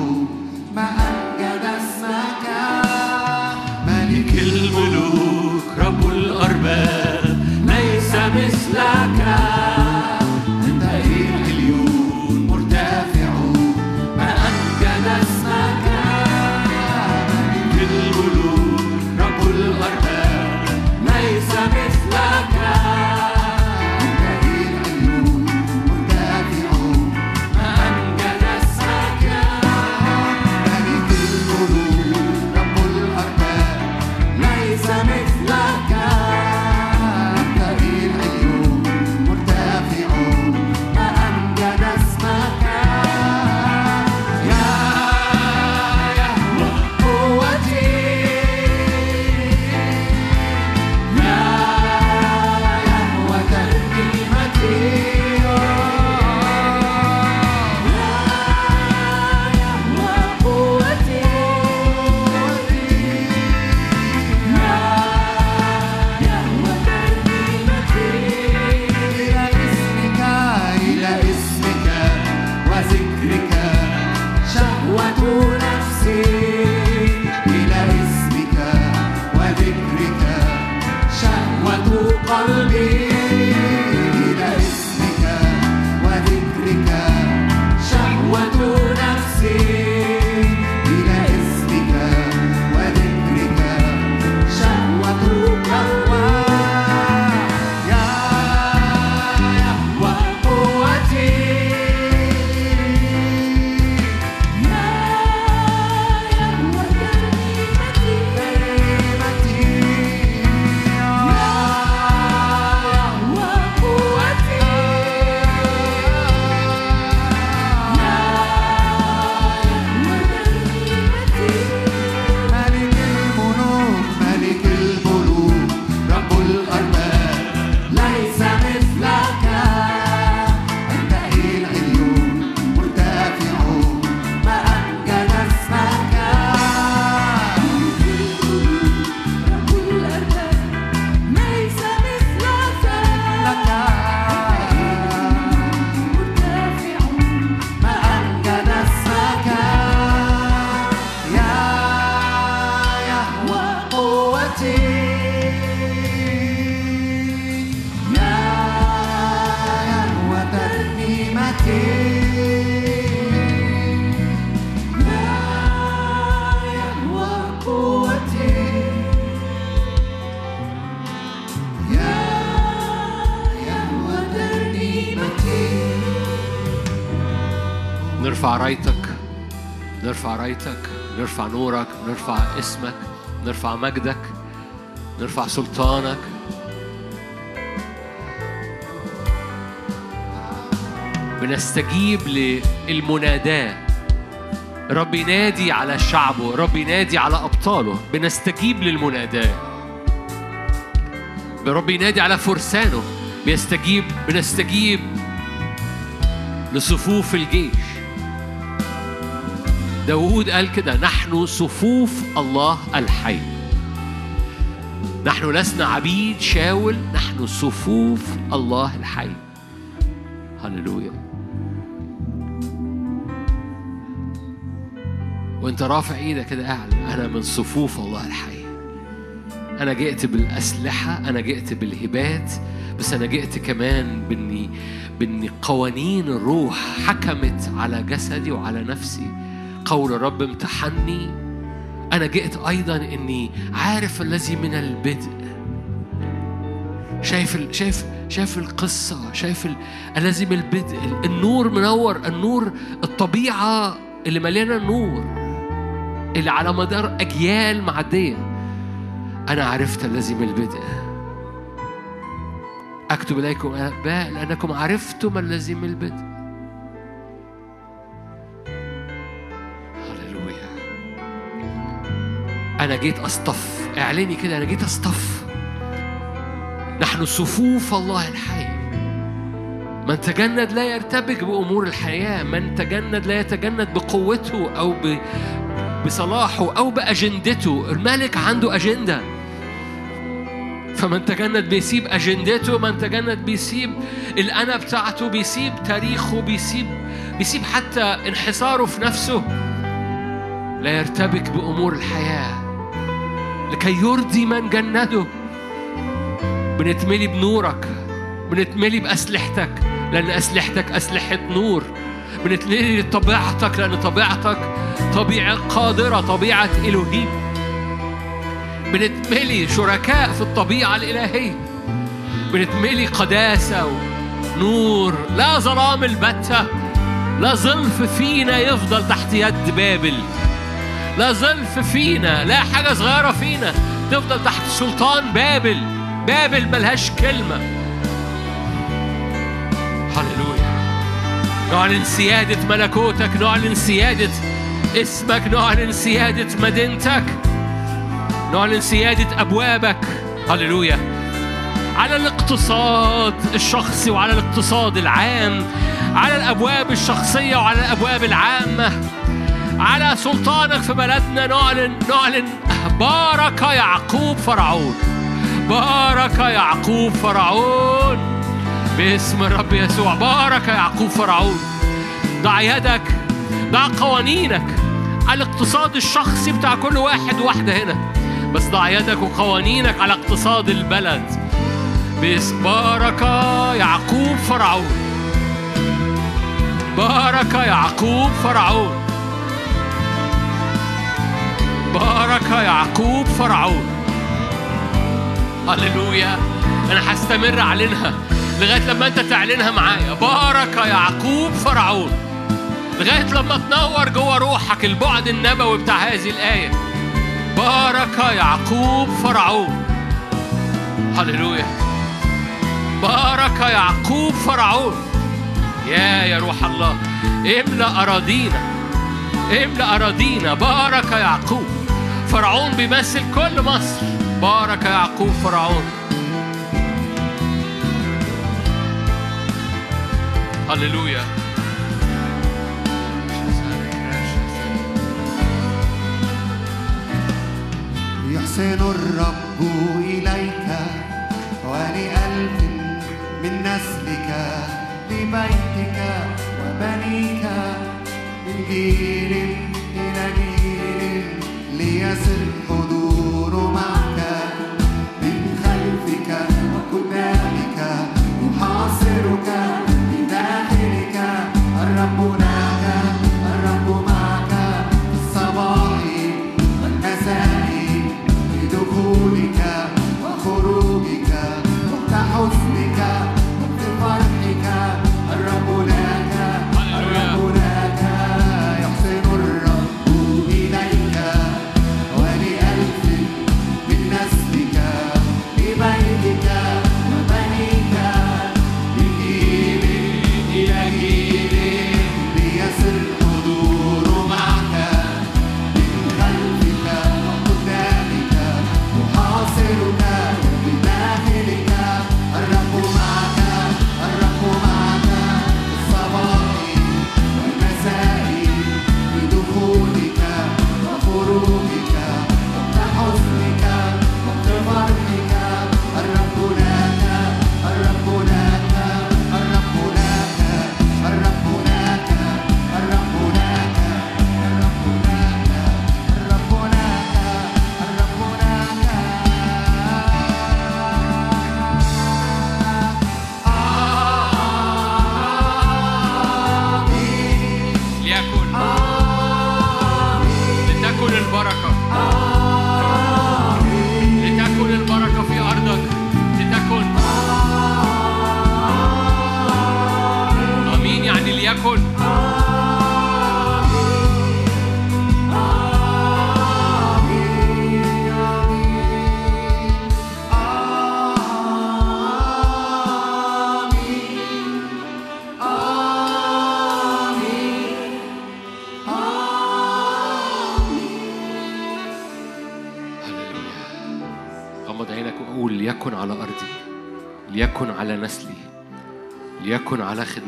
[0.77, 2.45] ما أمجد اسمك.
[3.87, 9.30] ملك الملوك رب الأرباب ليس مثلك
[181.53, 182.95] نورك نرفع اسمك
[183.45, 184.19] نرفع مجدك
[185.21, 186.19] نرفع سلطانك.
[191.41, 192.21] بنستجيب
[192.89, 193.87] للمناداة.
[194.91, 197.99] رب ينادي على شعبه رب ينادي على أبطاله.
[198.13, 199.55] بنستجيب للمناداة.
[201.67, 203.03] رب ينادي على فرسانه.
[203.47, 205.01] بيستجيب بنستجيب
[206.73, 207.90] لصفوف الجيش.
[210.11, 213.39] داود قال كده نحن صفوف الله الحي.
[215.27, 219.31] نحن لسنا عبيد شاول نحن صفوف الله الحي.
[220.63, 221.13] هللويا.
[225.63, 228.65] وانت رافع إيدك كده اعلى أنا من صفوف الله الحي.
[229.81, 232.53] أنا جئت بالاسلحة أنا جئت بالهبات
[232.99, 234.71] بس أنا جئت كمان باني
[235.21, 239.50] باني قوانين الروح حكمت على جسدي وعلى نفسي.
[239.91, 241.31] قول الرب امتحني.
[242.13, 245.31] أنا جئت أيضا إني عارف الذي من البدء.
[247.23, 247.75] شايف ال...
[247.75, 249.77] شايف شايف القصة شايف ال...
[250.17, 250.99] الذي من البدء.
[251.25, 252.73] النور منور النور
[253.05, 253.97] الطبيعة
[254.27, 255.25] اللي مليانة نور
[256.37, 258.37] اللي على مدار أجيال معدية.
[259.49, 260.81] أنا عرفت الذي من البدء.
[263.11, 266.40] أكتب إليكم أباء لأنكم عرفتم الذي من البدء.
[272.81, 273.89] أنا جيت أصطف.
[273.99, 275.45] اعلني كده أنا جيت أصطف.
[277.01, 278.67] نحن صفوف الله الحي.
[280.09, 282.43] من تجند لا يرتبك بأمور الحياة.
[282.43, 284.95] من تجند لا يتجند بقوته أو.
[286.07, 287.91] بصلاحه أو بأجندته.
[287.91, 289.21] الملك عنده أجندة.
[290.97, 293.91] فمن تجند بيسيب أجندته من تجند بيسيب
[294.39, 296.87] الأنا بتاعته بيسيب تاريخه بيسيب
[297.39, 299.43] بيسيب حتى انحصاره في نفسه.
[300.81, 302.60] لا يرتبك بأمور الحياة.
[303.73, 305.27] لكي يرضي من جنده.
[306.79, 307.89] بنتملي بنورك
[308.51, 309.71] بنتملي بأسلحتك
[310.13, 311.83] لأن أسلحتك أسلحة نور.
[312.45, 314.59] بنتملي بطبيعتك لأن طبيعتك
[315.15, 317.29] طبيعة قادرة طبيعة إلهيم
[318.93, 321.57] بنتملي شركاء في الطبيعة الإلهية.
[322.53, 323.87] بنتملي قداسة
[324.57, 325.15] ونور.
[325.37, 326.67] لا ظلام البتة
[327.41, 330.15] لا ظلف فينا يفضل تحت يد بابل.
[331.21, 333.73] لا ظلف فينا لا حاجة صغيرة فينا.
[334.11, 335.81] تفضل تحت سلطان بابل.
[336.27, 337.57] بابل ملهاش كلمة.
[340.17, 340.71] هللويا.
[341.73, 344.31] نعلن سيادة ملكوتك نعلن سيادة
[344.97, 347.25] اسمك نعلن سيادة مدينتك
[348.53, 350.05] نعلن سيادة أبوابك.
[350.49, 350.99] هللويا.
[351.97, 355.67] على الاقتصاد الشخصي وعلى الاقتصاد العام
[356.15, 359.20] على الأبواب الشخصية وعلى الأبواب العامة.
[359.81, 362.49] على سلطانك في بلدنا نعلن نعلن
[363.01, 364.95] بارك يعقوب فرعون.
[365.69, 368.19] بارك يعقوب فرعون.
[368.97, 370.15] باسم الرب يسوع.
[370.15, 371.59] بارك يعقوب فرعون.
[372.43, 373.03] ضع يدك
[373.73, 374.67] ضع قوانينك.
[375.33, 377.97] الاقتصاد الشخصي بتاع كل واحد وواحدة هنا.
[378.55, 381.51] بس ضع يدك وقوانينك على اقتصاد البلد.
[382.23, 383.23] بس بارك
[383.79, 384.91] يعقوب فرعون.
[386.97, 389.00] بارك يعقوب فرعون.
[391.95, 393.87] بارك يعقوب فرعون.
[395.69, 396.39] هللويا.
[396.91, 398.13] أنا هستمر اعلنها
[398.61, 400.13] لغاية لما أنت تعلنها معايا.
[400.13, 402.11] بارك يعقوب فرعون.
[403.01, 406.71] لغاية لما تنور جوه روحك البعد النبوي بتاع هذه الآية.
[407.57, 409.85] بارك يعقوب فرعون.
[411.19, 411.67] هللويا.
[413.03, 414.95] بارك يعقوب فرعون.
[415.89, 416.97] يا يا روح الله.
[417.61, 418.61] املأ أراضينا.
[419.65, 420.55] املأ أراضينا.
[420.55, 421.80] بارك يعقوب.
[422.31, 424.07] فرعون بيمثل كل مصر.
[424.43, 425.83] بارك يعقوب فرعون.
[430.69, 431.25] هللويا.
[438.31, 439.61] يحسن الرب
[440.05, 440.69] إليك
[441.69, 442.63] ولألف
[443.43, 444.31] من نسلك
[445.11, 445.99] لبيتك
[446.61, 447.45] وبنيك
[448.47, 449.33] من جيل
[449.97, 450.50] إلى جيل.
[451.91, 452.70] يسر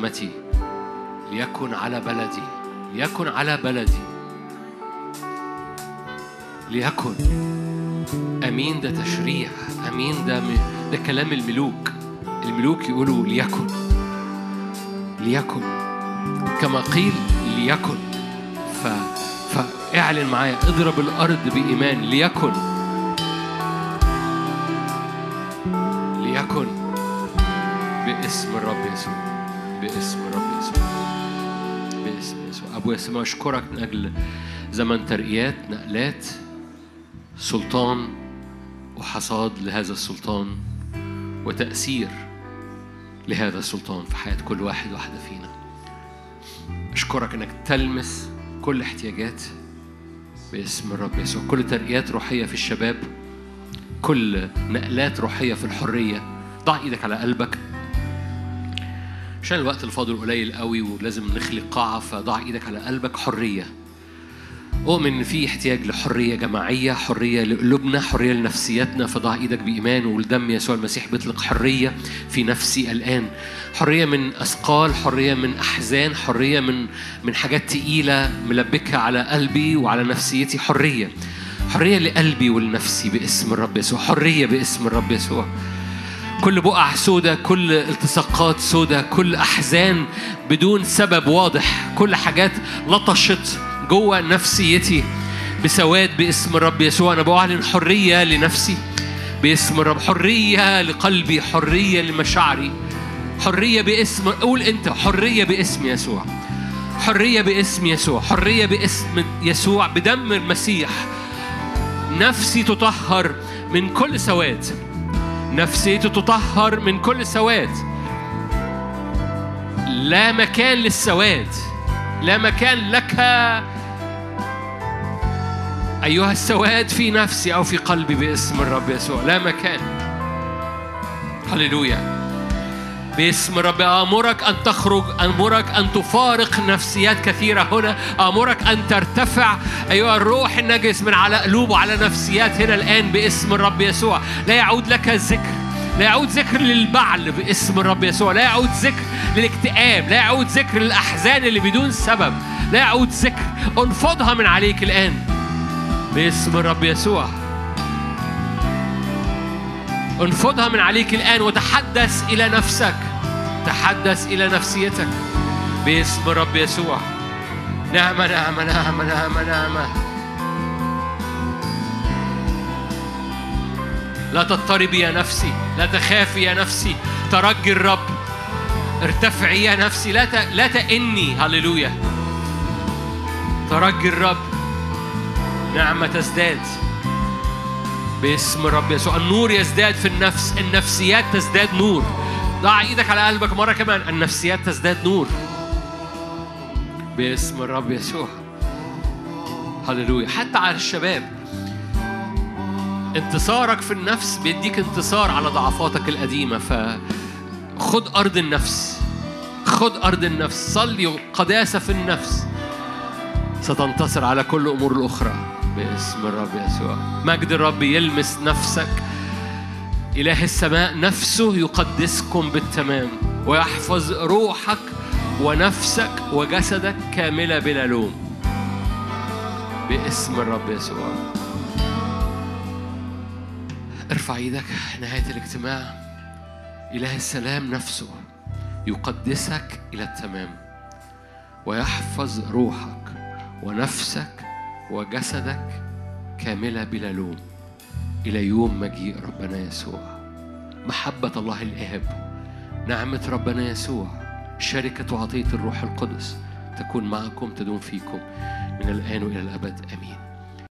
[0.03, 0.31] خدمتي
[1.33, 2.43] ليكن على بلدي
[2.95, 4.03] ليكن على بلدي.
[6.71, 7.15] ليكن.
[8.49, 9.49] أمين ده تشريع
[9.89, 10.57] أمين ده م...
[10.93, 11.93] ده كلام الملوك.
[12.45, 13.67] الملوك يقولوا ليكن.
[15.21, 15.63] ليكن.
[16.61, 17.13] كما قيل
[17.57, 17.97] ليكن.
[18.83, 18.87] ف...
[19.55, 22.01] فاعلن معايا اضرب الأرض بإيمان.
[22.01, 22.72] ليكن.
[33.03, 34.13] يسوع أشكرك من أجل
[34.73, 36.27] زمن ترقيات نقلات
[37.37, 38.09] سلطان
[38.97, 40.57] وحصاد لهذا السلطان
[41.45, 42.09] وتأثير
[43.29, 45.51] لهذا السلطان في حياة كل واحد واحدة فينا.
[46.93, 48.31] أشكرك أنك تلمس
[48.63, 49.43] كل احتياجات
[50.53, 51.43] باسم الرب يسوع.
[51.49, 52.97] كل ترقيات روحية في الشباب
[54.03, 56.23] كل نقلات روحية في الحرية.
[56.65, 57.59] ضع إيدك على قلبك.
[59.43, 63.67] عشان الوقت الفاضل قليل قوي ولازم نخلق قاعة فضع إيدك على قلبك حرية
[64.87, 70.75] أؤمن إن في احتياج لحرية جماعية، حرية لقلوبنا، حرية لنفسياتنا، فضع إيدك بإيمان والدم يسوع
[70.75, 71.97] المسيح بيطلق حرية
[72.31, 73.29] في نفسي الآن.
[73.75, 76.87] حرية من أثقال، حرية من أحزان، حرية من
[77.25, 81.11] من حاجات تقيلة ملبكة على قلبي وعلى نفسيتي، حرية.
[81.71, 85.47] حرية لقلبي ولنفسي باسم الرب يسوع، حرية باسم الرب يسوع.
[86.43, 90.07] كل بقع سودة كل التصاقات سودة كل أحزان
[90.51, 92.53] بدون سبب واضح كل حاجات
[92.89, 93.61] لطشت
[93.91, 95.05] جوه نفسيتي
[95.65, 97.13] بسواد باسم الرب يسوع.
[97.13, 98.77] أنا بعلن حرية لنفسي
[99.43, 102.73] باسم الرب حرية لقلبي حرية لمشاعري
[103.41, 106.25] حرية باسم قول أنت حرية باسم يسوع
[106.99, 110.91] حرية باسم يسوع حرية باسم يسوع بدم المسيح.
[112.19, 113.35] نفسي تطهر
[113.71, 114.92] من كل سواد.
[115.53, 117.71] نفسيتي تطهر من كل سواد.
[119.89, 121.49] لا مكان للسواد.
[122.23, 123.15] لا مكان لك.
[126.05, 129.23] أيها السواد في نفسي أو في قلبي باسم الرب يسوع.
[129.23, 129.81] لا مكان.
[131.53, 132.22] هللويا.
[133.17, 139.57] باسم الرب آمرك أن تخرج أمرك أن تفارق نفسيات كثيرة هنا آمرك أن ترتفع.
[139.91, 144.21] أيها الروح النجس من على قلوب وعلى نفسيات هنا الآن باسم الرب يسوع.
[144.47, 145.53] لا يعود لك الذكر
[145.99, 148.33] لا يعود ذكر للبعل باسم الرب يسوع.
[148.33, 149.03] لا يعود ذكر
[149.37, 152.35] للاكتئاب لا يعود ذكر للأحزان اللي بدون سبب.
[152.73, 153.43] لا يعود ذكر
[153.79, 155.15] انفضها من عليك الآن
[156.15, 157.42] باسم الرب يسوع.
[160.21, 162.95] انفضها من عليك الآن وتحدث إلى نفسك.
[163.67, 165.09] تحدث إلى نفسيتك.
[165.85, 166.99] باسم الرب يسوع.
[167.93, 169.87] نعمة نعمة نعمة نعمة نعمة
[174.33, 175.53] لا تضطربي يا نفسي.
[175.79, 176.97] لا تخافي يا نفسي.
[177.33, 178.07] ترجي الرب.
[179.03, 180.13] ارتفعي يا نفسي.
[180.13, 180.35] لا ت...
[180.35, 181.37] لا تئني.
[181.37, 181.93] هللويا.
[183.71, 184.37] ترجي الرب.
[185.75, 186.61] نعمة تزداد.
[188.23, 189.17] باسم الرب يسوع.
[189.17, 192.03] النور يزداد في النفس النفسيات تزداد نور.
[192.63, 194.09] ضع إيدك على قلبك مرة كمان.
[194.09, 195.27] النفسيات تزداد نور.
[197.17, 198.29] باسم الرب يسوع.
[199.89, 200.29] هللويا.
[200.29, 201.31] حتى على الشباب.
[203.17, 206.59] انتصارك في النفس بيديك انتصار على ضعفاتك القديمة.
[206.59, 209.01] فخد أرض النفس.
[209.67, 210.75] خد أرض النفس.
[210.75, 212.47] صلي قداسة في النفس.
[213.63, 215.62] ستنتصر على كل أمور الأخرى.
[215.77, 216.97] باسم الرب يسوع.
[217.25, 219.03] مجد الرب يلمس نفسك.
[220.17, 223.09] إله السماء نفسه يقدسكم بالتمام
[223.47, 224.79] ويحفظ روحك
[225.41, 228.13] ونفسك وجسدك كاملة بلا لوم.
[229.89, 231.13] باسم الرب يسوع.
[234.11, 234.65] ارفع إيدك
[235.01, 236.03] نهاية الاجتماع.
[236.95, 238.09] إله السلام نفسه
[238.87, 240.49] يقدسك إلى التمام
[241.67, 243.13] ويحفظ روحك
[243.63, 244.52] ونفسك
[244.91, 245.83] وجسدك
[246.39, 247.37] كاملة بلا لوم
[248.27, 250.01] إلى يوم مجيء ربنا يسوع.
[250.87, 252.03] محبة الله الآب
[252.89, 254.07] نعمة ربنا يسوع
[254.59, 256.37] شركة وعطية الروح القدس
[256.79, 258.19] تكون معكم تدوم فيكم
[258.81, 259.81] من الآن وإلى الأبد.
[259.93, 260.22] آمين.